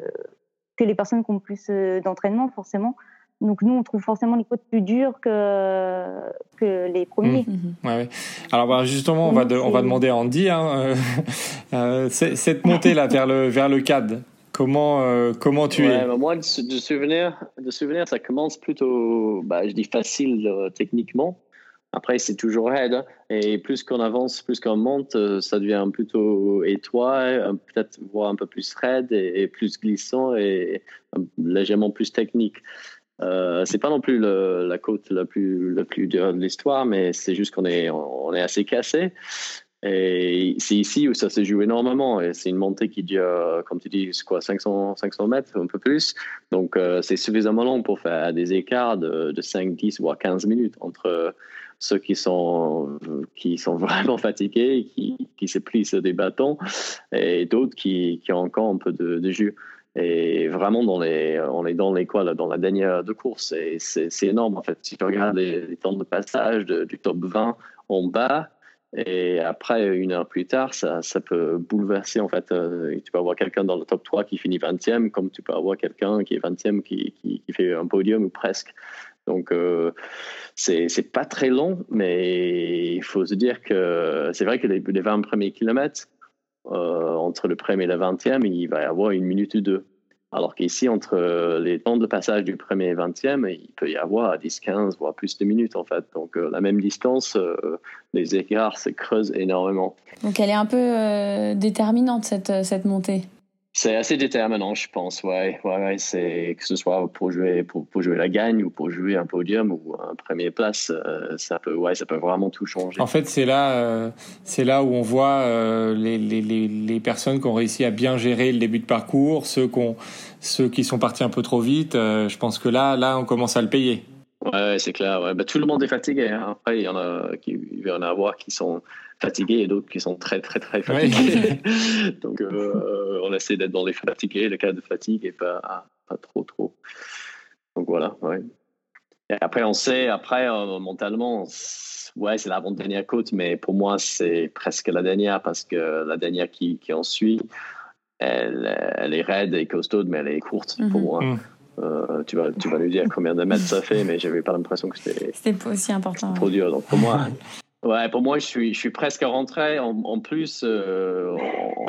que 0.76 0.84
les 0.84 0.94
personnes 0.94 1.24
qui 1.24 1.30
ont 1.30 1.40
plus 1.40 1.70
d'entraînement 2.04 2.50
forcément. 2.50 2.94
Donc 3.40 3.60
nous, 3.62 3.74
on 3.74 3.82
trouve 3.82 4.00
forcément 4.00 4.36
les 4.36 4.44
côtes 4.44 4.62
plus 4.70 4.80
dures 4.80 5.20
que, 5.20 6.06
que 6.56 6.90
les 6.90 7.04
premiers. 7.04 7.44
Mmh. 7.46 7.86
Ouais, 7.86 8.08
Alors 8.50 8.66
bah, 8.66 8.84
justement, 8.84 9.28
on 9.28 9.32
va, 9.32 9.44
on 9.62 9.70
va 9.70 9.82
demander 9.82 10.08
à 10.08 10.16
Andy, 10.16 10.48
hein, 10.48 10.66
euh, 10.74 10.94
euh 11.74 12.08
cette 12.08 12.64
montée-là 12.64 13.08
vers 13.08 13.26
le, 13.26 13.48
vers 13.48 13.68
le 13.68 13.80
CAD, 13.80 14.22
comment, 14.52 15.02
euh, 15.02 15.34
comment 15.38 15.68
tu 15.68 15.84
es? 15.84 16.06
Bah, 16.06 16.16
Moi, 16.16 16.36
de, 16.36 16.42
souvenir, 16.42 17.38
de 17.62 17.70
souvenir, 17.70 18.08
ça 18.08 18.18
commence 18.18 18.56
plutôt, 18.56 19.42
bah, 19.44 19.68
je 19.68 19.72
dis 19.72 19.84
facile 19.84 20.48
euh, 20.48 20.70
techniquement. 20.70 21.38
Après, 21.92 22.18
c'est 22.18 22.36
toujours 22.36 22.70
raide. 22.70 22.94
Hein. 22.94 23.04
Et 23.28 23.58
plus 23.58 23.82
qu'on 23.82 24.00
avance, 24.00 24.42
plus 24.42 24.60
qu'on 24.60 24.76
monte, 24.76 25.16
ça 25.40 25.58
devient 25.58 25.86
plutôt 25.92 26.64
étroit, 26.64 27.26
peut-être 27.72 27.98
voire 28.12 28.28
un 28.28 28.34
peu 28.34 28.44
plus 28.46 28.74
raide 28.74 29.12
et 29.12 29.46
plus 29.46 29.78
glissant 29.78 30.34
et 30.36 30.82
légèrement 31.38 31.90
plus 31.90 32.12
technique. 32.12 32.56
Euh, 33.22 33.64
c'est 33.64 33.78
pas 33.78 33.88
non 33.88 34.00
plus 34.00 34.18
la 34.18 34.78
côte 34.78 35.10
la 35.10 35.24
plus, 35.24 35.74
la 35.74 35.84
plus 35.84 36.06
dure 36.06 36.32
de 36.34 36.40
l'histoire, 36.40 36.84
mais 36.84 37.12
c'est 37.12 37.34
juste 37.34 37.54
qu'on 37.54 37.64
est, 37.64 37.90
on 37.90 38.34
est 38.34 38.42
assez 38.42 38.64
cassé. 38.64 39.12
Et 39.82 40.56
c'est 40.58 40.74
ici 40.74 41.08
où 41.08 41.14
ça 41.14 41.28
se 41.30 41.44
joue 41.44 41.62
énormément. 41.62 42.20
Et 42.20 42.34
c'est 42.34 42.50
une 42.50 42.56
montée 42.56 42.88
qui 42.88 43.02
dure, 43.02 43.62
comme 43.66 43.78
tu 43.78 43.88
dis, 43.88 44.10
quoi, 44.26 44.40
500, 44.40 44.96
500 44.96 45.28
mètres, 45.28 45.58
un 45.58 45.66
peu 45.66 45.78
plus. 45.78 46.14
Donc, 46.50 46.76
euh, 46.76 47.02
c'est 47.02 47.16
suffisamment 47.16 47.64
long 47.64 47.82
pour 47.82 48.00
faire 48.00 48.32
des 48.32 48.52
écarts 48.54 48.98
de, 48.98 49.32
de 49.32 49.42
5, 49.42 49.76
10, 49.76 50.00
voire 50.00 50.18
15 50.18 50.46
minutes 50.46 50.74
entre 50.80 51.34
ceux 51.78 51.98
qui 51.98 52.16
sont, 52.16 52.98
qui 53.36 53.58
sont 53.58 53.76
vraiment 53.76 54.18
fatigués, 54.18 54.88
qui, 54.94 55.28
qui 55.36 55.46
se 55.46 55.58
sur 55.84 56.02
des 56.02 56.14
bâtons, 56.14 56.56
et 57.12 57.44
d'autres 57.46 57.76
qui, 57.76 58.20
qui 58.24 58.32
ont 58.32 58.38
encore 58.38 58.70
un 58.70 58.78
peu 58.78 58.92
de, 58.92 59.18
de 59.18 59.30
jus. 59.30 59.54
Et 59.96 60.48
vraiment, 60.48 60.80
on 60.80 61.02
est 61.02 61.74
dans 61.74 61.94
les 61.94 62.06
quoi, 62.06 62.34
dans 62.34 62.48
la 62.48 62.58
dernière 62.58 63.02
de 63.02 63.12
course. 63.14 63.52
Et 63.52 63.78
c'est 63.78 64.26
énorme, 64.26 64.58
en 64.58 64.62
fait. 64.62 64.78
Si 64.82 64.96
tu 64.96 65.04
regardes 65.04 65.36
les, 65.36 65.76
temps 65.76 65.94
de 65.94 66.04
passage 66.04 66.66
du 66.66 66.98
top 66.98 67.16
20 67.24 67.56
en 67.88 68.06
bas, 68.06 68.50
et 68.94 69.40
après, 69.40 69.96
une 69.96 70.12
heure 70.12 70.26
plus 70.26 70.46
tard, 70.46 70.74
ça, 70.74 71.00
peut 71.24 71.56
bouleverser, 71.56 72.20
en 72.20 72.28
fait. 72.28 72.52
Euh, 72.52 72.94
tu 73.04 73.10
peux 73.10 73.18
avoir 73.18 73.36
quelqu'un 73.36 73.64
dans 73.64 73.76
le 73.76 73.84
top 73.84 74.04
3 74.04 74.24
qui 74.24 74.36
finit 74.36 74.58
20e, 74.58 75.10
comme 75.10 75.30
tu 75.30 75.42
peux 75.42 75.54
avoir 75.54 75.76
quelqu'un 75.78 76.22
qui 76.24 76.34
est 76.34 76.40
20e 76.40 76.82
qui, 76.82 77.12
qui, 77.12 77.40
qui, 77.40 77.52
fait 77.52 77.72
un 77.72 77.86
podium 77.86 78.24
ou 78.24 78.28
presque. 78.28 78.74
Donc, 79.26 79.50
euh, 79.50 79.92
c'est 80.54 81.10
pas 81.10 81.24
très 81.24 81.48
long, 81.48 81.84
mais 81.90 82.94
il 82.94 83.02
faut 83.02 83.24
se 83.24 83.34
dire 83.34 83.62
que 83.62 84.30
c'est 84.32 84.44
vrai 84.44 84.60
que 84.60 84.66
les, 84.66 84.80
les 84.80 85.00
20 85.00 85.22
premiers 85.22 85.52
kilomètres, 85.52 86.06
euh, 86.70 87.14
entre 87.14 87.48
le 87.48 87.56
premier 87.56 87.84
et 87.84 87.86
le 87.86 87.96
20e, 87.96 88.44
il 88.44 88.66
va 88.66 88.82
y 88.82 88.84
avoir 88.84 89.10
une 89.10 89.24
minute 89.24 89.54
ou 89.54 89.60
deux. 89.60 89.84
Alors 90.32 90.54
qu'ici, 90.54 90.88
entre 90.88 91.14
euh, 91.14 91.60
les 91.60 91.80
temps 91.80 91.96
de 91.96 92.06
passage 92.06 92.44
du 92.44 92.56
premier 92.56 92.86
et 92.86 92.94
20e, 92.94 93.48
il 93.48 93.70
peut 93.76 93.88
y 93.88 93.96
avoir 93.96 94.38
10, 94.38 94.60
15, 94.60 94.98
voire 94.98 95.14
plus 95.14 95.38
de 95.38 95.44
minutes 95.44 95.76
en 95.76 95.84
fait. 95.84 96.04
Donc 96.14 96.36
euh, 96.36 96.50
la 96.50 96.60
même 96.60 96.80
distance, 96.80 97.38
les 98.12 98.34
écarts 98.34 98.78
se 98.78 98.90
creusent 98.90 99.32
énormément. 99.34 99.94
Donc 100.22 100.40
elle 100.40 100.50
est 100.50 100.54
un 100.54 100.66
peu 100.66 101.54
déterminante 101.54 102.24
cette, 102.24 102.64
cette 102.64 102.84
montée. 102.84 103.22
C'est 103.78 103.94
assez 103.94 104.16
déterminant, 104.16 104.74
je 104.74 104.88
pense. 104.90 105.22
Ouais, 105.22 105.60
ouais, 105.62 105.96
c'est 105.98 106.56
que 106.58 106.66
ce 106.66 106.76
soit 106.76 107.06
pour 107.12 107.30
jouer 107.30 107.62
pour, 107.62 107.86
pour, 107.86 108.00
jouer 108.00 108.16
la 108.16 108.30
gagne 108.30 108.64
ou 108.64 108.70
pour 108.70 108.90
jouer 108.90 109.16
un 109.16 109.26
podium 109.26 109.70
ou 109.70 109.94
un 110.00 110.14
premier 110.14 110.50
place, 110.50 110.90
euh, 110.90 111.36
ça 111.36 111.58
peut 111.58 111.74
ouais, 111.74 111.94
ça 111.94 112.06
peut 112.06 112.16
vraiment 112.16 112.48
tout 112.48 112.64
changer. 112.64 112.98
En 113.02 113.06
fait, 113.06 113.28
c'est 113.28 113.44
là 113.44 113.72
euh, 113.72 114.10
c'est 114.44 114.64
là 114.64 114.82
où 114.82 114.94
on 114.94 115.02
voit 115.02 115.40
euh, 115.42 115.94
les, 115.94 116.16
les, 116.16 116.40
les, 116.40 117.00
personnes 117.00 117.38
qui 117.38 117.46
ont 117.48 117.52
réussi 117.52 117.84
à 117.84 117.90
bien 117.90 118.16
gérer 118.16 118.50
le 118.50 118.58
début 118.58 118.78
de 118.78 118.86
parcours, 118.86 119.44
ceux 119.44 119.68
qui 119.68 119.80
ceux 120.40 120.70
qui 120.70 120.82
sont 120.82 120.98
partis 120.98 121.22
un 121.22 121.28
peu 121.28 121.42
trop 121.42 121.60
vite. 121.60 121.92
je 121.92 122.38
pense 122.38 122.58
que 122.58 122.70
là 122.70 122.96
là 122.96 123.18
on 123.18 123.26
commence 123.26 123.58
à 123.58 123.62
le 123.62 123.68
payer. 123.68 124.04
Ouais, 124.54 124.78
c'est 124.78 124.94
clair. 124.94 125.20
Ouais. 125.20 125.34
Bah, 125.34 125.44
tout 125.44 125.58
le 125.58 125.66
monde 125.66 125.82
est 125.82 125.88
fatigué. 125.88 126.28
Hein. 126.28 126.52
Après, 126.52 126.78
il 126.78 126.84
y 126.84 126.88
en 126.88 126.96
a 126.96 127.36
qui 127.42 127.58
il 127.72 127.82
va 127.84 127.90
y 127.90 127.92
en 127.92 128.00
avoir 128.00 128.36
qui 128.36 128.50
sont 128.50 128.80
fatigués 129.18 129.60
et 129.60 129.66
d'autres 129.66 129.88
qui 129.88 130.00
sont 130.00 130.14
très 130.14 130.40
très 130.40 130.60
très 130.60 130.82
fatigués. 130.82 131.60
Donc 132.22 132.40
essaie 133.36 133.56
d'être 133.56 133.72
dans 133.72 133.84
les 133.84 133.92
fatigués, 133.92 134.48
le 134.48 134.56
cas 134.56 134.72
de 134.72 134.80
fatigue 134.80 135.24
et 135.24 135.32
pas, 135.32 135.86
pas 136.08 136.16
trop 136.16 136.44
trop. 136.44 136.74
Donc 137.76 137.86
voilà, 137.86 138.16
ouais. 138.22 138.40
Et 139.28 139.34
après 139.40 139.62
on 139.62 139.72
sait, 139.72 140.08
après 140.08 140.48
euh, 140.48 140.78
mentalement, 140.78 141.46
ouais 142.16 142.38
c'est 142.38 142.48
l'avant-dernière 142.48 143.06
côte, 143.06 143.32
mais 143.32 143.56
pour 143.56 143.74
moi 143.74 143.98
c'est 143.98 144.50
presque 144.54 144.88
la 144.88 145.02
dernière 145.02 145.42
parce 145.42 145.64
que 145.64 146.04
la 146.06 146.16
dernière 146.16 146.50
qui, 146.50 146.78
qui 146.78 146.92
en 146.92 147.02
suit, 147.02 147.40
elle, 148.18 148.94
elle 148.96 149.14
est 149.14 149.22
raide 149.22 149.54
et 149.54 149.66
costaude, 149.66 150.08
mais 150.08 150.18
elle 150.18 150.28
est 150.28 150.40
courte 150.40 150.78
pour 150.90 151.00
mhm. 151.00 151.06
moi. 151.06 151.24
Mhm. 151.24 151.38
Euh, 151.78 152.22
tu, 152.22 152.36
vas, 152.36 152.50
tu 152.52 152.70
vas 152.70 152.78
nous 152.78 152.88
dire 152.88 153.04
combien 153.14 153.34
de 153.34 153.44
mètres 153.44 153.62
ça 153.62 153.82
fait, 153.82 154.02
mais 154.02 154.18
j'avais 154.18 154.40
pas 154.40 154.52
l'impression 154.52 154.88
que 154.88 154.98
c'était. 154.98 155.30
C'était 155.34 155.52
pas 155.52 155.70
aussi 155.70 155.92
important. 155.92 156.32
Trop 156.32 156.48
dur. 156.48 156.70
Donc 156.70 156.84
pour 156.84 156.96
moi, 156.96 157.26
Ouais, 157.86 158.08
pour 158.08 158.20
moi, 158.20 158.40
je 158.40 158.46
suis, 158.46 158.74
je 158.74 158.78
suis 158.78 158.90
presque 158.90 159.22
rentré. 159.22 159.78
En, 159.78 160.18
plus, 160.18 160.64
euh, 160.64 161.36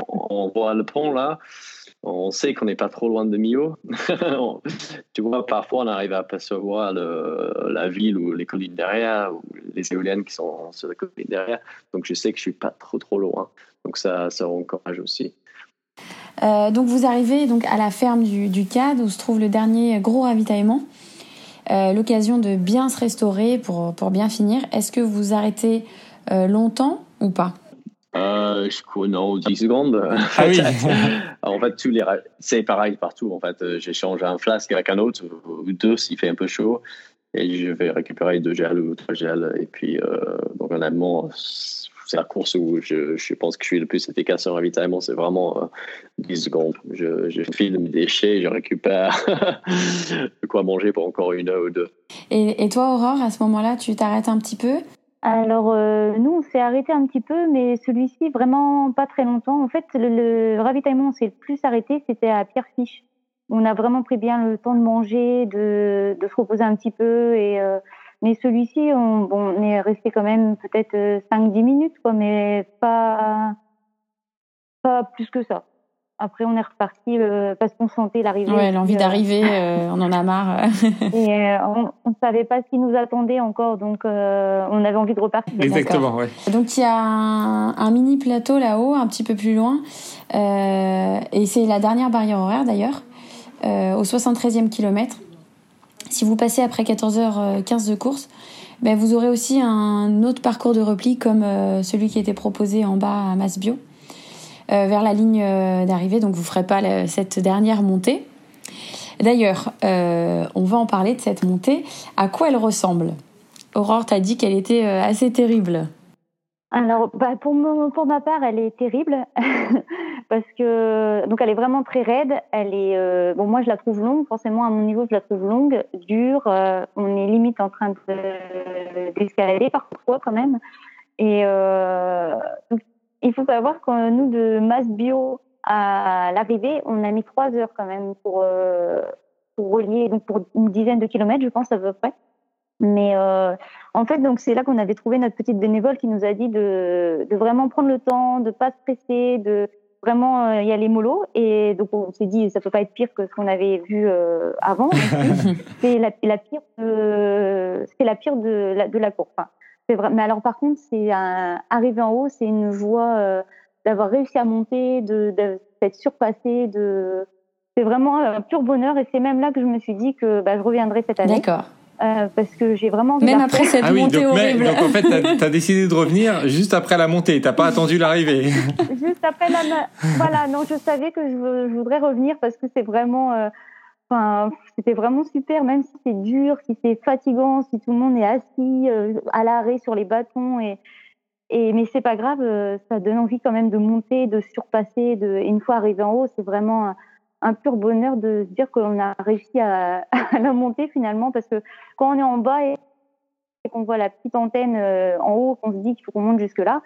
on, 0.08 0.52
voit 0.54 0.76
le 0.76 0.84
pont 0.84 1.12
là. 1.12 1.40
On 2.04 2.30
sait 2.30 2.54
qu'on 2.54 2.66
n'est 2.66 2.76
pas 2.76 2.90
trop 2.90 3.10
loin 3.10 3.26
de 3.26 3.36
Millau. 3.36 3.78
tu 5.14 5.22
vois, 5.24 5.48
parfois, 5.48 5.84
on 5.84 5.88
arrive 5.88 6.14
à 6.14 6.20
apercevoir 6.20 6.94
le, 6.94 7.52
la 7.72 7.90
ville 7.90 8.16
ou 8.16 8.34
les 8.34 8.46
collines 8.46 8.76
derrière, 8.76 9.34
ou 9.34 9.42
les 9.74 9.92
éoliennes 9.92 10.24
qui 10.24 10.36
sont 10.36 10.72
sur 10.72 10.88
les 10.88 10.96
collines 10.96 11.26
derrière. 11.28 11.60
Donc, 11.96 12.06
je 12.06 12.14
sais 12.14 12.32
que 12.32 12.38
je 12.38 12.44
suis 12.44 12.52
pas 12.52 12.70
trop, 12.70 13.00
trop 13.00 13.18
loin. 13.18 13.50
Donc, 13.84 13.98
ça, 13.98 14.30
ça 14.30 14.48
encourage 14.48 15.00
aussi. 15.00 15.34
Euh, 16.44 16.70
donc, 16.70 16.86
vous 16.86 17.08
arrivez 17.08 17.48
donc 17.48 17.66
à 17.66 17.78
la 17.78 17.90
ferme 17.90 18.24
du 18.24 18.66
CAD 18.68 19.00
où 19.00 19.10
se 19.10 19.18
trouve 19.18 19.40
le 19.40 19.50
dernier 19.50 20.00
gros 20.00 20.22
ravitaillement. 20.22 20.84
Euh, 21.70 21.94
l'occasion 21.94 22.38
de 22.38 22.56
bien 22.56 22.90
se 22.90 23.00
restaurer 23.00 23.58
pour, 23.58 23.94
pour 23.96 24.12
bien 24.12 24.30
finir. 24.30 24.62
Est-ce 24.72 24.92
que 24.92 25.02
vous 25.02 25.34
arrêtez 25.34 25.84
euh, 26.32 26.48
longtemps 26.48 27.06
ou 27.20 27.30
pas? 27.30 27.54
Euh, 28.16 28.70
je 28.70 29.08
non, 29.08 29.38
10 29.38 29.56
secondes. 29.56 30.02
Ah 30.38 30.46
oui. 30.48 30.60
en 31.42 31.60
fait, 31.60 31.76
tous 31.76 31.90
les, 31.90 32.04
c'est 32.40 32.64
pareil 32.64 32.96
partout. 32.96 33.34
En 33.34 33.40
fait, 33.40 33.80
j'échange 33.80 34.24
un 34.24 34.38
flasque 34.38 34.72
avec 34.72 34.90
un 34.90 34.98
autre 34.98 35.24
ou 35.46 35.72
deux 35.72 35.98
s'il 35.98 36.18
fait 36.18 36.30
un 36.30 36.36
peu 36.36 36.48
chaud, 36.48 36.82
et 37.34 37.58
je 37.58 37.72
vais 37.72 37.92
récupérer 37.92 38.40
deux 38.40 38.54
gels 38.54 38.80
ou 38.80 38.96
trois 38.96 39.14
gels. 39.14 39.54
Et 39.60 39.66
puis, 39.66 40.00
euh, 40.00 40.38
donc 40.56 40.72
honnêtement, 40.72 41.30
c'est 42.08 42.18
la 42.18 42.24
course 42.24 42.56
où 42.56 42.80
je, 42.82 43.18
je, 43.18 43.34
pense 43.34 43.58
que 43.58 43.64
je 43.64 43.68
suis 43.68 43.80
le 43.80 43.86
plus 43.86 44.08
efficace 44.10 44.48
en 44.48 44.54
ravitaillement. 44.54 45.02
C'est 45.02 45.14
vraiment 45.14 45.70
10 46.18 46.32
euh, 46.32 46.36
secondes. 46.36 46.76
Je, 46.92 47.30
je 47.30 47.44
file 47.54 47.80
mes 47.80 47.90
déchets, 47.90 48.42
je 48.42 48.48
récupère 48.48 49.24
de 49.28 50.48
quoi 50.48 50.64
manger 50.64 50.92
pour 50.92 51.06
encore 51.06 51.34
une 51.34 51.50
heure 51.50 51.64
ou 51.64 51.70
deux. 51.70 51.90
Et, 52.32 52.64
et 52.64 52.70
toi, 52.70 52.94
Aurore, 52.94 53.22
à 53.22 53.30
ce 53.30 53.44
moment-là, 53.44 53.76
tu 53.76 53.96
t'arrêtes 53.96 54.30
un 54.30 54.38
petit 54.38 54.56
peu? 54.56 54.78
Alors, 55.22 55.74
euh, 55.74 56.14
nous, 56.18 56.32
on 56.32 56.42
s'est 56.42 56.60
arrêté 56.60 56.94
un 56.94 57.06
petit 57.06 57.22
peu, 57.22 57.52
mais 57.52 57.76
celui-ci, 57.78 58.30
vraiment 58.30 58.92
pas 58.92 59.08
très 59.08 59.26
longtemps. 59.26 59.62
En 59.62 59.68
fait, 59.68 59.86
le, 59.94 60.62
ravitaillement, 60.62 61.10
on 61.10 61.12
s'est 61.12 61.26
le 61.26 61.32
plus 61.32 61.60
arrêté, 61.64 62.04
c'était 62.08 62.30
à 62.30 62.46
Pierrefiche. 62.46 63.04
On 63.50 63.66
a 63.66 63.74
vraiment 63.74 64.04
pris 64.04 64.18
bien 64.18 64.46
le 64.46 64.58
temps 64.58 64.76
de 64.76 64.82
manger, 64.82 65.46
de, 65.48 66.18
de 66.20 66.28
se 66.28 66.36
reposer 66.36 66.64
un 66.64 66.76
petit 66.76 66.92
peu 66.92 67.36
et 67.36 67.60
euh, 67.60 67.80
mais 68.22 68.36
celui-ci, 68.42 68.80
on, 68.94 69.26
bon, 69.26 69.54
on 69.58 69.64
est 69.64 69.80
resté 69.82 70.10
quand 70.10 70.24
même 70.24 70.58
peut-être 70.58 70.94
5-10 71.32 71.32
euh, 71.32 71.62
minutes, 71.62 71.94
quoi, 72.02 72.14
mais 72.14 72.68
pas, 72.82 73.54
pas 74.82 75.04
plus 75.04 75.30
que 75.30 75.44
ça. 75.44 75.64
Après, 76.20 76.46
on 76.46 76.58
est 76.58 76.62
reparti 76.62 77.20
euh, 77.20 77.54
parce 77.54 77.76
qu'on 77.76 77.88
sentait 77.88 78.24
l'arrivée. 78.24 78.52
Ouais, 78.52 78.72
l'envie 78.72 78.96
euh, 78.96 78.98
d'arriver, 78.98 79.44
on 79.94 80.02
en 80.02 80.12
a 80.12 80.24
marre. 80.24 80.64
et 81.14 81.58
on 81.64 82.10
ne 82.10 82.16
savait 82.20 82.44
pas 82.44 82.64
ce 82.64 82.70
qui 82.72 82.80
nous 82.80 82.98
attendait 82.98 83.40
encore, 83.40 83.78
donc 83.78 84.00
on 84.04 84.86
avait 84.86 84.96
envie 84.96 85.14
de 85.14 85.22
repartir. 85.22 85.54
Exactement, 85.62 86.16
ouais. 86.16 86.30
Donc 86.52 86.76
il 86.76 86.80
y 86.80 86.84
a 86.84 86.98
un, 86.98 87.78
un 87.78 87.92
mini 87.92 88.18
plateau 88.18 88.58
là-haut, 88.58 88.96
un 88.96 89.06
petit 89.06 89.24
peu 89.24 89.36
plus 89.36 89.54
loin, 89.54 89.78
et 90.34 91.46
c'est 91.46 91.68
la 91.68 91.80
dernière 91.80 92.10
barrière 92.10 92.40
horaire 92.40 92.66
d'ailleurs, 92.66 93.04
au 93.64 94.02
73e 94.02 94.70
kilomètre. 94.70 95.18
Si 96.10 96.26
vous 96.26 96.36
passez 96.36 96.62
après 96.62 96.84
14h15 96.84 97.90
de 97.90 97.96
course, 97.96 98.30
ben 98.82 98.96
vous 98.96 99.14
aurez 99.14 99.30
aussi 99.30 99.62
un 99.62 100.24
autre 100.24 100.42
parcours 100.42 100.74
de 100.74 100.82
repli 100.82 101.18
comme 101.18 101.44
euh, 101.44 101.84
celui 101.84 102.10
qui 102.10 102.20
était 102.20 102.34
proposé 102.34 102.86
en 102.86 102.96
bas 102.98 103.32
à 103.32 103.36
Masbio, 103.36 103.78
euh, 104.72 104.86
vers 104.88 105.02
la 105.02 105.14
ligne 105.14 105.42
euh, 105.42 105.86
d'arrivée. 105.86 106.20
Donc 106.20 106.34
vous 106.34 106.42
ne 106.42 106.46
ferez 106.46 106.66
pas 106.66 107.08
cette 107.08 107.40
dernière 107.40 107.82
montée. 107.82 108.26
D'ailleurs, 109.20 109.74
on 109.82 110.64
va 110.64 110.78
en 110.78 110.86
parler 110.86 111.16
de 111.16 111.22
cette 111.22 111.44
montée. 111.44 111.84
À 112.18 112.28
quoi 112.28 112.50
elle 112.50 112.56
ressemble? 112.56 113.14
Aurore 113.74 114.06
t'a 114.06 114.20
dit 114.20 114.38
qu'elle 114.38 114.54
était 114.54 114.84
assez 114.86 115.32
terrible. 115.32 115.88
Alors, 116.70 117.10
bah, 117.16 117.36
pour, 117.40 117.56
pour 117.96 118.06
ma 118.06 118.22
part, 118.22 118.44
elle 118.44 118.60
est 118.60 118.78
terrible 118.78 119.26
parce 120.30 120.46
que 120.58 121.26
donc 121.28 121.42
elle 121.42 121.50
est 121.50 121.56
vraiment 121.56 121.84
très 121.84 122.02
raide. 122.02 122.34
Elle 122.52 122.74
est 122.74 122.98
euh, 122.98 123.34
bon, 123.34 123.48
moi 123.48 123.62
je 123.62 123.68
la 123.68 123.78
trouve 123.78 124.02
longue. 124.02 124.28
Forcément, 124.28 124.66
à 124.66 124.70
mon 124.70 124.82
niveau, 124.82 125.06
je 125.10 125.16
la 125.16 125.22
trouve 125.22 125.48
longue, 125.48 125.84
dure. 125.94 126.44
Euh, 126.48 126.86
on 126.96 127.16
est 127.16 127.28
limite 127.28 127.60
en 127.60 127.70
train 127.70 127.94
d'escalader 129.16 129.70
parfois 129.70 130.20
quand 130.20 130.32
même. 130.32 130.60
Et 131.18 131.44
euh, 131.46 132.36
il 133.22 133.34
faut 133.34 133.46
savoir 133.46 133.82
que 133.82 134.10
nous 134.10 134.30
de 134.30 134.60
masse 134.60 134.88
bio 134.88 135.40
à 135.64 136.32
l'arrivée, 136.34 136.82
on 136.86 137.04
a 137.04 137.12
mis 137.12 137.24
trois 137.24 137.54
heures 137.54 137.72
quand 137.76 137.86
même 137.86 138.16
pour 138.24 138.46
pour 139.56 139.72
relier 139.72 140.10
donc 140.10 140.26
pour 140.26 140.42
une 140.56 140.70
dizaine 140.70 141.00
de 141.00 141.08
kilomètres, 141.08 141.44
je 141.44 141.50
pense 141.50 141.72
à 141.72 141.78
peu 141.78 141.94
près. 141.94 142.14
Mais 142.80 143.18
en 143.94 144.06
fait, 144.06 144.20
donc 144.20 144.40
c'est 144.40 144.54
là 144.54 144.64
qu'on 144.64 144.78
avait 144.78 144.94
trouvé 144.94 145.18
notre 145.18 145.36
petite 145.36 145.58
bénévole 145.58 145.98
qui 145.98 146.08
nous 146.08 146.24
a 146.24 146.34
dit 146.34 146.48
de, 146.48 147.26
de 147.30 147.36
vraiment 147.36 147.70
prendre 147.70 147.90
le 147.90 147.98
temps, 147.98 148.40
de 148.40 148.52
pas 148.52 148.70
se 148.70 148.78
presser, 148.86 149.40
de 149.40 149.68
vraiment 150.08 150.48
euh, 150.48 150.62
y 150.62 150.72
aller 150.72 150.88
mollo. 150.88 151.26
Et 151.36 151.76
donc 151.76 151.90
on 151.94 152.12
s'est 152.12 152.26
dit 152.26 152.50
ça 152.50 152.62
peut 152.62 152.70
pas 152.70 152.82
être 152.82 152.94
pire 152.94 153.14
que 153.14 153.28
ce 153.28 153.32
qu'on 153.34 153.48
avait 153.48 153.82
vu 153.88 154.08
euh, 154.08 154.54
avant. 154.62 154.90
c'est 155.82 156.00
la, 156.00 156.12
la, 156.24 156.38
pire, 156.38 156.62
c'est 156.78 158.04
la 158.04 158.16
pire 158.16 158.38
de 158.38 158.74
la, 158.76 158.88
de 158.88 158.98
la 158.98 159.12
course. 159.12 159.30
Enfin, 159.38 159.50
c'est 159.88 159.96
vrai. 159.96 160.10
Mais 160.10 160.24
alors 160.24 160.42
par 160.42 160.58
contre, 160.58 160.80
c'est 160.90 161.12
arriver 161.12 162.02
en 162.02 162.12
haut, 162.12 162.30
c'est 162.30 162.46
une 162.46 162.72
joie 162.72 163.16
euh, 163.18 163.42
d'avoir 163.86 164.10
réussi 164.10 164.38
à 164.38 164.46
monter, 164.46 165.02
de 165.02 165.34
d'être 165.82 165.96
surpassé, 165.96 166.68
de 166.68 167.28
c'est 167.76 167.84
vraiment 167.84 168.18
un 168.18 168.42
pur 168.42 168.64
bonheur. 168.64 168.98
Et 168.98 169.08
c'est 169.12 169.20
même 169.20 169.40
là 169.40 169.52
que 169.52 169.62
je 169.62 169.66
me 169.66 169.80
suis 169.80 169.94
dit 169.94 170.16
que 170.16 170.42
bah, 170.42 170.58
je 170.58 170.62
reviendrai 170.62 171.04
cette 171.06 171.20
année. 171.20 171.36
D'accord. 171.42 171.66
Euh, 172.00 172.28
parce 172.36 172.56
que 172.56 172.76
j'ai 172.76 172.92
vraiment 172.92 173.18
même 173.18 173.42
après 173.42 173.64
cette 173.64 173.84
ah 173.84 173.92
montée 173.92 174.22
donc, 174.22 174.38
horrible. 174.38 174.66
donc 174.66 174.78
en 174.84 174.90
fait 174.90 175.02
t'as 175.02 175.48
as 175.48 175.50
décidé 175.50 175.88
de 175.88 175.94
revenir 175.96 176.48
juste 176.48 176.76
après 176.76 176.96
la 176.96 177.08
montée. 177.08 177.42
T'as 177.42 177.54
pas 177.54 177.66
attendu 177.66 177.98
l'arrivée. 177.98 178.50
Juste 179.04 179.24
après 179.24 179.50
la 179.50 179.88
voilà 180.18 180.48
non 180.48 180.62
je 180.70 180.76
savais 180.76 181.12
que 181.12 181.22
je, 181.28 181.70
je 181.70 181.74
voudrais 181.74 181.98
revenir 181.98 182.36
parce 182.40 182.56
que 182.56 182.68
c'est 182.76 182.84
vraiment 182.84 183.34
euh, 183.34 183.50
enfin 184.08 184.52
c'était 184.76 184.94
vraiment 184.94 185.24
super 185.24 185.64
même 185.64 185.82
si 185.82 185.94
c'est 186.06 186.22
dur 186.22 186.58
si 186.68 186.78
c'est 186.84 187.00
fatigant 187.04 187.64
si 187.64 187.80
tout 187.80 187.92
le 187.92 187.98
monde 187.98 188.16
est 188.16 188.28
assis 188.28 188.90
euh, 188.90 189.14
à 189.34 189.44
l'arrêt 189.44 189.80
sur 189.80 189.96
les 189.96 190.06
bâtons 190.06 190.60
et 190.60 190.78
et 191.50 191.74
mais 191.74 191.86
c'est 191.92 192.02
pas 192.02 192.16
grave 192.16 192.40
ça 192.90 193.00
donne 193.00 193.18
envie 193.18 193.40
quand 193.40 193.52
même 193.52 193.72
de 193.72 193.78
monter 193.78 194.28
de 194.28 194.40
surpasser 194.54 195.16
de 195.16 195.38
et 195.38 195.48
une 195.48 195.62
fois 195.62 195.78
arrivé 195.78 196.04
en 196.04 196.14
haut 196.14 196.28
c'est 196.36 196.46
vraiment 196.46 196.94
un 197.42 197.54
pur 197.54 197.76
bonheur 197.76 198.18
de 198.18 198.46
se 198.50 198.54
dire 198.54 198.70
qu'on 198.72 199.00
a 199.00 199.16
réussi 199.20 199.60
à, 199.60 200.06
la 200.40 200.54
monter 200.54 200.88
finalement, 200.90 201.32
parce 201.32 201.48
que 201.48 201.62
quand 201.98 202.16
on 202.16 202.20
est 202.20 202.24
en 202.24 202.38
bas 202.38 202.64
et 202.64 202.78
qu'on 203.72 203.84
voit 203.84 203.98
la 203.98 204.10
petite 204.10 204.36
antenne 204.36 204.76
euh, 204.76 205.20
en 205.20 205.34
haut, 205.34 205.56
qu'on 205.56 205.72
se 205.72 205.78
dit 205.78 205.96
qu'il 205.96 206.06
faut 206.06 206.12
qu'on 206.12 206.22
monte 206.22 206.40
jusque-là, 206.40 206.82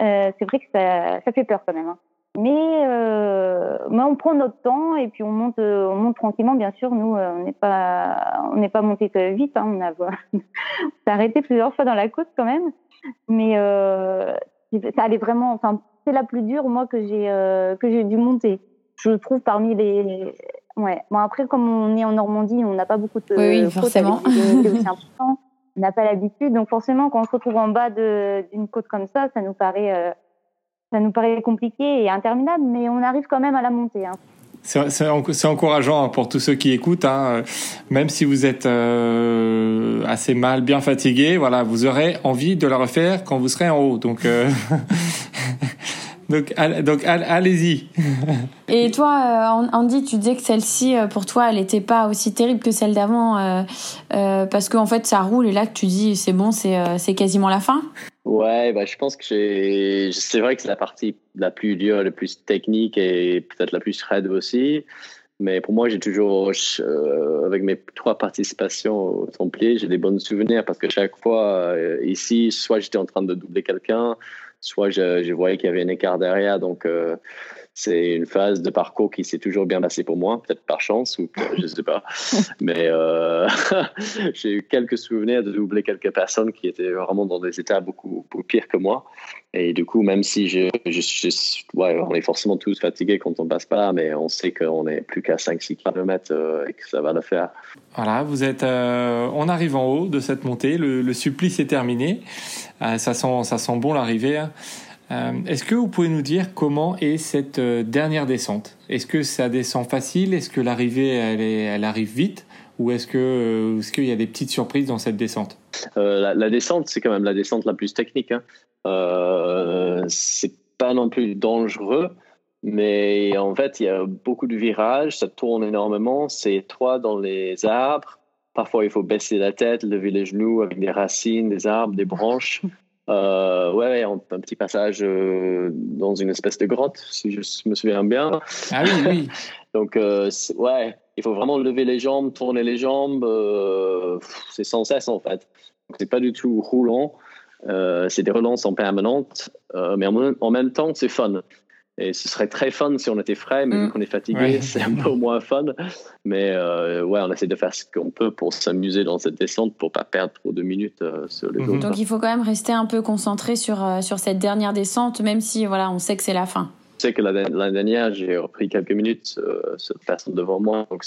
euh, 0.00 0.32
c'est 0.38 0.44
vrai 0.46 0.58
que 0.58 0.66
ça, 0.72 1.20
fait 1.32 1.44
peur 1.44 1.60
quand 1.66 1.74
même. 1.74 1.88
Hein. 1.88 1.98
Mais, 2.38 2.86
euh, 2.86 3.76
mais 3.90 4.02
on 4.02 4.16
prend 4.16 4.32
notre 4.32 4.58
temps 4.62 4.96
et 4.96 5.08
puis 5.08 5.22
on 5.22 5.30
monte, 5.30 5.58
on 5.58 5.94
monte 5.96 6.16
tranquillement. 6.16 6.54
Bien 6.54 6.72
sûr, 6.72 6.90
nous, 6.90 7.14
on 7.14 7.44
n'est 7.44 7.52
pas, 7.52 8.48
on 8.50 8.56
n'est 8.56 8.70
pas 8.70 8.80
monté 8.80 9.10
vite. 9.34 9.54
Hein, 9.54 9.66
on 9.66 9.80
a, 9.82 9.92
s'est 10.32 11.12
arrêté 11.12 11.42
plusieurs 11.42 11.74
fois 11.74 11.84
dans 11.84 11.92
la 11.92 12.08
côte 12.08 12.28
quand 12.34 12.46
même. 12.46 12.72
Mais 13.28 13.54
ça 14.96 15.02
allait 15.02 15.18
vraiment. 15.18 15.52
Enfin, 15.52 15.82
c'est 16.06 16.12
la 16.12 16.24
plus 16.24 16.40
dure 16.40 16.70
moi 16.70 16.86
que 16.86 17.02
j'ai 17.02 18.04
dû 18.04 18.16
monter 18.16 18.60
je 19.02 19.10
trouve 19.12 19.40
parmi 19.40 19.74
les. 19.74 20.32
Ouais. 20.76 21.02
Bon, 21.10 21.18
après, 21.18 21.46
comme 21.46 21.68
on 21.68 21.96
est 21.96 22.04
en 22.04 22.12
Normandie, 22.12 22.62
on 22.64 22.74
n'a 22.74 22.86
pas 22.86 22.96
beaucoup 22.96 23.20
de. 23.20 23.36
Oui, 23.36 23.64
oui 23.64 23.70
forcément. 23.70 24.20
on 25.20 25.80
n'a 25.80 25.92
pas 25.92 26.04
l'habitude. 26.04 26.52
Donc, 26.52 26.68
forcément, 26.68 27.10
quand 27.10 27.20
on 27.20 27.24
se 27.24 27.30
retrouve 27.30 27.56
en 27.56 27.68
bas 27.68 27.90
d'une 27.90 28.68
côte 28.68 28.88
comme 28.88 29.06
ça, 29.06 29.28
ça 29.34 29.40
nous 29.40 29.54
paraît. 29.54 29.92
Euh, 29.92 30.12
ça 30.92 31.00
nous 31.00 31.10
paraît 31.10 31.40
compliqué 31.40 32.04
et 32.04 32.10
interminable, 32.10 32.64
mais 32.64 32.88
on 32.90 33.02
arrive 33.02 33.24
quand 33.28 33.40
même 33.40 33.54
à 33.54 33.62
la 33.62 33.70
monter. 33.70 34.06
Hein. 34.06 34.12
C'est 34.62 35.46
encourageant 35.46 36.08
pour 36.10 36.28
tous 36.28 36.38
ceux 36.38 36.54
qui 36.54 36.70
écoutent, 36.70 37.04
hein. 37.04 37.42
même 37.90 38.08
si 38.08 38.24
vous 38.24 38.46
êtes 38.46 38.64
euh, 38.64 40.04
assez 40.06 40.34
mal, 40.34 40.60
bien 40.60 40.80
fatigué, 40.80 41.36
voilà, 41.36 41.64
vous 41.64 41.84
aurez 41.84 42.16
envie 42.22 42.54
de 42.54 42.68
la 42.68 42.76
refaire 42.76 43.24
quand 43.24 43.38
vous 43.38 43.48
serez 43.48 43.70
en 43.70 43.78
haut. 43.78 43.98
Donc, 43.98 44.24
euh, 44.24 44.48
Donc, 46.28 46.54
donc 46.84 47.04
allez-y. 47.04 47.86
Et 48.68 48.90
toi, 48.90 49.62
euh, 49.62 49.76
Andy, 49.76 50.04
tu 50.04 50.16
disais 50.16 50.36
que 50.36 50.42
celle-ci, 50.42 50.96
euh, 50.96 51.06
pour 51.06 51.26
toi, 51.26 51.50
elle 51.50 51.56
n'était 51.56 51.80
pas 51.80 52.08
aussi 52.08 52.32
terrible 52.32 52.60
que 52.60 52.70
celle 52.70 52.94
d'avant, 52.94 53.38
euh, 53.38 54.46
parce 54.46 54.68
qu'en 54.68 54.86
fait, 54.86 55.06
ça 55.06 55.20
roule 55.20 55.46
et 55.46 55.52
là, 55.52 55.66
tu 55.66 55.86
dis, 55.86 56.16
c'est 56.16 56.32
bon, 56.32 56.52
c'est 56.52 57.14
quasiment 57.14 57.48
la 57.48 57.60
fin 57.60 57.82
Ouais, 58.24 58.72
bah, 58.72 58.84
je 58.84 58.96
pense 58.96 59.16
que 59.16 59.24
c'est 60.12 60.40
vrai 60.40 60.56
que 60.56 60.62
c'est 60.62 60.68
la 60.68 60.76
partie 60.76 61.16
la 61.34 61.50
plus 61.50 61.76
dure, 61.76 62.02
la 62.02 62.10
plus 62.10 62.44
technique 62.44 62.96
et 62.96 63.40
peut-être 63.40 63.72
la 63.72 63.80
plus 63.80 64.00
raide 64.02 64.28
aussi. 64.28 64.84
Mais 65.40 65.60
pour 65.60 65.74
moi, 65.74 65.88
j'ai 65.88 65.98
toujours, 65.98 66.52
avec 67.44 67.62
mes 67.64 67.80
trois 67.96 68.16
participations 68.16 68.96
au 68.96 69.26
Templier, 69.26 69.76
j'ai 69.76 69.88
des 69.88 69.98
bons 69.98 70.20
souvenirs 70.20 70.64
parce 70.64 70.78
que 70.78 70.88
chaque 70.88 71.16
fois, 71.16 71.74
ici, 72.04 72.52
soit 72.52 72.78
j'étais 72.78 72.98
en 72.98 73.06
train 73.06 73.22
de 73.22 73.34
doubler 73.34 73.64
quelqu'un, 73.64 74.16
soit 74.62 74.90
je, 74.90 75.32
voyais 75.32 75.58
qu'il 75.58 75.66
y 75.66 75.68
avait 75.68 75.82
un 75.82 75.88
écart 75.88 76.18
derrière. 76.18 76.58
Donc, 76.58 76.86
euh, 76.86 77.16
c'est 77.74 78.14
une 78.14 78.26
phase 78.26 78.60
de 78.60 78.70
parcours 78.70 79.10
qui 79.10 79.24
s'est 79.24 79.38
toujours 79.38 79.64
bien 79.64 79.80
passée 79.80 80.04
pour 80.04 80.16
moi, 80.16 80.42
peut-être 80.42 80.62
par 80.64 80.80
chance 80.80 81.18
ou 81.18 81.30
je 81.56 81.62
ne 81.62 81.66
sais 81.66 81.82
pas. 81.82 82.02
Mais 82.60 82.88
euh, 82.88 83.48
j'ai 84.34 84.52
eu 84.52 84.62
quelques 84.62 84.98
souvenirs 84.98 85.42
de 85.42 85.52
doubler 85.52 85.82
quelques 85.82 86.10
personnes 86.10 86.52
qui 86.52 86.68
étaient 86.68 86.92
vraiment 86.92 87.24
dans 87.24 87.40
des 87.40 87.58
états 87.58 87.80
beaucoup, 87.80 88.26
beaucoup 88.30 88.42
pires 88.42 88.68
que 88.68 88.76
moi. 88.76 89.06
Et 89.54 89.72
du 89.72 89.84
coup, 89.84 90.02
même 90.02 90.22
si 90.22 90.48
je, 90.48 90.70
je, 90.86 91.28
ouais, 91.74 91.98
on 92.00 92.14
est 92.14 92.22
forcément 92.22 92.56
tous 92.56 92.78
fatigués 92.78 93.18
quand 93.18 93.38
on 93.38 93.46
passe 93.46 93.66
pas 93.66 93.76
là, 93.76 93.92
mais 93.92 94.14
on 94.14 94.28
sait 94.28 94.52
qu'on 94.52 94.84
n'est 94.84 95.02
plus 95.02 95.22
qu'à 95.22 95.36
5-6 95.36 95.76
km 95.76 96.30
euh, 96.30 96.66
et 96.66 96.72
que 96.72 96.88
ça 96.88 97.00
va 97.00 97.12
le 97.12 97.20
faire. 97.20 97.50
Voilà, 97.96 98.22
vous 98.22 98.44
êtes, 98.44 98.62
on 98.62 99.48
arrive 99.48 99.76
en 99.76 99.86
haut 99.86 100.06
de 100.06 100.20
cette 100.20 100.44
montée, 100.44 100.78
le, 100.78 101.02
le 101.02 101.12
supplice 101.12 101.58
est 101.58 101.66
terminé. 101.66 102.20
Euh, 102.82 102.98
ça, 102.98 103.14
sent, 103.14 103.44
ça 103.44 103.58
sent 103.58 103.76
bon 103.76 103.92
l'arrivée. 103.92 104.38
Hein. 104.38 104.52
Euh, 105.12 105.32
est-ce 105.46 105.64
que 105.64 105.74
vous 105.74 105.88
pouvez 105.88 106.08
nous 106.08 106.22
dire 106.22 106.54
comment 106.54 106.96
est 106.96 107.18
cette 107.18 107.58
euh, 107.58 107.82
dernière 107.82 108.26
descente? 108.26 108.78
Est-ce 108.88 109.06
que 109.06 109.22
ça 109.22 109.48
descend 109.48 109.86
facile? 109.88 110.32
Est-ce 110.32 110.48
que 110.48 110.60
l'arrivée 110.60 111.08
elle, 111.08 111.40
elle 111.40 111.84
arrive 111.84 112.08
vite? 112.08 112.46
Ou 112.78 112.90
est-ce 112.90 113.06
que 113.06 113.76
est-ce 113.78 113.92
qu'il 113.92 114.06
y 114.06 114.12
a 114.12 114.16
des 114.16 114.26
petites 114.26 114.50
surprises 114.50 114.86
dans 114.86 114.98
cette 114.98 115.16
descente? 115.16 115.58
La, 115.94 116.50
descente, 116.50 116.88
c'est 116.88 117.00
quand 117.00 117.10
même 117.10 117.24
la 117.24 117.34
descente 117.34 117.64
la 117.64 117.74
plus 117.74 117.92
technique. 117.92 118.32
Hein. 118.32 118.42
Euh, 118.86 120.02
c'est 120.08 120.52
pas 120.78 120.94
non 120.94 121.08
plus 121.08 121.34
dangereux, 121.34 122.10
mais 122.62 123.36
en 123.36 123.54
fait, 123.54 123.78
il 123.78 123.84
y 123.84 123.88
a 123.88 124.04
beaucoup 124.04 124.46
de 124.46 124.56
virages, 124.56 125.18
ça 125.18 125.28
tourne 125.28 125.62
énormément, 125.64 126.28
c'est 126.28 126.54
étroit 126.54 126.98
dans 126.98 127.18
les 127.18 127.64
arbres. 127.66 128.18
Parfois, 128.54 128.84
il 128.84 128.90
faut 128.90 129.02
baisser 129.02 129.38
la 129.38 129.52
tête, 129.52 129.82
lever 129.82 130.10
les 130.10 130.26
genoux 130.26 130.62
avec 130.62 130.78
des 130.78 130.90
racines, 130.90 131.48
des 131.48 131.66
arbres, 131.66 131.94
des 131.94 132.04
branches. 132.04 132.62
Euh, 133.08 133.72
ouais, 133.72 134.02
un, 134.02 134.18
petit 134.18 134.54
passage 134.54 135.02
euh, 135.02 135.70
dans 135.72 136.14
une 136.14 136.30
espèce 136.30 136.56
de 136.58 136.66
grotte, 136.66 137.04
si 137.10 137.32
je 137.32 137.68
me 137.68 137.74
souviens 137.74 138.04
bien. 138.04 138.40
Ah 138.70 138.84
oui, 138.84 138.90
oui. 139.06 139.28
Donc, 139.74 139.96
euh, 139.96 140.30
ouais, 140.56 140.96
il 141.16 141.22
faut 141.22 141.34
vraiment 141.34 141.58
lever 141.58 141.84
les 141.84 141.98
jambes, 141.98 142.32
tourner 142.32 142.62
les 142.62 142.76
jambes. 142.76 143.26
C'est 144.50 144.64
sans 144.64 144.84
cesse, 144.84 145.08
en 145.08 145.18
fait. 145.18 145.48
Donc, 145.88 145.96
c'est 145.98 146.10
pas 146.10 146.20
du 146.20 146.32
tout 146.32 146.60
roulant. 146.60 147.14
c'est 148.08 148.22
des 148.22 148.30
relances 148.30 148.64
en 148.66 148.74
permanente, 148.74 149.50
mais 149.96 150.06
en, 150.06 150.34
en, 150.40 150.50
même 150.50 150.72
temps, 150.72 150.92
c'est 150.94 151.08
fun. 151.08 151.42
Et 151.98 152.14
ce 152.14 152.26
serait 152.26 152.46
très 152.46 152.70
fun 152.70 152.96
si 152.96 153.10
on 153.10 153.20
était 153.20 153.34
frais, 153.34 153.66
mais 153.66 153.76
vu 153.76 153.86
mm. 153.86 153.90
qu'on 153.90 154.00
est 154.00 154.06
fatigué, 154.06 154.60
c'est 154.62 154.80
un 154.80 154.94
peu 154.94 155.10
moins 155.10 155.40
fun. 155.40 155.66
Mais 156.24 156.50
euh, 156.50 157.04
ouais, 157.04 157.20
on 157.22 157.30
essaie 157.30 157.46
de 157.46 157.56
faire 157.56 157.74
ce 157.74 157.84
qu'on 157.84 158.10
peut 158.10 158.30
pour 158.30 158.54
s'amuser 158.54 159.04
dans 159.04 159.18
cette 159.18 159.34
descente, 159.34 159.76
pour 159.76 159.92
pas 159.92 160.04
perdre 160.04 160.32
trop 160.32 160.52
de 160.52 160.62
minutes 160.62 161.02
euh, 161.02 161.26
sur 161.28 161.50
le 161.50 161.64
dos. 161.64 161.76
Mm-hmm. 161.76 161.80
Donc 161.80 161.98
il 161.98 162.06
faut 162.06 162.18
quand 162.18 162.28
même 162.28 162.46
rester 162.46 162.72
un 162.72 162.86
peu 162.86 163.02
concentré 163.02 163.56
sur, 163.56 163.84
euh, 163.84 164.00
sur 164.00 164.18
cette 164.18 164.38
dernière 164.38 164.72
descente, 164.72 165.20
même 165.20 165.42
si 165.42 165.66
voilà, 165.66 165.90
on 165.90 165.98
sait 165.98 166.16
que 166.16 166.22
c'est 166.22 166.32
la 166.32 166.46
fin. 166.46 166.70
Je 166.96 167.08
sais 167.08 167.12
que 167.12 167.20
l'année 167.20 167.72
dernière, 167.72 168.14
j'ai 168.14 168.36
repris 168.36 168.68
quelques 168.68 168.92
minutes 168.92 169.40
cette 169.76 170.04
personne 170.06 170.34
devant 170.34 170.60
moi. 170.60 170.86
Donc 170.88 171.04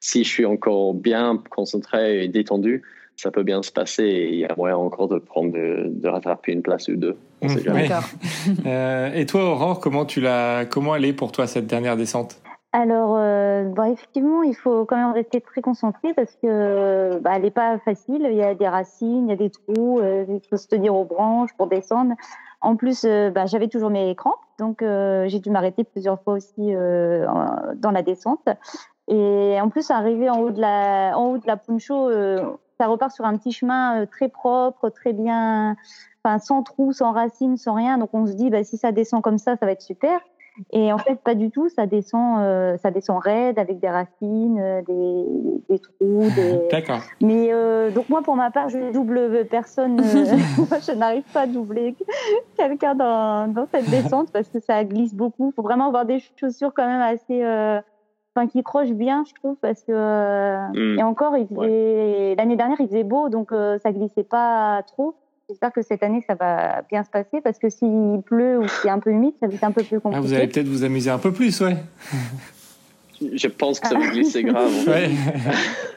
si 0.00 0.24
je 0.24 0.28
suis 0.28 0.46
encore 0.46 0.94
bien 0.94 1.42
concentré 1.50 2.24
et 2.24 2.28
détendu, 2.28 2.82
ça 3.18 3.32
peut 3.32 3.42
bien 3.42 3.62
se 3.62 3.72
passer 3.72 4.04
et 4.04 4.32
il 4.32 4.38
y 4.38 4.44
a 4.44 4.54
moyen 4.56 4.76
encore 4.76 5.08
de 5.08 5.18
prendre 5.18 5.52
de, 5.52 6.08
rattraper 6.08 6.52
une 6.52 6.62
place 6.62 6.88
ou 6.88 6.94
deux. 6.94 7.16
Mmh, 7.42 7.48
euh, 8.66 9.12
et 9.12 9.26
toi, 9.26 9.50
Aurore, 9.50 9.80
comment 9.80 10.04
tu 10.04 10.20
l'as, 10.20 10.64
comment 10.64 10.94
elle 10.94 11.04
est 11.04 11.12
pour 11.12 11.32
toi 11.32 11.48
cette 11.48 11.66
dernière 11.66 11.96
descente? 11.96 12.40
Alors, 12.72 13.16
euh, 13.18 13.64
bon, 13.64 13.92
effectivement, 13.92 14.42
il 14.44 14.54
faut 14.54 14.84
quand 14.84 14.96
même 14.96 15.12
rester 15.12 15.40
très 15.40 15.62
concentré 15.62 16.14
parce 16.14 16.36
que 16.40 17.18
bah, 17.18 17.32
elle 17.34 17.42
n'est 17.42 17.50
pas 17.50 17.78
facile. 17.78 18.28
Il 18.30 18.36
y 18.36 18.42
a 18.42 18.54
des 18.54 18.68
racines, 18.68 19.26
il 19.26 19.30
y 19.30 19.32
a 19.32 19.36
des 19.36 19.50
trous, 19.50 19.98
euh, 19.98 20.24
il 20.28 20.40
faut 20.48 20.56
se 20.56 20.68
tenir 20.68 20.94
aux 20.94 21.04
branches 21.04 21.50
pour 21.56 21.66
descendre. 21.66 22.14
En 22.60 22.76
plus, 22.76 23.04
bah, 23.04 23.46
j'avais 23.46 23.68
toujours 23.68 23.90
mes 23.90 24.14
crampes, 24.16 24.34
donc 24.58 24.78
j'ai 24.80 25.38
dû 25.38 25.50
m'arrêter 25.50 25.84
plusieurs 25.84 26.20
fois 26.22 26.34
aussi 26.34 26.72
dans 26.72 27.90
la 27.92 28.02
descente. 28.02 28.48
Et 29.06 29.58
en 29.60 29.68
plus, 29.68 29.92
arriver 29.92 30.28
en 30.28 30.40
haut 30.40 30.50
de 30.50 30.60
la, 30.60 31.16
en 31.16 31.26
haut 31.26 31.38
de 31.38 31.46
la 31.46 31.56
Puncho, 31.56 32.10
ça 32.78 32.86
repart 32.86 33.12
sur 33.12 33.24
un 33.24 33.36
petit 33.36 33.52
chemin 33.52 34.02
euh, 34.02 34.06
très 34.06 34.28
propre, 34.28 34.88
très 34.88 35.12
bien, 35.12 35.76
enfin 36.24 36.38
sans 36.38 36.62
trous, 36.62 36.92
sans 36.92 37.12
racines, 37.12 37.56
sans 37.56 37.74
rien. 37.74 37.98
Donc 37.98 38.10
on 38.12 38.26
se 38.26 38.32
dit, 38.32 38.50
bah, 38.50 38.64
si 38.64 38.76
ça 38.76 38.92
descend 38.92 39.22
comme 39.22 39.38
ça, 39.38 39.56
ça 39.56 39.66
va 39.66 39.72
être 39.72 39.82
super. 39.82 40.20
Et 40.72 40.92
en 40.92 40.98
fait, 40.98 41.16
pas 41.16 41.34
du 41.34 41.50
tout. 41.50 41.68
Ça 41.68 41.86
descend, 41.86 42.40
euh, 42.40 42.76
ça 42.78 42.90
descend 42.90 43.18
raide 43.22 43.58
avec 43.58 43.78
des 43.78 43.88
racines, 43.88 44.58
euh, 44.58 44.82
des, 44.82 45.24
des, 45.68 45.78
trous. 45.78 46.28
Des... 46.34 46.68
D'accord. 46.70 47.00
Mais 47.20 47.52
euh, 47.52 47.90
donc 47.90 48.08
moi, 48.08 48.22
pour 48.22 48.36
ma 48.36 48.50
part, 48.50 48.68
je 48.68 48.92
double 48.92 49.46
personne. 49.50 50.02
je 50.02 50.92
n'arrive 50.92 51.24
pas 51.32 51.42
à 51.42 51.46
doubler 51.46 51.94
quelqu'un 52.56 52.94
dans, 52.94 53.52
dans 53.52 53.66
cette 53.72 53.88
descente 53.88 54.30
parce 54.32 54.48
que 54.48 54.60
ça 54.60 54.84
glisse 54.84 55.14
beaucoup. 55.14 55.50
Il 55.52 55.54
faut 55.54 55.62
vraiment 55.62 55.88
avoir 55.88 56.04
des 56.04 56.22
chaussures 56.36 56.72
quand 56.74 56.86
même 56.86 57.02
assez 57.02 57.42
qui 58.46 58.62
croche 58.62 58.90
bien, 58.90 59.24
je 59.28 59.34
trouve, 59.34 59.56
parce 59.60 59.82
que 59.82 59.92
hmm. 60.72 60.98
et 60.98 61.02
encore, 61.02 61.32
l'année 61.32 62.56
dernière, 62.56 62.80
il 62.80 62.86
faisait 62.86 63.04
beau, 63.04 63.28
donc 63.28 63.52
euh, 63.52 63.78
ça 63.82 63.92
glissait 63.92 64.24
pas 64.24 64.82
trop. 64.86 65.14
J'espère 65.48 65.72
que 65.72 65.82
cette 65.82 66.02
année, 66.02 66.22
ça 66.26 66.34
va 66.34 66.82
bien 66.90 67.02
se 67.04 67.10
passer, 67.10 67.40
parce 67.42 67.58
que 67.58 67.70
s'il 67.70 68.20
pleut 68.24 68.58
ou 68.58 68.68
s'il 68.68 68.88
est 68.88 68.92
un 68.92 68.98
peu 68.98 69.10
humide, 69.10 69.32
ça 69.40 69.46
va 69.46 69.54
être 69.54 69.64
un 69.64 69.72
peu 69.72 69.82
plus 69.82 69.98
compliqué. 70.00 70.22
Ah, 70.22 70.26
vous 70.26 70.34
allez 70.34 70.46
peut-être 70.46 70.68
vous 70.68 70.84
amuser 70.84 71.10
un 71.10 71.18
peu 71.18 71.32
plus, 71.32 71.60
ouais. 71.62 71.76
Je 73.20 73.48
pense 73.48 73.80
que 73.80 73.88
ça 73.88 73.98
va 73.98 74.06
glisser 74.10 74.44
grave. 74.44 74.70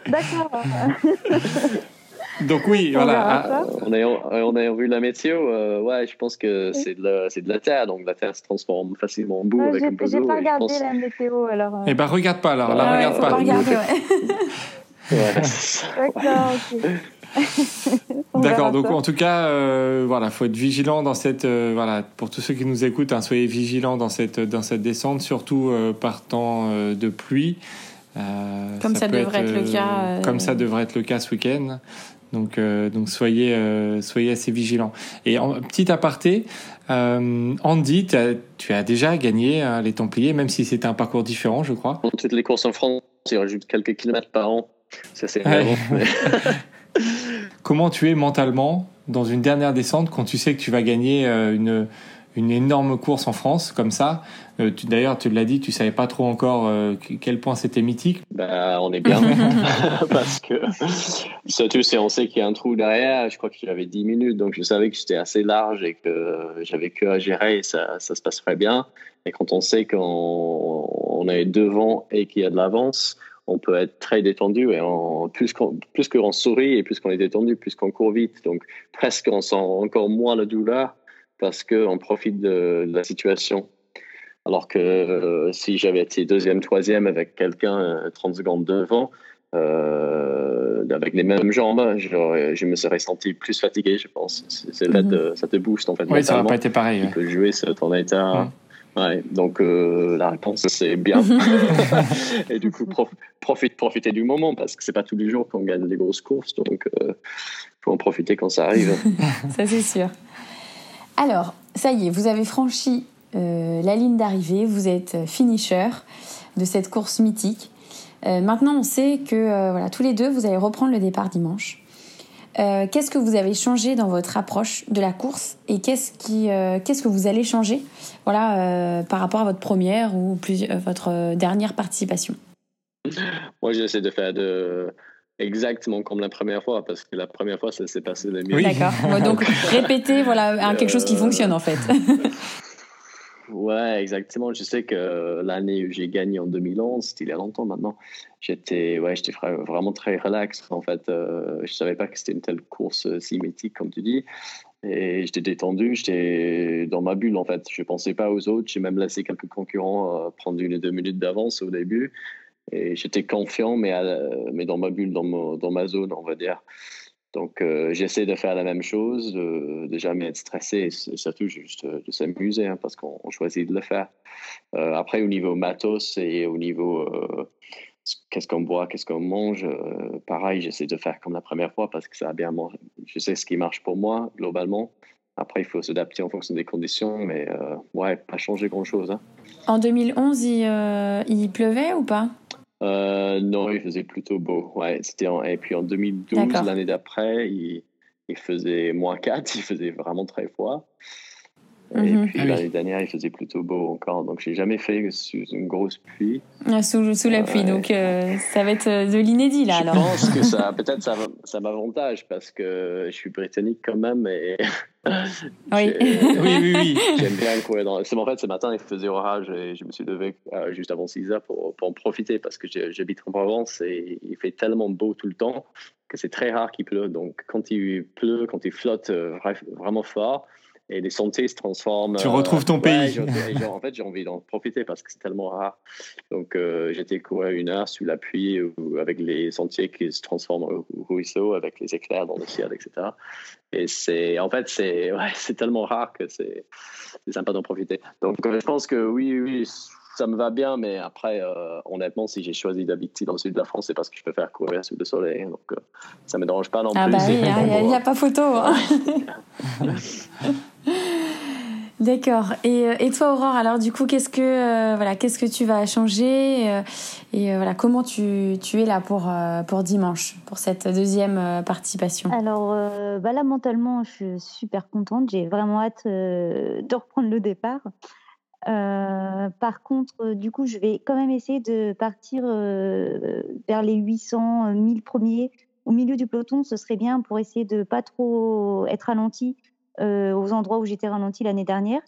D'accord. 0.08 0.52
Donc 2.48 2.68
oui, 2.68 2.92
voilà. 2.94 3.64
En 3.86 3.94
ayant, 3.94 4.76
vu 4.76 4.88
la 4.88 5.00
météo, 5.00 5.50
euh, 5.50 5.82
ouais, 5.82 6.08
je 6.08 6.16
pense 6.18 6.38
que 6.38 6.72
c'est 6.74 6.96
de, 6.96 7.04
la, 7.04 7.28
de 7.30 7.50
la 7.50 7.60
terre, 7.60 7.88
donc 7.88 8.02
la 8.06 8.14
terre 8.14 8.36
se 8.36 8.44
transforme 8.44 8.96
facilement 9.00 9.42
en 9.42 9.46
boue 9.46 9.62
avec 9.62 9.84
un 9.84 9.96
peu 9.96 10.06
d'eau. 10.06 10.12
J'ai 10.12 10.28
pas 10.28 10.36
regardé 10.36 10.74
la 10.80 10.94
météo, 10.94 11.46
alors. 11.46 11.76
Euh. 11.76 11.86
Eh 11.88 11.94
ben, 11.94 12.06
regarde 12.06 12.42
pas, 12.42 12.52
alors. 12.52 12.76
Là, 12.76 12.96
regarde 12.96 13.20
pas. 13.20 13.30
pas 13.30 13.36
regarder, 13.38 13.72
ouais. 13.76 15.12
D'accord, 16.14 16.54
ok. 16.74 16.80
D'accord. 18.36 18.72
Donc 18.72 18.90
en 18.90 19.02
tout 19.02 19.14
cas, 19.14 19.46
euh, 19.46 20.06
voilà, 20.08 20.30
faut 20.30 20.46
être 20.46 20.56
vigilant 20.56 21.04
dans 21.04 21.14
cette, 21.14 21.46
euh, 21.46 21.72
voilà, 21.74 22.04
pour 22.04 22.30
tous 22.30 22.42
ceux 22.42 22.54
qui 22.54 22.66
nous 22.66 22.84
écoutent, 22.84 23.14
hein, 23.14 23.22
soyez 23.22 23.48
vigilants 23.48 23.98
dans 23.98 24.10
cette 24.10 24.40
dans 24.40 24.62
cette 24.62 24.82
descente, 24.82 25.22
surtout 25.22 25.70
euh, 25.70 25.94
par 25.94 26.22
temps 26.22 26.70
de 26.70 27.10
pluie. 27.10 27.58
comme 28.82 28.96
ça, 28.96 29.08
devrait 29.08 29.42
être, 29.42 29.54
le 29.54 29.72
cas. 29.72 30.22
Comme 30.24 30.40
ça 30.40 30.56
devrait 30.56 30.84
être 30.84 30.96
le 30.96 31.04
cas 31.04 31.20
ce 31.20 31.32
week-end. 31.32 31.80
Donc, 32.34 32.60
donc 32.60 33.10
soyez, 33.10 33.56
soyez 34.02 34.32
assez 34.32 34.52
vigilants. 34.52 34.94
Et 35.26 35.38
en 35.38 35.60
petit 35.62 35.92
aparté, 35.92 36.46
Andy, 36.90 38.08
tu 38.58 38.74
as 38.74 38.84
déjà 38.84 39.18
gagné 39.18 39.68
les 39.84 39.94
Templiers, 39.94 40.34
même 40.34 40.50
si 40.50 40.64
c'était 40.64 40.88
un 40.88 40.94
parcours 40.94 41.24
différent, 41.24 41.64
je 41.64 41.74
crois. 41.74 42.02
Toutes 42.18 42.32
les 42.32 42.44
courses 42.44 42.66
en 42.66 42.74
France, 42.74 43.02
il 43.30 43.38
rajoute 43.38 43.66
quelques 43.66 43.96
kilomètres 43.96 44.30
par 44.30 44.50
an. 44.50 44.70
Ça, 45.14 45.28
c'est 45.28 45.44
Comment 47.64 47.90
tu 47.90 48.10
es 48.10 48.16
mentalement 48.16 48.90
dans 49.08 49.26
une 49.26 49.42
dernière 49.42 49.74
descente 49.74 50.10
quand 50.10 50.24
tu 50.24 50.38
sais 50.38 50.56
que 50.56 50.62
tu 50.62 50.72
vas 50.72 50.82
gagner 50.82 51.26
une 51.26 51.88
une 52.36 52.52
énorme 52.52 52.98
course 52.98 53.28
en 53.28 53.34
France 53.34 53.72
comme 53.72 53.92
ça. 53.92 54.24
Euh, 54.60 54.72
D'ailleurs, 54.84 55.18
tu 55.18 55.30
l'as 55.30 55.46
dit, 55.46 55.60
tu 55.60 55.72
savais 55.72 55.92
pas 55.92 56.08
trop 56.08 56.26
encore 56.26 56.68
euh, 56.68 56.96
quel 57.20 57.40
point 57.40 57.56
c'était 57.56 57.82
mythique. 57.82 58.22
Bah, 58.32 58.80
on 58.82 58.92
est 58.94 59.00
bien 59.00 59.22
parce 60.10 60.40
que 60.40 60.56
surtout 61.46 61.82
si 61.82 61.98
on 61.98 62.10
sait 62.10 62.28
qu'il 62.28 62.40
y 62.40 62.42
a 62.42 62.48
un 62.48 62.54
trou 62.54 62.76
derrière, 62.76 63.30
je 63.30 63.38
crois 63.38 63.50
que 63.50 63.58
j'avais 63.62 63.86
10 63.86 64.06
minutes, 64.06 64.38
donc 64.38 64.54
je 64.56 64.64
savais 64.64 64.90
que 64.90 64.98
j'étais 64.98 65.16
assez 65.16 65.44
large 65.44 65.84
et 65.84 65.96
que 65.96 66.56
j'avais 66.62 66.90
que 66.90 67.06
à 67.06 67.20
gérer 67.20 67.60
et 67.60 67.64
ça, 67.64 68.00
ça 68.00 68.16
se 68.16 68.22
passerait 68.22 68.56
bien. 68.56 68.86
Et 69.26 69.32
quand 69.32 69.54
on 69.54 69.62
sait 69.62 69.86
qu'on 69.86 70.88
on 71.22 71.28
est 71.30 71.46
devant 71.46 72.08
et 72.12 72.26
qu'il 72.26 72.42
y 72.42 72.46
a 72.46 72.50
de 72.50 72.56
l'avance, 72.56 73.18
on 73.48 73.58
peut 73.58 73.76
être 73.76 74.00
très 74.00 74.22
détendu 74.22 74.72
et 74.72 74.80
en, 74.80 75.30
plus 75.30 75.54
qu'on 75.54 75.78
plus 75.94 76.08
qu'on 76.08 76.32
sourit 76.32 76.78
et 76.78 76.84
plus 76.84 77.00
qu'on 77.00 77.12
est 77.12 77.18
détendu, 77.18 77.56
plus 77.56 77.76
qu'on 77.76 77.92
court 77.92 78.12
vite. 78.12 78.44
Donc 78.44 78.64
presque 78.94 79.30
on 79.32 79.42
sent 79.42 79.56
encore 79.56 80.10
moins 80.10 80.36
la 80.36 80.46
douleur 80.46 80.96
parce 81.40 81.64
qu'on 81.64 81.98
profite 81.98 82.40
de, 82.40 82.86
la 82.88 83.04
situation. 83.04 83.68
Alors 84.46 84.68
que 84.68 84.80
euh, 84.80 85.52
si 85.52 85.78
j'avais 85.78 86.02
été 86.02 86.26
deuxième, 86.26 86.62
troisième 86.62 87.06
avec 87.06 87.36
quelqu'un 87.36 88.10
30 88.14 88.32
euh, 88.32 88.36
secondes 88.36 88.66
devant, 88.66 89.12
euh, 89.54 90.84
avec 90.90 91.14
les 91.14 91.24
mêmes 91.24 91.52
jambes, 91.52 91.96
je 91.98 92.66
me 92.66 92.76
serais 92.76 93.00
senti 93.00 93.34
plus 93.34 93.60
fatigué, 93.60 93.98
je 93.98 94.08
pense. 94.08 94.44
C'est 94.48 94.90
mhm. 94.90 95.36
ça 95.36 95.48
te 95.48 95.58
booste 95.58 95.90
en 95.90 95.96
fait. 95.96 96.06
Oui, 96.10 96.24
ça 96.24 96.38
n'a 96.38 96.44
pas 96.44 96.56
été 96.56 96.70
pareil. 96.70 97.06
Tu 97.08 97.14
peux 97.14 97.28
jouer 97.28 97.52
sur 97.52 97.74
ton 97.76 97.94
état. 97.94 98.52
Ouais, 98.98 99.24
donc 99.32 99.60
la 99.62 100.32
réponse 100.32 100.66
c'est 100.68 100.96
bien. 100.96 101.24
et 102.50 102.60
du 102.60 102.72
coup, 102.72 102.86
profite, 103.40 103.78
profiter 103.78 104.12
du 104.12 104.24
moment 104.24 104.56
parce 104.56 104.76
que 104.76 104.84
c'est 104.84 104.92
pas 104.92 105.04
tous 105.04 105.16
les 105.16 105.30
jours 105.30 105.48
qu'on 105.48 105.62
gagne 105.62 105.88
des 105.88 105.98
grosses 105.98 106.22
courses, 106.22 106.56
donc 106.56 106.90
il 107.00 107.14
faut 107.82 107.92
en 107.92 107.98
profiter 107.98 108.36
quand 108.36 108.50
ça 108.50 108.66
arrive. 108.66 108.96
ça 109.56 109.68
c'est 109.68 109.82
sûr. 109.82 110.10
Alors, 111.16 111.54
ça 111.76 111.92
y 111.92 112.08
est, 112.08 112.10
vous 112.10 112.28
avez 112.28 112.44
franchi 112.44 113.06
la 113.34 113.96
ligne 113.96 114.18
d'arrivée, 114.18 114.66
vous 114.66 114.88
êtes 114.88 115.18
finisher 115.26 115.90
de 116.58 116.66
cette 116.66 116.90
course 116.90 117.20
mythique. 117.20 117.72
Euh, 118.26 118.42
maintenant, 118.42 118.76
on 118.78 118.84
sait 118.84 119.20
que 119.26 119.36
euh, 119.36 119.72
voilà, 119.72 119.90
tous 119.90 120.04
les 120.04 120.14
deux, 120.14 120.30
vous 120.30 120.46
allez 120.46 120.58
reprendre 120.58 120.92
le 120.92 121.00
départ 121.00 121.30
dimanche. 121.30 121.82
qu'est-ce 122.56 123.10
que 123.10 123.18
vous 123.18 123.36
avez 123.36 123.54
changé 123.54 123.96
dans 123.96 124.10
votre 124.10 124.38
approche 124.38 124.84
de 124.90 125.02
la 125.02 125.14
course 125.14 125.58
et 125.68 125.80
qu'est-ce 125.80 126.12
qui, 126.12 126.50
qu'est-ce 126.84 127.02
que 127.02 127.08
vous 127.08 127.28
allez 127.28 127.44
changer, 127.44 127.82
voilà, 128.26 129.04
par 129.10 129.20
rapport 129.20 129.42
à 129.42 129.46
votre 129.46 129.60
première 129.60 130.16
ou 130.16 130.36
plus, 130.36 130.68
votre 130.86 131.36
dernière 131.36 131.74
participation? 131.74 132.36
Moi, 133.62 133.72
j'essaie 133.72 134.02
de 134.02 134.12
faire 134.12 134.34
de 134.34 134.94
exactement 135.40 136.04
comme 136.04 136.20
la 136.20 136.30
première 136.30 136.62
fois, 136.62 136.86
parce 136.86 137.04
que 137.04 137.16
la 137.16 137.26
première 137.26 137.58
fois, 137.58 137.72
ça 137.72 137.88
s'est 137.88 138.02
passé 138.02 138.30
le 138.30 138.44
mieux. 138.44 138.62
D'accord. 138.62 139.20
donc, 139.24 139.44
répéter, 139.72 140.22
voilà, 140.22 140.76
quelque 140.76 140.92
chose 140.92 141.06
qui 141.06 141.16
fonctionne, 141.16 141.54
en 141.54 141.60
fait. 141.60 141.80
ouais, 143.52 144.02
exactement. 144.02 144.54
Je 144.54 144.64
sais 144.64 144.84
que 144.84 145.42
l'année 145.44 145.86
où 145.86 145.92
j'ai 145.92 146.08
gagné 146.08 146.40
en 146.40 146.48
2011, 146.48 147.04
c'était 147.04 147.26
il 147.26 147.30
y 147.30 147.32
a 147.32 147.36
longtemps 147.36 147.66
maintenant, 147.66 147.98
j'étais 148.40 149.00
ouais, 149.00 149.14
vraiment 149.68 149.94
très 149.94 150.18
relax. 150.18 150.66
En 150.72 150.82
fait, 150.82 151.08
euh, 151.10 151.60
je 151.64 151.74
savais 151.74 151.96
pas 151.96 152.08
que 152.08 152.18
c'était 152.18 152.32
une 152.32 152.42
telle 152.42 152.62
course 152.62 153.20
symétrique, 153.20 153.74
comme 153.74 153.92
tu 153.92 154.02
dis. 154.02 154.26
Et 154.84 155.26
j'étais 155.26 155.42
détendu, 155.42 155.96
j'étais 155.96 156.88
dans 156.88 157.02
ma 157.02 157.16
bulle 157.16 157.38
en 157.38 157.46
fait. 157.46 157.64
Je 157.70 157.84
pensais 157.84 158.14
pas 158.14 158.32
aux 158.32 158.50
autres. 158.50 158.68
J'ai 158.68 158.80
même 158.80 158.98
laissé 158.98 159.24
quelques 159.24 159.48
concurrents 159.48 160.28
euh, 160.28 160.30
prendre 160.32 160.60
une 160.60 160.74
ou 160.74 160.80
deux 160.80 160.92
minutes 160.92 161.20
d'avance 161.20 161.62
au 161.62 161.70
début. 161.70 162.14
Et 162.72 162.96
j'étais 162.96 163.24
confiant, 163.24 163.76
mais, 163.76 163.92
mais 164.54 164.66
dans 164.66 164.78
ma 164.78 164.92
bulle, 164.92 165.12
dans 165.12 165.72
ma 165.72 165.88
zone, 165.88 166.14
on 166.14 166.22
va 166.22 166.36
dire. 166.36 166.62
Donc, 167.34 167.62
euh, 167.62 167.94
j'essaie 167.94 168.26
de 168.26 168.36
faire 168.36 168.56
la 168.56 168.64
même 168.64 168.82
chose, 168.82 169.34
de, 169.34 169.88
jamais 169.98 170.28
être 170.28 170.38
stressé, 170.38 170.78
et 170.78 170.90
surtout 170.90 171.48
juste 171.48 171.86
de 171.86 172.12
s'amuser, 172.12 172.68
hein, 172.68 172.78
parce 172.82 172.96
qu'on 172.96 173.30
choisit 173.30 173.68
de 173.68 173.74
le 173.74 173.82
faire. 173.82 174.08
Euh, 174.76 174.94
après, 174.94 175.22
au 175.22 175.28
niveau 175.28 175.56
matos 175.56 176.18
et 176.18 176.46
au 176.46 176.58
niveau 176.58 177.02
euh, 177.02 177.50
qu'est-ce 178.30 178.48
qu'on 178.48 178.62
boit, 178.62 178.88
qu'est-ce 178.88 179.06
qu'on 179.06 179.22
mange, 179.22 179.66
pareil, 180.28 180.62
j'essaie 180.62 180.88
de 180.88 180.98
faire 180.98 181.20
comme 181.22 181.34
la 181.34 181.42
première 181.42 181.74
fois, 181.74 181.90
parce 181.90 182.08
que 182.08 182.18
ça 182.18 182.30
a 182.30 182.34
bien 182.34 182.54
Je 183.06 183.20
sais 183.20 183.36
ce 183.36 183.46
qui 183.46 183.56
marche 183.56 183.82
pour 183.82 183.96
moi, 183.96 184.32
globalement. 184.36 184.92
Après, 185.38 185.62
il 185.62 185.66
faut 185.66 185.82
s'adapter 185.82 186.24
en 186.24 186.30
fonction 186.30 186.54
des 186.54 186.66
conditions, 186.66 187.18
mais 187.18 187.48
ouais, 187.94 188.18
pas 188.18 188.38
changer 188.38 188.68
grand-chose. 188.68 189.10
Hein. 189.12 189.22
En 189.68 189.80
2011, 189.80 190.44
il, 190.44 191.50
pleuvait 191.54 191.94
ou 191.94 192.04
pas? 192.04 192.24
euh, 192.26 192.41
non, 192.82 193.70
il 193.70 193.82
faisait 193.82 194.04
plutôt 194.04 194.40
beau. 194.40 194.72
Ouais, 194.76 195.00
c'était 195.02 195.28
Et 195.46 195.58
puis 195.58 195.76
en 195.76 195.84
2012, 195.84 196.54
l'année 196.66 196.86
d'après, 196.86 197.50
il... 197.50 197.84
il, 198.28 198.38
faisait 198.38 198.94
moins 198.94 199.18
4, 199.18 199.56
il 199.56 199.62
faisait 199.62 199.92
vraiment 199.92 200.26
très 200.26 200.48
froid. 200.48 200.88
Et 201.94 202.00
mhm. 202.00 202.28
puis 202.28 202.40
ah 202.40 202.46
l'année 202.46 202.70
dernière, 202.70 203.02
il 203.02 203.08
faisait 203.08 203.30
plutôt 203.30 203.64
beau 203.64 203.90
encore. 203.90 204.24
Donc, 204.24 204.40
j'ai 204.40 204.56
jamais 204.56 204.78
fait 204.78 205.12
sous 205.12 205.44
une 205.52 205.68
grosse 205.68 205.98
pluie. 205.98 206.42
Ah, 206.66 206.82
sous, 206.82 207.14
sous, 207.14 207.30
la 207.30 207.44
pluie. 207.44 207.66
Donc, 207.66 207.92
euh, 207.92 208.38
ça 208.54 208.64
va 208.64 208.72
être 208.72 208.88
de 208.88 209.18
l'inédit, 209.18 209.66
là, 209.66 209.80
je 209.80 209.82
alors. 209.82 209.96
Pense 209.96 210.30
que 210.30 210.42
ça, 210.42 210.72
peut-être, 210.78 211.04
ça, 211.04 211.16
ça 211.44 211.60
m'avantage 211.60 212.28
parce 212.30 212.50
que 212.52 213.08
je 213.08 213.16
suis 213.16 213.30
britannique 213.30 213.80
quand 213.84 213.98
même. 213.98 214.26
Et 214.26 214.56
oui. 215.72 215.94
oui, 216.02 216.58
oui, 216.62 216.74
oui. 216.76 216.98
J'aime 217.18 217.36
bien 217.36 217.60
courir 217.62 217.86
dans. 217.86 218.00
En 218.00 218.26
fait, 218.26 218.40
ce 218.40 218.46
matin, 218.46 218.72
il 218.72 218.80
faisait 218.80 219.08
orage 219.08 219.50
et 219.50 219.76
je 219.76 219.84
me 219.84 219.92
suis 219.92 220.04
levé 220.04 220.36
euh, 220.54 220.74
juste 220.74 220.92
avant 220.92 221.08
6 221.08 221.32
heures 221.32 221.42
pour, 221.42 221.76
pour 221.76 221.88
en 221.88 221.94
profiter 221.94 222.38
parce 222.38 222.58
que 222.58 222.68
j'habite 222.92 223.22
en 223.26 223.32
Provence 223.32 223.82
et 223.82 224.20
il 224.22 224.38
fait 224.38 224.52
tellement 224.52 224.90
beau 224.90 225.16
tout 225.16 225.28
le 225.28 225.34
temps 225.34 225.66
que 226.08 226.18
c'est 226.18 226.30
très 226.30 226.52
rare 226.52 226.72
qu'il 226.72 226.86
pleut. 226.86 227.08
Donc, 227.08 227.42
quand 227.48 227.72
il 227.72 228.04
pleut, 228.04 228.46
quand 228.46 228.64
il 228.64 228.72
flotte 228.72 229.10
euh, 229.10 229.40
vraiment 229.78 230.04
fort, 230.04 230.46
et 230.92 231.00
les 231.00 231.10
sentiers 231.10 231.48
se 231.48 231.56
transforment. 231.56 232.18
Tu 232.18 232.28
retrouves 232.28 232.66
ton 232.66 232.80
pays. 232.80 233.20
en 233.20 233.80
fait, 233.80 233.96
j'ai 233.96 234.04
envie 234.04 234.26
d'en 234.26 234.40
profiter 234.40 234.84
parce 234.84 235.02
que 235.02 235.12
c'est 235.12 235.20
tellement 235.20 235.50
rare. 235.50 235.80
Donc, 236.32 236.56
euh, 236.56 236.92
j'étais 236.94 237.20
courir 237.20 237.52
une 237.52 237.70
heure 237.70 237.88
sous 237.88 238.04
la 238.04 238.18
pluie 238.18 238.62
ou 238.62 238.98
avec 239.00 239.18
les 239.18 239.52
sentiers 239.52 239.90
qui 239.90 240.12
se 240.12 240.22
transforment 240.22 240.64
au 240.64 240.86
ruisseau, 241.10 241.54
avec 241.54 241.80
les 241.80 241.96
éclairs 241.96 242.28
dans 242.28 242.38
le 242.38 242.46
ciel, 242.46 242.72
etc. 242.74 243.08
Et 243.72 243.88
c'est, 243.88 244.38
en 244.40 244.50
fait, 244.50 244.68
c'est, 244.68 245.14
ouais, 245.14 245.32
c'est 245.34 245.56
tellement 245.56 245.86
rare 245.86 246.12
que 246.12 246.28
c'est, 246.28 246.66
sympa 247.30 247.54
d'en 247.54 247.64
profiter. 247.64 248.02
Donc, 248.22 248.46
euh, 248.46 248.60
je 248.60 248.66
pense 248.66 248.86
que 248.86 249.08
oui, 249.08 249.40
oui, 249.40 249.66
ça 250.18 250.28
me 250.28 250.36
va 250.36 250.50
bien, 250.50 250.78
mais 250.78 250.98
après, 250.98 251.42
euh, 251.42 251.80
honnêtement, 251.86 252.28
si 252.28 252.44
j'ai 252.44 252.54
choisi 252.54 252.86
d'habiter 252.86 253.26
dans 253.26 253.34
le 253.34 253.38
sud 253.38 253.54
de 253.54 253.60
la 253.60 253.66
France, 253.66 253.88
c'est 253.88 253.94
parce 253.94 254.10
que 254.10 254.18
je 254.18 254.24
préfère 254.24 254.52
courir 254.52 254.84
sous 254.84 254.96
le 254.98 255.06
soleil. 255.06 255.46
Donc, 255.46 255.62
euh, 255.72 255.76
ça 256.26 256.38
ne 256.38 256.42
me 256.42 256.48
dérange 256.48 256.70
pas 256.70 256.84
non 256.84 256.92
ah 256.96 257.06
plus. 257.06 257.14
Bah 257.14 257.20
oui, 257.28 257.36
il 257.82 257.88
n'y 257.88 257.96
a, 257.96 258.02
pas 258.02 258.16
photo. 258.16 258.42
Hein. 258.42 258.76
D'accord. 262.02 262.54
Et, 262.64 262.88
euh, 262.88 262.96
et, 263.00 263.12
toi, 263.12 263.32
Aurore, 263.34 263.56
alors 263.56 263.80
du 263.80 263.94
coup, 263.94 264.06
qu'est-ce 264.06 264.28
que 264.28 264.96
voilà, 264.96 265.16
qu'est-ce 265.16 265.40
que 265.40 265.46
tu 265.46 265.64
vas 265.64 265.86
changer 265.86 266.82
et 267.32 267.56
voilà, 267.56 267.74
comment 267.74 268.04
tu, 268.04 268.58
tu 268.62 268.82
es 268.82 268.86
là 268.86 269.00
pour 269.00 269.32
pour 269.68 269.84
dimanche, 269.84 270.36
pour 270.46 270.58
cette 270.58 270.88
deuxième 270.88 271.64
participation? 271.66 272.30
Alors 272.32 272.76
bah 273.22 273.32
là, 273.32 273.44
mentalement, 273.44 274.04
je 274.04 274.12
suis 274.12 274.40
super 274.40 274.90
contente. 274.90 275.30
J'ai 275.30 275.48
vraiment 275.48 275.80
hâte 275.82 276.02
de 276.06 276.96
reprendre 276.96 277.30
le 277.30 277.40
départ. 277.40 277.82
Euh, 278.68 279.50
par 279.60 279.82
contre, 279.82 280.14
euh, 280.22 280.36
du 280.36 280.52
coup, 280.52 280.66
je 280.66 280.78
vais 280.78 281.02
quand 281.04 281.16
même 281.16 281.32
essayer 281.32 281.60
de 281.60 281.94
partir 281.94 282.44
euh, 282.46 283.42
vers 283.68 283.82
les 283.82 283.96
800, 283.96 284.74
1000 284.74 285.02
premiers 285.02 285.52
au 285.86 285.92
milieu 285.92 286.16
du 286.16 286.28
peloton. 286.28 286.64
Ce 286.64 286.76
serait 286.78 286.96
bien 286.96 287.22
pour 287.22 287.40
essayer 287.40 287.66
de 287.66 287.84
pas 287.84 288.04
trop 288.04 288.86
être 288.88 289.04
ralenti 289.04 289.58
aux 290.00 290.54
endroits 290.54 290.80
où 290.80 290.86
j'étais 290.86 291.08
ralenti 291.08 291.44
l'année 291.44 291.66
dernière. 291.66 292.02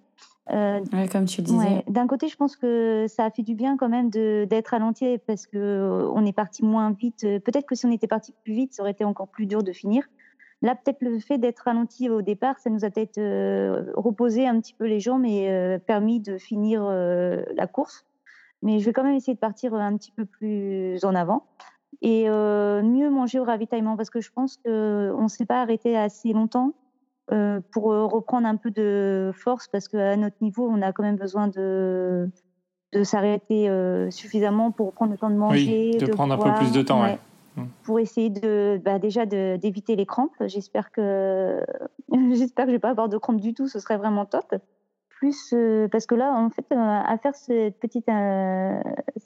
comme 0.48 1.26
tu 1.26 1.42
le 1.42 1.46
disais. 1.46 1.84
D'un 1.88 2.08
côté, 2.08 2.28
je 2.28 2.36
pense 2.36 2.56
que 2.56 3.06
ça 3.08 3.26
a 3.26 3.32
fait 3.32 3.44
du 3.44 3.56
bien 3.56 3.78
quand 3.78 3.90
même 3.90 4.10
d'être 4.10 4.70
ralenti 4.70 5.18
parce 5.28 5.48
que 5.48 6.10
on 6.14 6.26
est 6.26 6.34
parti 6.34 6.64
moins 6.64 6.92
vite. 6.92 7.22
Peut-être 7.22 7.66
que 7.66 7.76
si 7.76 7.86
on 7.86 7.92
était 7.92 8.08
parti 8.08 8.34
plus 8.44 8.54
vite, 8.54 8.74
ça 8.74 8.84
aurait 8.84 8.92
été 8.92 9.06
encore 9.06 9.28
plus 9.28 9.46
dur 9.46 9.64
de 9.64 9.72
finir. 9.72 10.04
Là, 10.64 10.76
peut-être 10.76 11.02
le 11.02 11.20
fait 11.20 11.38
d'être 11.38 11.60
ralenti 11.60 12.10
au 12.10 12.22
départ, 12.22 12.58
ça 12.58 12.70
nous 12.70 12.86
a 12.86 12.90
peut-être 12.90 13.18
euh, 13.18 13.92
reposé 13.98 14.48
un 14.48 14.62
petit 14.62 14.74
peu 14.74 14.86
les 14.86 15.02
jambes 15.02 15.26
et 15.26 15.50
euh, 15.50 15.78
permis 15.78 16.22
de 16.22 16.38
finir 16.38 16.86
euh, 16.86 17.44
la 17.54 17.68
course. 17.68 18.06
Mais 18.62 18.80
je 18.80 18.86
vais 18.86 18.94
quand 18.94 19.04
même 19.04 19.16
essayer 19.16 19.34
de 19.34 19.40
partir 19.40 19.74
un 19.74 19.98
petit 19.98 20.14
peu 20.14 20.24
plus 20.24 21.04
en 21.04 21.14
avant 21.16 21.46
et 22.02 22.28
mieux 22.28 23.10
manger 23.10 23.40
au 23.40 23.44
ravitaillement 23.44 23.96
parce 23.98 24.10
que 24.10 24.20
je 24.20 24.32
pense 24.32 24.58
qu'on 24.58 25.22
ne 25.22 25.28
s'est 25.28 25.46
pas 25.46 25.62
arrêté 25.62 25.98
assez 25.98 26.32
longtemps 26.34 26.74
pour 27.28 27.84
reprendre 27.84 28.48
un 28.48 28.56
peu 28.56 28.72
de 28.72 29.32
force 29.34 29.68
parce 29.68 29.88
qu'à 29.88 30.16
notre 30.18 30.36
niveau, 30.42 30.68
on 30.70 30.82
a 30.82 30.92
quand 30.92 31.04
même 31.04 31.16
besoin 31.16 31.48
de, 31.48 32.30
de 32.92 33.04
s'arrêter 33.04 33.70
suffisamment 34.12 34.72
pour 34.72 34.94
prendre 34.94 35.12
le 35.12 35.18
temps 35.18 35.30
de 35.30 35.36
manger. 35.36 35.92
Oui, 35.94 35.98
de, 35.98 36.12
prendre 36.12 36.34
un 36.34 36.38
peu 36.38 36.54
plus 36.58 36.72
de 36.72 36.82
temps. 36.82 37.04
hmm. 37.56 37.64
pour 37.84 38.00
essayer 38.00 38.30
de, 38.30 38.82
bah, 38.84 39.00
déjà 39.00 39.26
d'éviter 39.26 39.96
les 39.96 40.06
crampes. 40.06 40.36
J'espère 40.42 40.92
que 40.92 41.64
j'espère 42.34 42.66
que 42.66 42.72
je 42.72 42.76
vais 42.76 42.80
pas 42.80 42.90
avoir 42.90 43.10
de 43.10 43.18
crampes 43.18 43.42
du 43.42 43.54
tout. 43.54 43.68
Ce 43.68 43.80
serait 43.80 43.98
vraiment 43.98 44.26
top. 44.26 44.56
Plus 45.10 45.56
parce 45.90 46.06
que 46.06 46.16
là, 46.16 46.34
en 46.34 46.50
fait, 46.50 46.66
à 46.72 47.18
faire 47.18 47.34
cette 47.36 47.80
petite 47.80 48.08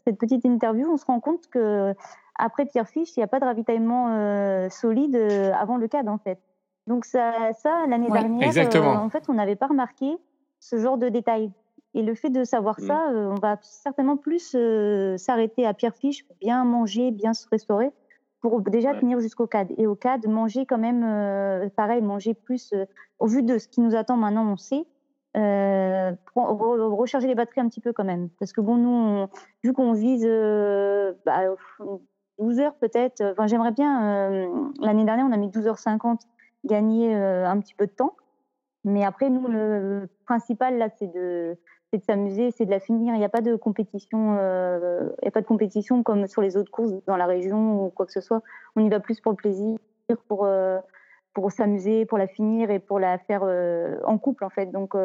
cette 0.06 0.20
petite 0.20 0.46
interview, 0.46 0.88
on 0.92 0.98
se 0.98 1.06
rend 1.06 1.20
compte 1.20 1.48
que 1.48 1.96
après 2.36 2.68
Pierrefiche, 2.68 3.18
il 3.18 3.20
n'y 3.20 3.24
a 3.24 3.28
pas 3.28 3.40
de 3.40 3.46
ravitaillement 3.46 4.70
solide 4.70 5.16
avant 5.60 5.78
le 5.78 5.88
CAD 5.88 6.08
en 6.08 6.20
fait. 6.20 6.40
Donc 6.88 7.06
ça, 7.06 7.52
ça 7.54 7.86
l'année 7.88 8.10
dernière, 8.10 8.50
en 8.86 9.10
fait, 9.10 9.24
on 9.28 9.34
n'avait 9.34 9.56
pas 9.56 9.68
remarqué 9.68 10.18
ce 10.60 10.78
genre 10.78 10.98
de 10.98 11.10
détails. 11.10 11.52
Et 11.94 12.02
le 12.02 12.14
fait 12.16 12.30
de 12.30 12.44
savoir 12.44 12.80
ça, 12.80 13.08
mm. 13.08 13.16
euh, 13.16 13.32
on 13.32 13.36
va 13.36 13.58
certainement 13.62 14.18
plus 14.18 14.54
euh, 14.56 15.18
s'arrêter 15.18 15.66
à 15.66 15.74
Pierrefiche, 15.74 16.26
bien 16.40 16.64
manger, 16.64 17.12
bien 17.12 17.34
se 17.34 17.48
restaurer, 17.50 17.92
pour 18.40 18.62
déjà 18.62 18.94
tenir 18.94 19.20
jusqu'au 19.20 19.48
CAD. 19.48 19.74
Et 19.78 19.88
au 19.88 19.96
CAD, 19.96 20.28
manger 20.28 20.66
quand 20.66 20.78
même, 20.78 21.04
euh, 21.04 21.70
pareil, 21.70 22.02
manger 22.02 22.34
plus, 22.34 22.74
au 23.20 23.28
vu 23.28 23.42
de 23.42 23.58
ce 23.58 23.68
qui 23.68 23.82
nous 23.82 23.96
attend 23.96 24.16
maintenant, 24.16 24.46
on 24.48 24.58
sait, 24.58 24.86
recharger 26.36 27.28
les 27.28 27.36
batteries 27.36 27.62
un 27.62 27.68
petit 27.68 27.82
peu 27.82 27.94
quand 27.94 28.04
même. 28.04 28.30
Parce 28.40 28.54
que 28.54 28.62
bon, 28.62 28.76
nous, 28.76 29.26
vu 29.64 29.74
qu'on 29.74 29.94
vise 29.94 30.26
bah, 31.26 31.56
12 32.40 32.60
heures 32.60 32.76
peut-être, 32.76 33.24
enfin, 33.32 33.48
j'aimerais 33.48 33.72
bien, 33.72 34.50
l'année 34.80 35.06
dernière, 35.06 35.26
on 35.26 35.32
a 35.32 35.38
mis 35.38 35.50
12h50, 35.50 36.20
gagner 36.66 37.14
un 37.14 37.60
petit 37.60 37.76
peu 37.76 37.88
de 37.88 37.92
temps. 37.92 38.16
Mais 38.84 39.04
après, 39.04 39.30
nous, 39.30 39.48
le 39.48 40.08
principal, 40.26 40.78
là, 40.78 40.90
c'est 40.98 41.12
de, 41.12 41.58
c'est 41.92 42.00
de 42.00 42.04
s'amuser, 42.04 42.52
c'est 42.52 42.66
de 42.66 42.72
la 42.72 42.80
finir. 42.80 43.14
Il 43.16 43.20
n'y 43.20 43.26
a 43.26 43.30
pas 43.30 43.42
de 43.42 43.56
compétition, 43.56 44.38
euh, 44.40 45.10
il 45.22 45.26
y 45.26 45.28
a 45.28 45.32
pas 45.32 45.42
de 45.42 45.46
compétition 45.46 46.04
comme 46.04 46.28
sur 46.28 46.42
les 46.42 46.58
autres 46.58 46.72
courses 46.72 46.94
dans 47.06 47.18
la 47.18 47.26
région 47.26 47.86
ou 47.86 47.90
quoi 47.90 48.06
que 48.06 48.12
ce 48.12 48.22
soit. 48.22 48.42
On 48.76 48.84
y 48.84 48.90
va 48.90 49.00
plus 49.00 49.20
pour 49.20 49.32
le 49.32 49.38
plaisir, 49.38 49.78
pour 50.28 50.46
euh, 50.46 50.80
pour 51.34 51.52
s'amuser, 51.52 52.06
pour 52.06 52.18
la 52.18 52.28
finir 52.28 52.72
et 52.72 52.80
pour 52.80 53.00
la 53.00 53.18
faire 53.18 53.42
euh, 53.44 53.98
en 54.06 54.18
couple 54.18 54.44
en 54.44 54.50
fait. 54.50 54.68
Donc 54.68 54.96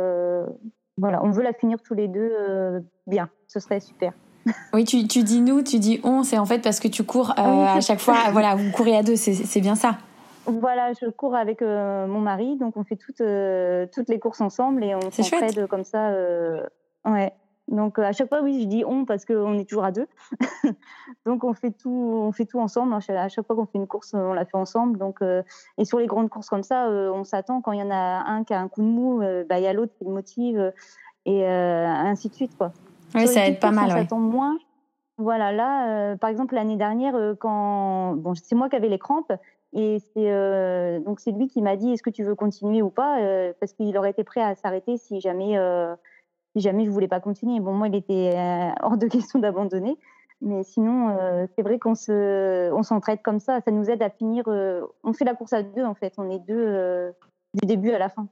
voilà, 0.99 1.25
on 1.25 1.31
veut 1.31 1.43
la 1.43 1.53
finir 1.53 1.79
tous 1.83 1.95
les 1.95 2.09
deux 2.09 2.85
bien. 3.07 3.29
Ce 3.49 3.61
serait 3.61 3.81
super. 3.81 4.13
Oui, 4.75 4.85
tu, 4.85 5.07
tu 5.07 5.23
dis 5.23 5.41
nous, 5.41 5.63
tu 5.63 5.79
dis 5.79 6.01
on, 6.03 6.25
c'est 6.25 6.37
en 6.37 6.47
fait 6.47 6.59
parce 6.59 6.81
que 6.81 6.89
tu 6.89 7.05
cours 7.05 7.33
à 7.37 7.81
chaque 7.81 8.01
fois. 8.01 8.17
voilà, 8.33 8.57
vous 8.57 8.73
courez 8.73 8.97
à 8.97 9.03
deux, 9.05 9.15
c'est 9.15 9.61
bien 9.61 9.77
ça. 9.77 9.99
Voilà, 10.47 10.93
je 10.93 11.09
cours 11.09 11.37
avec 11.37 11.63
euh, 11.63 12.07
mon 12.07 12.21
mari, 12.21 12.57
donc 12.57 12.77
on 12.77 12.85
fait 12.85 12.97
toutes, 12.97 13.21
euh, 13.21 13.87
toutes 13.93 14.09
les 14.09 14.19
courses 14.19 14.41
ensemble 14.41 14.83
et 14.83 14.95
on 14.95 15.11
s'entraide 15.11 15.67
comme 15.69 15.85
ça. 15.85 16.11
Euh, 16.11 16.67
ouais. 17.05 17.33
Donc 17.69 17.99
à 18.01 18.13
chaque 18.13 18.29
fois, 18.29 18.43
oui, 18.43 18.61
je 18.61 18.67
dis 18.67 18.85
on 18.85 19.05
parce 19.05 19.25
qu'on 19.25 19.57
est 19.57 19.69
toujours 19.69 19.85
à 19.85 19.93
deux. 19.93 20.09
donc 21.27 21.45
on 21.45 21.55
fait 21.55 21.71
tout, 21.71 21.91
on 21.91 22.33
fait 22.33 22.45
tout 22.45 22.59
ensemble. 22.59 22.93
À 22.93 23.29
chaque 23.29 23.47
fois 23.47 23.55
qu'on 23.55 23.67
fait 23.67 23.79
une 23.79 23.87
course, 23.87 24.15
on 24.15 24.33
la 24.33 24.45
fait 24.45 24.57
ensemble. 24.57 24.99
Donc 24.99 25.21
et 25.79 25.85
sur 25.85 25.99
les 26.01 26.07
grandes 26.07 26.29
courses 26.29 26.49
comme 26.49 26.65
ça, 26.65 26.89
on 26.89 27.23
s'attend 27.23 27.61
quand 27.61 27.71
il 27.73 27.79
y 27.79 27.83
en 27.83 27.91
a 27.91 28.25
un 28.27 28.43
qui 28.43 28.53
a 28.53 28.61
un 28.61 28.69
coup 28.69 28.83
de 28.83 28.87
mou, 28.87 29.21
bah, 29.49 29.59
il 29.59 29.63
y 29.63 29.69
a 29.69 29.73
l'autre 29.73 29.93
qui 29.95 30.05
le 30.05 30.11
motive 30.11 30.73
et 31.25 31.47
ainsi 31.47 32.29
de 32.29 32.35
suite 32.35 32.59
quoi. 32.59 32.73
Oui, 33.15 33.29
ça 33.29 33.47
aide 33.47 33.61
pas 33.61 33.71
mal. 33.71 33.87
On 33.87 33.91
s'attend 33.91 34.19
moins. 34.19 34.59
Voilà, 35.19 35.53
là, 35.53 36.17
par 36.17 36.31
exemple, 36.31 36.57
l'année 36.57 36.77
dernière, 36.77 37.15
quand 37.39 38.15
bon, 38.17 38.35
c'est 38.35 38.57
moi 38.57 38.69
qui 38.69 38.77
avais 38.77 38.89
les 38.89 38.99
crampes, 38.99 39.33
et 39.75 39.99
c'est 40.13 40.31
euh, 40.31 41.01
donc 41.01 41.21
c'est 41.21 41.33
lui 41.33 41.49
qui 41.49 41.63
m'a 41.63 41.77
dit 41.77 41.93
est-ce 41.93 42.03
que 42.03 42.11
tu 42.11 42.25
veux 42.25 42.35
continuer 42.35 42.83
ou 42.83 42.91
pas 42.91 43.21
euh, 43.21 43.53
parce 43.59 43.73
qu'il 43.73 43.97
aurait 43.97 44.11
été 44.11 44.23
prêt 44.23 44.43
à 44.43 44.55
s'arrêter 44.55 44.99
si 44.99 45.21
jamais 45.21 45.57
euh, 45.57 45.95
si 46.55 46.63
jamais 46.63 46.85
je 46.85 46.91
voulais 46.91 47.09
pas 47.09 47.21
continuer. 47.21 47.59
Bon 47.61 47.73
moi 47.73 47.89
il 47.89 47.95
était 47.95 48.35
hors 48.83 48.99
de 48.99 49.07
question 49.09 49.39
d'abandonner, 49.39 49.97
mais 50.43 50.63
sinon 50.63 51.17
c'est 51.57 51.63
vrai 51.63 51.79
qu'on 51.79 51.95
se 51.95 52.71
on 52.73 52.83
s'entraide 52.83 53.23
comme 53.23 53.41
ça, 53.41 53.61
ça 53.63 53.71
nous 53.71 53.89
aide 53.89 54.03
à 54.03 54.11
finir. 54.11 54.45
on 54.47 55.13
fait 55.15 55.25
la 55.25 55.35
course 55.35 55.55
à 55.55 55.63
deux 55.63 55.85
en 55.85 55.95
fait, 55.95 56.13
on 56.19 56.31
est 56.31 56.41
deux 56.41 57.15
du 57.55 57.67
début 57.67 57.93
à 57.93 57.99
la 57.99 58.11
fin. 58.11 58.27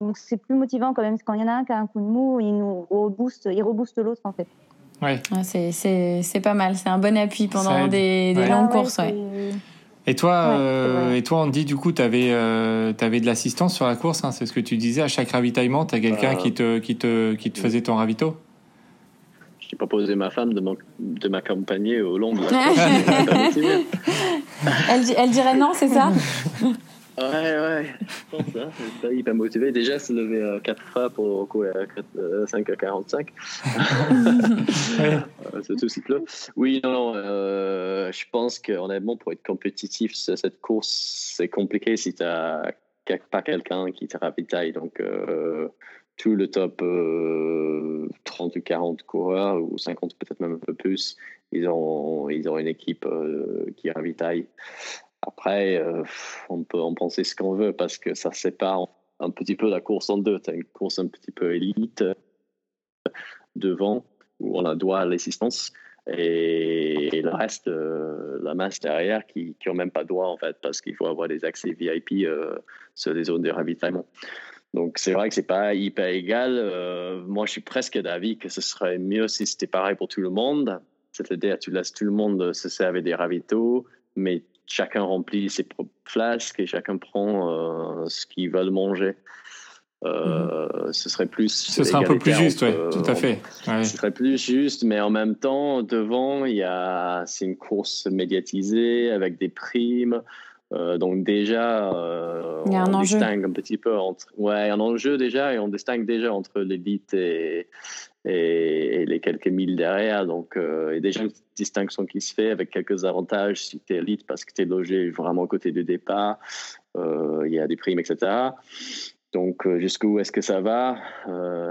Donc 0.00 0.16
c'est 0.16 0.36
plus 0.36 0.56
motivant 0.56 0.94
quand 0.94 1.02
même 1.02 1.16
quand 1.24 1.34
il 1.34 1.42
y 1.42 1.44
en 1.44 1.48
a 1.48 1.52
un 1.52 1.64
qui 1.64 1.70
a 1.70 1.78
un 1.78 1.86
coup 1.86 2.00
de 2.00 2.06
mou, 2.06 2.40
il 2.40 2.58
nous 2.58 2.88
rebooste, 2.90 3.48
il 3.52 3.62
rebooste 3.62 3.98
l'autre 3.98 4.22
en 4.24 4.32
fait. 4.32 4.48
Ouais. 5.00 5.20
c'est 5.44 6.40
pas 6.40 6.54
mal, 6.54 6.74
c'est 6.74 6.88
un 6.88 6.98
bon 6.98 7.16
appui 7.16 7.46
pendant 7.46 7.86
des, 7.86 8.34
des 8.34 8.48
longues 8.48 8.66
ah 8.70 8.72
courses. 8.72 8.98
Ouais. 8.98 9.14
Et 10.06 10.16
toi, 10.16 10.56
euh, 10.58 11.14
et 11.14 11.22
toi, 11.22 11.38
Andy, 11.38 11.64
du 11.64 11.76
coup, 11.76 11.92
tu 11.92 12.02
avais, 12.02 12.30
euh, 12.32 12.92
avais 13.00 13.20
de 13.20 13.26
l'assistance 13.26 13.74
sur 13.74 13.86
la 13.86 13.94
course, 13.94 14.24
hein, 14.24 14.32
c'est 14.32 14.46
ce 14.46 14.52
que 14.52 14.60
tu 14.60 14.76
disais. 14.76 15.02
À 15.02 15.08
chaque 15.08 15.30
ravitaillement, 15.30 15.86
tu 15.86 15.94
as 15.94 16.00
quelqu'un 16.00 16.32
bah. 16.32 16.40
qui, 16.40 16.52
te, 16.52 16.78
qui, 16.78 16.96
te, 16.96 17.34
qui 17.34 17.50
te 17.52 17.60
faisait 17.60 17.82
ton 17.82 17.94
ravito? 17.94 18.36
Je 19.60 19.68
n'ai 19.72 19.78
pas 19.78 19.86
posé 19.86 20.16
ma 20.16 20.30
femme 20.30 20.54
de 20.54 21.28
m'accompagner 21.28 22.02
au 22.02 22.18
long 22.18 22.32
de 22.32 22.40
la 22.40 22.48
course. 22.48 23.56
elle, 24.90 25.02
elle 25.16 25.30
dirait 25.30 25.56
non, 25.56 25.70
c'est 25.72 25.88
ça? 25.88 26.10
Ouais, 27.18 27.24
ouais, 27.24 27.86
je 28.00 28.36
pense, 28.36 28.56
hein, 28.56 28.70
pas 29.02 29.12
hyper 29.12 29.34
motivé. 29.34 29.70
Déjà, 29.70 29.98
se 29.98 30.12
lever 30.14 30.58
4 30.64 30.82
fois 30.82 31.10
pour 31.10 31.46
courir 31.48 31.74
à 31.76 32.46
5 32.46 32.70
à 32.70 32.76
45. 32.76 33.32
C'est 35.62 35.76
tout 35.76 35.88
cycle. 35.88 36.22
Oui, 36.56 36.80
non, 36.82 36.92
non, 36.92 37.12
euh, 37.16 38.10
je 38.12 38.24
pense 38.30 38.58
qu'honnêtement, 38.58 39.16
pour 39.16 39.32
être 39.32 39.42
compétitif 39.42 40.14
cette 40.14 40.60
course, 40.60 40.88
c'est 41.36 41.48
compliqué 41.48 41.96
si 41.96 42.14
tu 42.14 42.22
n'as 42.22 42.72
pas 43.30 43.42
quelqu'un 43.42 43.90
qui 43.92 44.08
te 44.08 44.16
ravitaille. 44.16 44.72
Donc, 44.72 44.98
euh, 45.00 45.68
tout 46.16 46.34
le 46.34 46.48
top 46.48 46.78
30 46.78 46.82
euh, 46.82 48.08
ou 48.58 48.62
40 48.62 49.02
coureurs, 49.02 49.62
ou 49.62 49.76
50 49.76 50.16
peut-être 50.16 50.40
même 50.40 50.54
un 50.54 50.58
peu 50.58 50.74
plus, 50.74 51.16
ils 51.52 51.68
ont, 51.68 52.30
ils 52.30 52.48
ont 52.48 52.58
une 52.58 52.68
équipe 52.68 53.06
qui 53.76 53.90
ravitaille. 53.90 54.46
Après, 55.22 55.76
euh, 55.76 56.02
on 56.48 56.64
peut 56.64 56.80
en 56.80 56.94
penser 56.94 57.24
ce 57.24 57.36
qu'on 57.36 57.54
veut 57.54 57.72
parce 57.72 57.96
que 57.96 58.14
ça 58.14 58.32
sépare 58.32 58.88
un 59.20 59.30
petit 59.30 59.54
peu 59.54 59.70
la 59.70 59.80
course 59.80 60.10
en 60.10 60.18
deux. 60.18 60.40
Tu 60.40 60.50
as 60.50 60.54
une 60.54 60.64
course 60.64 60.98
un 60.98 61.06
petit 61.06 61.30
peu 61.30 61.54
élite 61.54 62.04
devant 63.54 64.04
où 64.40 64.58
on 64.58 64.64
a 64.64 64.74
droit 64.74 65.00
à 65.00 65.04
l'assistance 65.04 65.72
et, 66.08 67.22
le 67.22 67.30
reste, 67.30 67.68
euh, 67.68 68.40
la 68.42 68.54
masse 68.54 68.80
derrière 68.80 69.24
qui 69.26 69.54
n'ont 69.64 69.74
même 69.74 69.92
pas 69.92 70.02
droit 70.02 70.26
en 70.26 70.36
fait 70.36 70.56
parce 70.60 70.80
qu'il 70.80 70.96
faut 70.96 71.06
avoir 71.06 71.28
des 71.28 71.44
accès 71.44 71.70
VIP 71.70 72.24
euh, 72.24 72.58
sur 72.96 73.14
les 73.14 73.24
zones 73.24 73.42
de 73.42 73.50
ravitaillement. 73.50 74.06
Donc 74.74 74.98
c'est 74.98 75.12
vrai 75.12 75.28
que 75.28 75.34
c'est 75.36 75.46
pas 75.46 75.74
hyper 75.74 76.06
égal. 76.06 76.54
moi, 77.26 77.46
je 77.46 77.52
suis 77.52 77.60
presque 77.60 77.98
d'avis 77.98 78.38
que 78.38 78.48
ce 78.48 78.60
serait 78.60 78.98
mieux 78.98 79.28
si 79.28 79.46
c'était 79.46 79.66
pareil 79.68 79.94
pour 79.94 80.08
tout 80.08 80.22
le 80.22 80.30
monde. 80.30 80.80
C'est-à-dire, 81.12 81.58
tu 81.58 81.70
laisses 81.70 81.92
tout 81.92 82.06
le 82.06 82.10
monde 82.10 82.54
se 82.54 82.70
servir 82.70 83.02
des 83.02 83.14
ravitaux, 83.14 83.86
mais 84.16 84.42
chacun 84.72 85.02
remplit 85.02 85.50
ses 85.50 85.64
propres 85.64 85.90
flasques 86.04 86.58
et 86.58 86.66
chacun 86.66 86.96
prend 86.96 87.50
euh, 87.50 88.08
ce 88.08 88.26
qu'il 88.26 88.50
veut 88.50 88.70
manger. 88.70 89.14
Euh, 90.04 90.86
mhm. 90.86 90.92
Ce 90.92 91.08
serait 91.08 91.26
plus. 91.26 91.50
Ce 91.50 91.84
serait 91.84 92.02
un 92.02 92.08
peu 92.08 92.18
plus 92.18 92.32
juste, 92.32 92.62
oui, 92.62 92.72
tout 92.90 93.08
à 93.08 93.14
fait. 93.14 93.40
Ce 93.64 93.84
serait 93.84 94.10
plus 94.10 94.42
juste, 94.42 94.82
mais 94.82 94.98
en 95.00 95.10
même 95.10 95.36
temps, 95.36 95.82
devant, 95.82 96.44
il 96.44 96.56
y 96.56 96.62
a, 96.62 97.22
c'est 97.26 97.44
une 97.44 97.56
course 97.56 98.06
médiatisée 98.06 99.10
avec 99.10 99.38
des 99.38 99.48
primes. 99.48 100.22
Euh, 100.72 100.98
donc 100.98 101.24
déjà, 101.24 101.90
il 102.66 102.72
y 102.72 102.76
a 102.76 102.82
un 102.82 102.90
on 102.90 102.94
enjeu. 102.94 103.18
distingue 103.18 103.44
un 103.44 103.50
petit 103.52 103.78
peu 103.78 103.96
entre, 103.96 104.26
ouais, 104.36 104.70
un 104.70 104.80
enjeu 104.80 105.16
déjà, 105.16 105.54
et 105.54 105.58
on 105.58 105.68
distingue 105.68 106.06
déjà 106.06 106.32
entre 106.32 106.60
l'élite 106.60 107.14
et, 107.14 107.68
et, 108.24 109.04
les 109.06 109.20
quelques 109.20 109.48
milles 109.48 109.76
derrière. 109.76 110.26
Donc, 110.26 110.56
euh, 110.56 110.90
il 110.92 110.94
y 110.94 110.98
a 110.98 111.00
déjà 111.00 111.22
une 111.22 111.32
distinction 111.56 112.06
qui 112.06 112.20
se 112.20 112.32
fait 112.32 112.50
avec 112.50 112.70
quelques 112.70 113.04
avantages 113.04 113.64
si 113.66 113.80
tu 113.80 113.94
es 113.94 113.98
élite 113.98 114.26
parce 114.26 114.44
que 114.44 114.52
tu 114.52 114.62
es 114.62 114.64
logé 114.64 115.10
vraiment 115.10 115.44
à 115.44 115.46
côté 115.46 115.72
du 115.72 115.84
départ. 115.84 116.38
Euh, 116.96 117.42
il 117.46 117.52
y 117.52 117.58
a 117.58 117.66
des 117.66 117.76
primes, 117.76 117.98
etc. 117.98 118.50
Donc, 119.32 119.66
euh, 119.66 119.78
jusqu'où 119.78 120.18
est-ce 120.18 120.32
que 120.32 120.42
ça 120.42 120.60
va? 120.60 120.96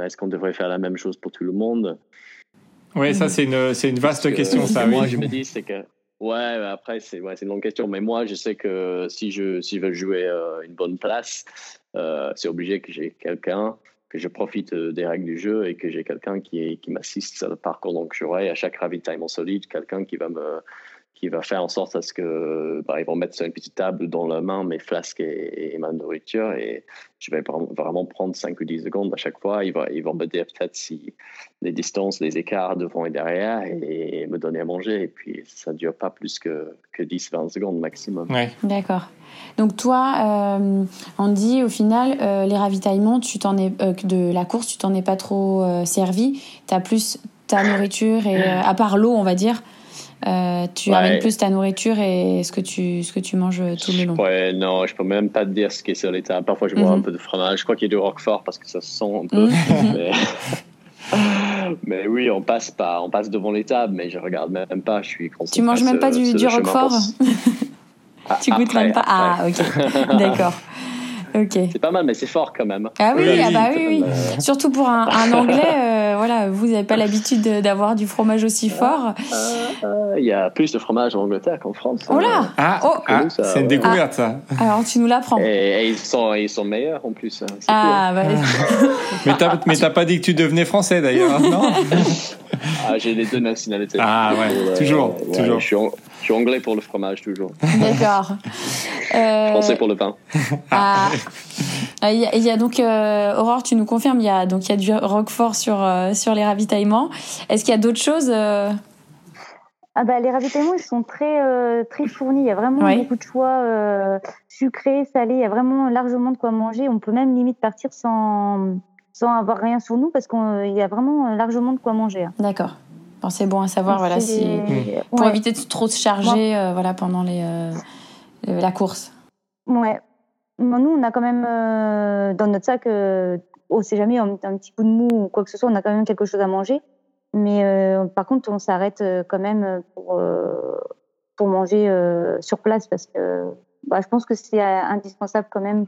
Est-ce 0.04 0.18
qu'on 0.18 0.28
devrait 0.28 0.54
faire 0.54 0.68
la 0.68 0.78
même 0.78 0.98
chose 0.98 1.18
pour 1.18 1.32
tout 1.32 1.44
le 1.44 1.52
monde? 1.52 1.98
Oui, 2.96 3.16
ça, 3.16 3.30
c'est 3.30 3.46
une, 3.46 3.74
une 3.84 4.00
vaste 4.00 4.34
question, 4.34 4.66
ça. 4.66 4.86
Moi, 4.86 5.08
je 5.08 5.18
me 5.18 5.28
dis, 5.28 5.46
c'est 5.46 5.62
que. 5.62 5.84
Ouais, 6.22 6.38
après, 6.38 7.00
c'est 7.02 7.20
ouais, 7.20 7.34
une 7.42 7.50
longue 7.50 7.64
question. 7.64 7.88
Mais 7.88 8.00
moi, 8.00 8.26
je 8.26 8.36
sais 8.36 8.56
que 8.56 9.08
si 9.10 9.32
je, 9.32 9.60
si 9.60 9.78
je 9.78 9.82
veux 9.82 9.94
jouer 9.94 10.26
une 10.64 10.74
bonne 10.74 10.98
place, 10.98 11.44
c'est 12.36 12.48
obligé 12.48 12.80
que 12.80 12.94
j'ai 12.94 13.12
quelqu'un 13.20 13.76
que 14.12 14.18
je 14.18 14.28
profite 14.28 14.74
euh, 14.74 14.92
des 14.92 15.06
règles 15.06 15.24
du 15.24 15.38
jeu 15.38 15.68
et 15.68 15.76
que 15.76 15.90
j'ai 15.90 16.04
quelqu'un 16.04 16.42
qui, 16.42 16.78
qui 16.80 16.92
m'assiste 16.92 17.38
sur 17.38 17.48
le 17.48 17.56
parcours. 17.56 17.94
Donc 17.94 18.14
j'aurai 18.14 18.50
à 18.50 18.56
chaque 18.56 18.76
ravitaillement 18.76 19.30
solide 19.30 19.68
quelqu'un 19.68 20.04
qui 20.04 20.18
va 20.18 20.28
me 20.28 20.60
qui 21.22 21.30
va 21.30 21.44
faire 21.44 21.62
en 21.64 21.68
sorte 21.68 21.96
à 21.96 22.02
ce 22.02 22.14
que 22.14 22.84
bah, 22.88 23.00
ils 23.00 23.06
vont 23.06 23.16
mettre 23.16 23.36
sur 23.36 23.46
une 23.46 23.52
petite 23.52 23.76
table 23.76 24.10
dans 24.10 24.26
la 24.26 24.42
main 24.42 24.64
mes 24.64 24.80
flasques 24.80 25.20
et, 25.20 25.78
ma 25.78 25.92
nourriture 25.92 26.54
et 26.54 26.84
je 27.20 27.30
vais 27.30 27.44
vraiment 27.78 28.06
prendre 28.06 28.36
5 28.36 28.60
ou 28.60 28.64
10 28.64 28.86
secondes 28.86 29.14
à 29.14 29.18
chaque 29.18 29.40
fois. 29.40 29.64
Ils 29.64 29.72
vont, 29.72 29.86
ils 29.94 30.02
vont 30.02 30.16
me 30.16 30.26
dire 30.26 30.46
peut-être 30.46 30.76
si 30.76 31.14
les 31.62 31.72
distances, 31.72 32.20
les 32.22 32.40
écarts 32.40 32.76
devant 32.76 33.06
et 33.06 33.12
derrière 33.12 33.62
et, 33.64 34.26
me 34.26 34.40
donner 34.40 34.62
à 34.62 34.66
manger. 34.66 35.04
Et 35.04 35.08
puis 35.08 35.44
ça 35.46 35.74
ne 35.74 35.78
dure 35.78 35.94
pas 35.94 36.10
plus 36.10 36.40
que, 36.40 36.76
que 36.92 37.04
10-20 37.04 37.50
secondes 37.50 37.80
maximum. 37.80 38.28
D'accord. 38.64 39.12
Donc 39.58 39.78
toi, 39.78 40.58
euh, 40.60 40.84
Andy, 41.20 41.62
au 41.62 41.70
final, 41.70 42.18
euh, 42.20 42.48
les 42.48 42.58
ravitaillements, 42.58 43.20
tu 43.20 43.38
t'en 43.38 43.58
es 43.58 43.72
euh, 43.82 43.94
de 44.04 44.34
la 44.34 44.46
course, 44.46 44.66
tu 44.66 44.80
t'en 44.80 44.96
es 44.96 45.04
pas 45.04 45.18
trop 45.18 45.64
servi. 45.86 46.42
Tu 46.68 46.74
as 46.74 46.80
plus 46.80 47.20
ta 47.46 47.64
nourriture 47.64 48.26
et 48.26 48.42
à 48.42 48.74
part 48.74 48.98
l'eau, 48.98 49.12
on 49.12 49.24
va 49.24 49.36
dire. 49.36 49.62
Euh, 50.28 50.68
tu 50.76 50.92
Ouais. 50.92 50.96
amènes 50.98 51.20
plus 51.20 51.36
ta 51.38 51.50
nourriture 51.50 51.98
et 52.00 52.44
ce 52.44 52.52
que 52.52 52.62
tu, 52.62 53.02
ce 53.04 53.12
que 53.12 53.20
tu 53.20 53.36
manges 53.38 53.64
tout 53.84 53.92
le 53.92 54.06
long. 54.06 54.16
Ouais, 54.16 54.54
non, 54.54 54.86
je 54.86 54.94
peux 54.94 55.04
même 55.04 55.30
pas 55.30 55.46
te 55.46 55.50
dire 55.52 55.72
ce 55.72 55.82
qui 55.82 55.92
est 55.92 55.96
sur 55.96 56.12
les 56.12 56.22
tables. 56.22 56.46
Parfois, 56.46 56.68
je 56.68 56.76
bois 56.76 56.92
Mhm. 56.92 57.00
un 57.00 57.02
peu 57.02 57.12
de 57.12 57.18
fromage. 57.18 57.60
Je 57.60 57.64
crois 57.64 57.76
qu'il 57.76 57.88
y 57.88 57.90
a 57.90 57.96
du 57.96 57.98
roquefort 57.98 58.44
parce 58.44 58.58
que 58.60 58.68
ça 58.70 58.82
se 58.82 58.88
sent 58.90 59.06
un 59.24 59.26
peu. 59.28 59.48
Mhm. 59.48 59.54
mais... 59.96 60.12
mais 61.86 62.08
oui, 62.08 62.30
on 62.30 62.42
passe 62.42 62.70
pas, 62.72 63.02
on 63.02 63.10
passe 63.10 63.30
devant 63.30 63.52
les 63.52 63.64
tables, 63.64 63.94
mais 63.96 64.10
je 64.10 64.20
regarde 64.20 64.52
même 64.52 64.82
pas. 64.84 65.02
Je 65.02 65.08
suis 65.10 65.30
Tu 65.30 65.36
concentré 65.36 65.62
manges 65.64 65.84
même 65.84 66.00
pas 66.00 66.12
du, 66.12 66.34
du 66.34 66.48
roquefort 66.48 66.92
Ah, 68.30 68.38
Tu 68.42 68.52
goûtes 68.52 68.68
après, 68.70 68.84
même 68.84 68.94
pas 68.94 69.02
après. 69.02 69.56
Ah, 69.66 70.08
ok. 70.10 70.18
D'accord. 70.18 70.54
Ok. 71.36 71.58
C'est 71.72 71.80
pas 71.80 71.92
mal, 71.92 72.06
mais 72.06 72.14
c'est 72.14 72.28
fort 72.28 72.54
quand 72.58 72.66
même. 72.66 72.90
Ah 73.00 73.14
oui, 73.16 73.24
Oui, 73.28 73.42
ah 73.46 73.50
bah 73.52 73.70
oui, 73.76 74.04
euh, 74.06 74.40
Surtout 74.40 74.70
pour 74.72 74.90
un, 74.90 75.08
un 75.08 75.32
anglais, 75.34 75.62
euh, 75.76 76.14
voilà, 76.18 76.50
vous 76.50 76.68
n'avez 76.68 76.84
pas 76.84 76.98
l'habitude 76.98 77.42
de- 77.42 77.62
d'avoir 77.62 77.96
du 77.96 78.08
fromage 78.08 78.44
aussi 78.44 78.70
fort. 78.70 79.14
euh, 79.84 80.16
Il 80.18 80.26
y 80.26 80.32
a 80.34 80.50
plus 80.50 80.72
de 80.72 80.80
fromage 80.80 81.16
en 81.16 81.22
Angleterre 81.24 81.60
qu'en 81.60 81.74
France. 81.74 82.02
Oh 82.10 82.20
là 82.20 82.50
Ah, 82.58 82.80
Oh. 82.84 82.94
ah, 83.08 83.22
c'est 83.30 83.42
une 83.56 83.62
ouais. 83.62 83.64
découverte 83.68 84.14
ça. 84.14 84.36
Alors 84.60 84.84
tu 84.84 85.00
nous 85.00 85.08
l'apprends. 85.08 85.38
Et, 85.40 85.44
et 85.84 85.90
ils, 85.90 85.98
sont, 85.98 86.34
ils 86.34 86.50
sont 86.50 86.64
meilleurs 86.66 87.06
en 87.06 87.12
plus. 87.12 87.42
hein. 87.44 87.46
Ah, 87.68 88.12
bah, 88.14 88.24
Mais 89.26 89.34
t'as, 89.38 89.60
mais 89.66 89.76
t'as 89.76 89.90
pas 89.90 90.06
dit 90.06 90.20
que 90.20 90.26
tu 90.26 90.34
devenais 90.34 90.66
français 90.66 91.02
d'ailleurs, 91.02 91.40
non? 91.40 91.62
cool. 91.62 91.98
Ah, 92.88 92.98
J'ai 92.98 93.14
les 93.14 93.26
deux 93.26 93.40
nationalités. 93.40 93.98
Ah 94.02 94.34
ouais, 94.34 94.54
Euh, 94.56 94.78
toujours, 94.78 95.16
ouais, 95.28 95.38
toujours. 95.38 95.60
Je 95.60 95.66
suis, 95.66 95.76
an- 95.76 95.92
je 96.20 96.24
suis 96.26 96.34
anglais 96.34 96.60
pour 96.60 96.76
le 96.76 96.82
fromage, 96.82 97.22
toujours. 97.22 97.52
d'accord. 97.80 98.34
Euh, 99.16 99.48
Français 99.52 99.76
pour 99.76 99.88
le 99.88 99.96
pain. 99.96 100.16
ah, 100.72 101.10
Ah, 102.04 102.12
il 102.12 102.20
y, 102.20 102.26
a- 102.26 102.36
il 102.36 102.42
y 102.44 102.50
a 102.50 102.58
donc 102.58 102.80
euh, 102.80 103.36
Aurore, 103.38 103.62
tu 103.64 103.76
nous 103.76 103.86
confirmes, 103.86 104.20
il 104.20 104.26
y 104.26 104.30
a 104.30 104.46
donc 104.48 104.66
il 104.68 104.70
y 104.70 104.74
a 104.74 104.78
du 104.78 104.94
roquefort 104.94 105.56
sur 105.56 105.82
euh, 105.82 106.14
sur 106.16 106.34
les 106.34 106.44
ravitaillements. 106.44 107.10
Est-ce 107.50 107.64
qu'il 107.64 107.72
y 107.74 107.76
a 107.76 107.80
d'autres 107.80 108.02
choses 108.02 108.32
euh, 108.34 108.72
Ah 109.94 110.04
bah, 110.04 110.20
les 110.20 110.32
ravitaillements, 110.32 110.74
ils 110.74 110.82
sont 110.84 111.04
très, 111.04 111.42
euh, 111.42 111.84
très 111.90 112.08
fournis. 112.08 112.42
Il 112.42 112.48
y 112.48 112.52
a 112.52 112.56
vraiment 112.56 112.82
Ouais. 112.84 112.98
beaucoup 112.98 113.16
de 113.18 113.22
choix 113.24 113.50
euh, 113.50 114.18
sucrés, 114.50 115.06
salés. 115.14 115.36
Il 115.36 115.40
y 115.42 115.46
a 115.46 115.50
vraiment 115.50 115.90
largement 115.90 116.32
de 116.32 116.38
quoi 116.38 116.50
manger. 116.52 116.88
On 116.90 116.98
peut 117.00 117.12
même 117.12 117.36
limite 117.36 117.60
partir 117.60 117.92
sans, 117.94 118.78
sans 119.14 119.32
avoir 119.34 119.58
rien 119.58 119.80
sur 119.80 119.98
nous 119.98 120.10
parce 120.10 120.28
qu'il 120.28 120.74
y 120.74 120.82
a 120.82 120.88
vraiment 120.88 121.36
largement 121.36 121.74
de 121.74 121.80
quoi 121.80 121.94
manger. 121.94 122.26
hein. 122.26 122.34
D'accord. 122.40 122.76
Bon, 123.22 123.30
c'est 123.30 123.46
bon 123.46 123.62
à 123.62 123.68
savoir, 123.68 124.00
voilà, 124.00 124.20
si 124.20 124.40
des- 124.44 125.02
pour 125.12 125.22
ouais. 125.22 125.30
éviter 125.30 125.52
de 125.52 125.60
trop 125.68 125.88
se 125.88 125.98
charger, 125.98 126.56
euh, 126.56 126.74
voilà, 126.74 126.94
pendant 126.96 127.22
les 127.22 127.44
euh, 127.44 127.72
euh, 128.48 128.60
la 128.60 128.72
course. 128.72 129.14
Ouais. 129.68 130.00
Bon, 130.58 130.80
Nous, 130.80 130.90
on 130.90 131.04
a 131.04 131.12
quand 131.12 131.22
même 131.22 131.46
euh, 131.48 132.34
dans 132.34 132.48
notre 132.48 132.66
sac, 132.66 132.88
euh, 132.88 133.38
on 133.70 133.84
sait 133.84 133.96
jamais, 133.98 134.18
un, 134.18 134.32
un 134.44 134.58
petit 134.58 134.72
coup 134.72 134.84
de 134.84 134.90
mou 134.90 135.08
ou 135.12 135.28
quoi 135.28 135.44
que 135.44 135.52
ce 135.52 135.58
soit, 135.58 135.70
on 135.70 135.76
a 135.76 135.82
quand 135.84 135.92
même 135.94 136.04
quelque 136.06 136.26
chose 136.26 136.42
à 136.42 136.48
manger. 136.48 136.82
Mais 137.34 137.64
euh, 137.64 138.06
par 138.06 138.26
contre, 138.26 138.52
on 138.52 138.60
s'arrête 138.60 139.02
euh, 139.02 139.24
quand 139.28 139.40
même 139.40 139.84
pour, 139.94 140.18
euh, 140.18 140.80
pour 141.38 141.48
manger 141.48 141.90
euh, 141.90 142.42
sur 142.42 142.58
place 142.58 142.88
parce 142.88 143.06
que 143.06 143.52
bah, 143.88 144.02
je 144.02 144.08
pense 144.08 144.26
que 144.26 144.34
c'est 144.36 144.62
euh, 144.62 144.82
indispensable 144.82 145.48
quand 145.52 145.62
même. 145.62 145.86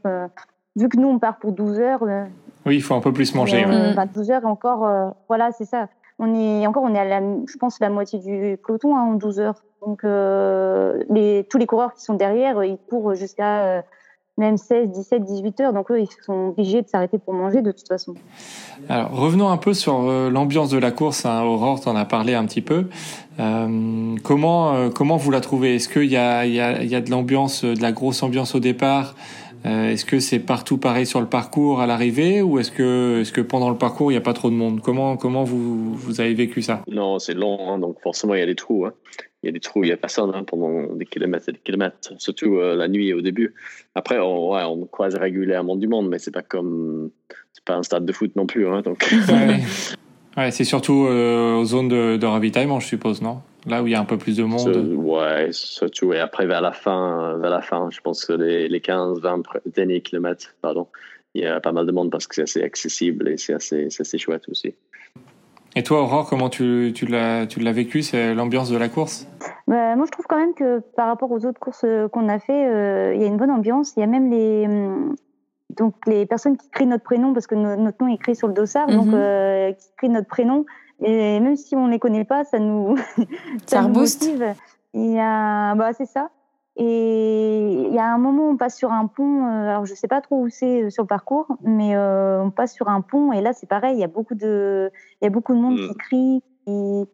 Vu 0.75 0.89
que 0.89 0.97
nous, 0.97 1.07
on 1.07 1.19
part 1.19 1.37
pour 1.37 1.51
12 1.51 1.79
heures, 1.79 2.03
euh, 2.03 2.25
Oui, 2.65 2.75
il 2.75 2.81
faut 2.81 2.95
un 2.95 2.99
peu 3.01 3.13
plus 3.13 3.33
manger. 3.35 3.65
ouais. 3.65 3.93
bah, 3.93 4.05
12 4.05 4.31
heures 4.31 4.45
encore, 4.45 4.85
euh, 4.85 5.09
voilà, 5.27 5.51
c'est 5.51 5.65
ça. 5.65 5.87
On 6.19 6.33
est 6.35 6.65
encore, 6.67 6.83
on 6.83 6.93
est 6.93 6.99
à 6.99 7.05
la, 7.05 7.19
je 7.21 7.57
pense, 7.57 7.79
la 7.79 7.89
moitié 7.89 8.19
du 8.19 8.57
peloton 8.65 8.95
hein, 8.95 9.01
en 9.01 9.13
12 9.13 9.39
heures. 9.39 9.63
Donc, 9.85 10.03
euh, 10.03 11.03
les, 11.09 11.45
tous 11.49 11.57
les 11.57 11.65
coureurs 11.65 11.93
qui 11.93 12.01
sont 12.01 12.13
derrière, 12.13 12.63
ils 12.63 12.77
courent 12.89 13.15
jusqu'à 13.15 13.63
euh, 13.65 13.81
même 14.37 14.57
16, 14.57 14.89
17, 14.91 15.23
18 15.25 15.59
heures. 15.61 15.73
Donc, 15.73 15.91
eux, 15.91 15.99
ils 15.99 16.07
sont 16.25 16.49
obligés 16.49 16.81
de 16.81 16.87
s'arrêter 16.87 17.17
pour 17.17 17.33
manger 17.33 17.61
de 17.61 17.71
toute 17.71 17.87
façon. 17.87 18.13
Alors, 18.87 19.11
revenons 19.11 19.49
un 19.49 19.57
peu 19.57 19.73
sur 19.73 19.99
euh, 20.07 20.29
l'ambiance 20.29 20.69
de 20.69 20.77
la 20.77 20.91
course. 20.91 21.25
Hein. 21.25 21.41
Aurore, 21.43 21.81
t'en 21.81 21.95
as 21.95 22.05
parlé 22.05 22.33
un 22.35 22.45
petit 22.45 22.61
peu. 22.61 22.85
Euh, 23.39 24.15
comment, 24.23 24.73
euh, 24.75 24.89
comment 24.89 25.17
vous 25.17 25.31
la 25.31 25.41
trouvez? 25.41 25.75
Est-ce 25.75 25.89
qu'il 25.89 26.05
y 26.09 26.17
a, 26.17 26.45
il 26.45 26.53
y, 26.53 26.61
a, 26.61 26.83
y 26.83 26.95
a 26.95 27.01
de 27.01 27.09
l'ambiance, 27.09 27.65
de 27.65 27.81
la 27.81 27.91
grosse 27.91 28.23
ambiance 28.23 28.55
au 28.55 28.59
départ? 28.59 29.15
Euh, 29.65 29.89
Est-ce 29.91 30.03
que 30.05 30.19
c'est 30.19 30.39
partout 30.39 30.77
pareil 30.77 31.05
sur 31.05 31.21
le 31.21 31.27
parcours 31.27 31.79
à 31.79 31.87
l'arrivée 31.87 32.41
ou 32.41 32.59
est-ce 32.59 32.71
que, 32.71 33.21
est-ce 33.21 33.31
que 33.31 33.39
pendant 33.41 33.69
le 33.69 33.77
parcours 33.77 34.11
il 34.11 34.15
n'y 34.15 34.17
a 34.17 34.21
pas 34.21 34.33
trop 34.33 34.49
de 34.49 34.55
monde? 34.55 34.81
Comment, 34.81 35.15
comment 35.15 35.43
vous, 35.45 35.93
vous 35.95 36.19
avez 36.19 36.33
vécu 36.33 36.61
ça? 36.61 36.83
Non, 36.91 37.17
c'est 37.19 37.33
long, 37.33 37.69
hein, 37.69 37.79
donc 37.79 38.01
forcément, 38.01 38.33
il 38.35 38.39
y 38.39 38.43
a 38.43 38.45
des 38.45 38.55
trous. 38.55 38.85
hein. 38.85 38.93
Il 39.41 39.47
y 39.47 39.49
a 39.49 39.51
des 39.53 39.59
trous, 39.59 39.83
il 39.83 39.87
n'y 39.87 39.93
a 39.93 39.97
personne 39.97 40.31
hein, 40.33 40.43
pendant 40.45 40.93
des 40.95 41.05
kilomètres 41.05 41.49
et 41.49 41.53
des 41.53 41.59
kilomètres, 41.59 41.97
surtout 42.17 42.57
euh, 42.57 42.75
la 42.75 42.87
nuit 42.87 43.09
et 43.09 43.13
au 43.13 43.21
début. 43.21 43.53
Après, 43.95 44.17
on, 44.19 44.51
ouais, 44.53 44.63
on 44.63 44.85
croise 44.85 45.15
régulièrement 45.15 45.75
du 45.75 45.87
monde, 45.87 46.07
mais 46.09 46.19
c'est 46.19 46.31
pas 46.31 46.41
comme. 46.41 47.09
C'est 47.53 47.63
pas 47.65 47.75
un 47.75 47.83
stade 47.83 48.05
de 48.05 48.11
foot 48.13 48.35
non 48.35 48.45
plus. 48.45 48.67
Hein, 48.67 48.81
donc. 48.83 49.05
Ouais, 49.29 49.59
Ouais, 50.37 50.49
c'est 50.51 50.63
surtout 50.63 51.05
euh, 51.07 51.55
aux 51.57 51.65
zones 51.65 51.89
de, 51.89 52.17
de 52.17 52.25
ravitaillement, 52.25 52.79
je 52.79 52.87
suppose, 52.87 53.21
non? 53.21 53.39
Là 53.65 53.81
où 53.81 53.87
il 53.87 53.91
y 53.91 53.95
a 53.95 53.99
un 53.99 54.05
peu 54.05 54.17
plus 54.17 54.35
de 54.37 54.43
monde. 54.43 54.59
Ce- 54.59 54.93
ouais, 54.95 55.47
surtout. 55.51 56.11
Et 56.13 56.19
après, 56.19 56.45
vers 56.45 56.61
la 56.61 56.73
fin, 56.73 57.37
vers 57.37 57.49
la 57.49 57.61
fin 57.61 57.89
je 57.91 58.01
pense 58.01 58.25
que 58.25 58.33
les, 58.33 58.67
les 58.67 58.81
15, 58.81 59.19
20 59.21 59.39
pr- 59.39 59.59
derniers 59.73 60.01
kilomètres, 60.01 60.53
pardon, 60.61 60.87
il 61.33 61.43
y 61.43 61.47
a 61.47 61.59
pas 61.61 61.71
mal 61.71 61.85
de 61.85 61.91
monde 61.91 62.11
parce 62.11 62.27
que 62.27 62.35
c'est 62.35 62.41
assez 62.43 62.61
accessible 62.63 63.29
et 63.29 63.37
c'est 63.37 63.53
assez, 63.53 63.87
assez 63.97 64.17
chouette 64.17 64.49
aussi. 64.49 64.75
Et 65.75 65.81
toi, 65.81 66.01
Aurore, 66.01 66.29
comment 66.29 66.49
tu, 66.49 66.91
tu 66.93 67.05
l'as, 67.07 67.47
tu 67.47 67.59
l'as 67.59 67.71
vécu 67.71 68.03
C'est 68.03 68.35
l'ambiance 68.35 68.69
de 68.69 68.77
la 68.77 68.89
course? 68.89 69.27
Bah, 69.67 69.95
moi, 69.95 70.05
je 70.05 70.11
trouve 70.11 70.25
quand 70.27 70.37
même 70.37 70.53
que 70.53 70.79
par 70.95 71.07
rapport 71.07 71.31
aux 71.31 71.45
autres 71.45 71.59
courses 71.59 71.85
euh, 71.85 72.07
qu'on 72.09 72.29
a 72.29 72.37
fait, 72.37 72.67
euh, 72.67 73.15
il 73.15 73.21
y 73.21 73.23
a 73.23 73.27
une 73.27 73.37
bonne 73.37 73.49
ambiance. 73.49 73.93
Il 73.97 74.01
y 74.01 74.03
a 74.03 74.07
même 74.07 74.29
les, 74.29 74.65
hum, 74.67 75.15
donc 75.75 75.95
les 76.05 76.25
personnes 76.27 76.57
qui 76.57 76.69
crient 76.69 76.85
notre 76.85 77.03
prénom 77.03 77.33
parce 77.33 77.47
que 77.47 77.55
no- 77.55 77.75
notre 77.77 77.97
nom 78.03 78.09
est 78.11 78.15
écrit 78.15 78.35
sur 78.35 78.47
le 78.47 78.53
dossard, 78.53 78.87
donc 78.91 79.07
Mhm. 79.07 79.13
euh, 79.15 79.71
qui 79.71 79.87
crient 79.97 80.09
notre 80.09 80.27
prénom. 80.27 80.65
Et 81.03 81.39
même 81.39 81.55
si 81.55 81.75
on 81.75 81.87
les 81.87 81.99
connaît 81.99 82.25
pas, 82.25 82.43
ça 82.45 82.59
nous, 82.59 82.95
Ça 83.67 83.81
nous 83.81 83.87
rebooste. 83.89 84.23
motive. 84.23 84.53
Il 84.93 85.11
y 85.11 85.19
a, 85.19 85.75
bah, 85.75 85.91
c'est 85.93 86.05
ça. 86.05 86.29
Et 86.75 87.85
il 87.87 87.93
y 87.93 87.99
a 87.99 88.05
un 88.13 88.17
moment, 88.17 88.49
on 88.49 88.57
passe 88.57 88.75
sur 88.77 88.91
un 88.91 89.05
pont. 89.07 89.45
euh, 89.45 89.69
alors, 89.69 89.85
je 89.85 89.93
sais 89.93 90.07
pas 90.07 90.21
trop 90.21 90.41
où 90.41 90.49
c'est 90.49 90.83
euh, 90.83 90.89
sur 90.89 91.03
le 91.03 91.07
parcours, 91.07 91.47
mais 91.63 91.95
euh, 91.95 92.41
on 92.43 92.49
passe 92.51 92.73
sur 92.73 92.87
un 92.87 93.01
pont. 93.01 93.31
Et 93.31 93.41
là, 93.41 93.53
c'est 93.53 93.67
pareil. 93.67 93.95
Il 93.95 93.99
y 93.99 94.03
a 94.03 94.07
beaucoup 94.07 94.33
de, 94.35 94.91
il 95.21 95.25
y 95.25 95.27
a 95.27 95.29
beaucoup 95.29 95.53
de 95.53 95.59
monde 95.59 95.75
Mm. 95.79 95.87
qui 95.89 95.95
crie, 95.97 96.43
qui, 96.65 97.05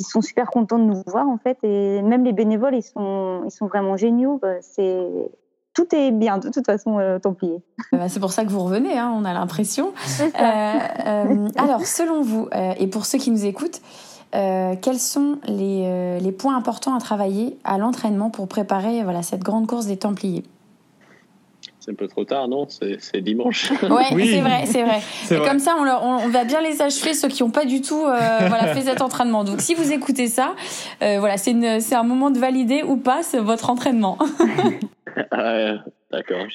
ils 0.00 0.06
sont 0.06 0.20
super 0.20 0.50
contents 0.50 0.78
de 0.78 0.84
nous 0.84 1.02
voir 1.08 1.26
en 1.28 1.38
fait 1.38 1.58
et 1.64 2.02
même 2.02 2.22
les 2.24 2.32
bénévoles 2.32 2.76
ils 2.76 2.82
sont 2.84 3.42
ils 3.44 3.50
sont 3.50 3.66
vraiment 3.66 3.96
géniaux 3.96 4.38
Bah, 4.40 4.60
c'est 4.60 5.08
tout 5.78 5.94
est 5.94 6.10
bien 6.10 6.38
de 6.38 6.48
toute 6.48 6.66
façon 6.66 6.98
euh, 6.98 7.20
Templier 7.20 7.62
Bah, 7.92 8.08
c'est 8.08 8.18
pour 8.18 8.32
ça 8.32 8.44
que 8.44 8.50
vous 8.50 8.64
revenez, 8.64 8.98
hein, 8.98 9.12
on 9.14 9.24
a 9.24 9.32
l'impression. 9.32 9.92
Euh, 10.38 10.78
euh, 11.06 11.48
alors, 11.56 11.86
selon 11.86 12.22
vous, 12.22 12.48
euh, 12.54 12.72
et 12.78 12.86
pour 12.86 13.06
ceux 13.06 13.18
qui 13.18 13.30
nous 13.30 13.44
écoutent, 13.44 13.80
quels 14.32 14.98
sont 14.98 15.38
les, 15.46 16.18
les 16.20 16.32
points 16.32 16.56
importants 16.56 16.94
à 16.94 17.00
travailler 17.00 17.58
à 17.64 17.78
l'entraînement 17.78 18.30
pour 18.30 18.46
préparer 18.46 19.02
voilà, 19.02 19.22
cette 19.22 19.42
grande 19.42 19.66
course 19.66 19.86
des 19.86 19.96
Templiers? 19.96 20.44
C'est 21.88 21.92
un 21.92 21.94
peu 21.94 22.06
trop 22.06 22.24
tard, 22.24 22.48
non? 22.48 22.66
C'est 22.68 23.22
dimanche. 23.22 23.70
Ouais, 23.82 24.04
Oui. 24.12 24.28
c'est 24.34 24.40
vrai, 24.42 24.66
c'est 24.66 24.82
vrai. 24.82 25.00
C'est 25.24 25.36
Et 25.36 25.38
vrai. 25.38 25.48
comme 25.48 25.58
ça, 25.58 25.74
on, 25.78 25.84
leur- 25.84 26.04
on- 26.04 26.16
on 26.24 26.28
va 26.28 26.44
bien 26.44 26.60
les 26.60 26.82
achever, 26.82 27.14
ceux 27.14 27.28
qui 27.28 27.42
n'ont 27.42 27.48
pas 27.50 27.64
du 27.64 27.80
tout 27.80 28.04
euh, 28.04 28.18
voilà, 28.48 28.74
fait 28.74 28.82
cet 28.82 29.00
entraînement. 29.00 29.42
Donc, 29.42 29.62
si 29.62 29.74
vous 29.74 29.90
écoutez 29.90 30.26
ça, 30.28 30.54
euh, 31.02 31.16
voilà, 31.18 31.38
c'est 31.38 31.54
un 31.94 32.02
moment 32.02 32.30
de 32.30 32.38
valider 32.38 32.82
ou 32.82 32.98
pas 32.98 33.20
votre 33.40 33.70
entraînement. 33.70 34.18
D'accord. 36.10 36.46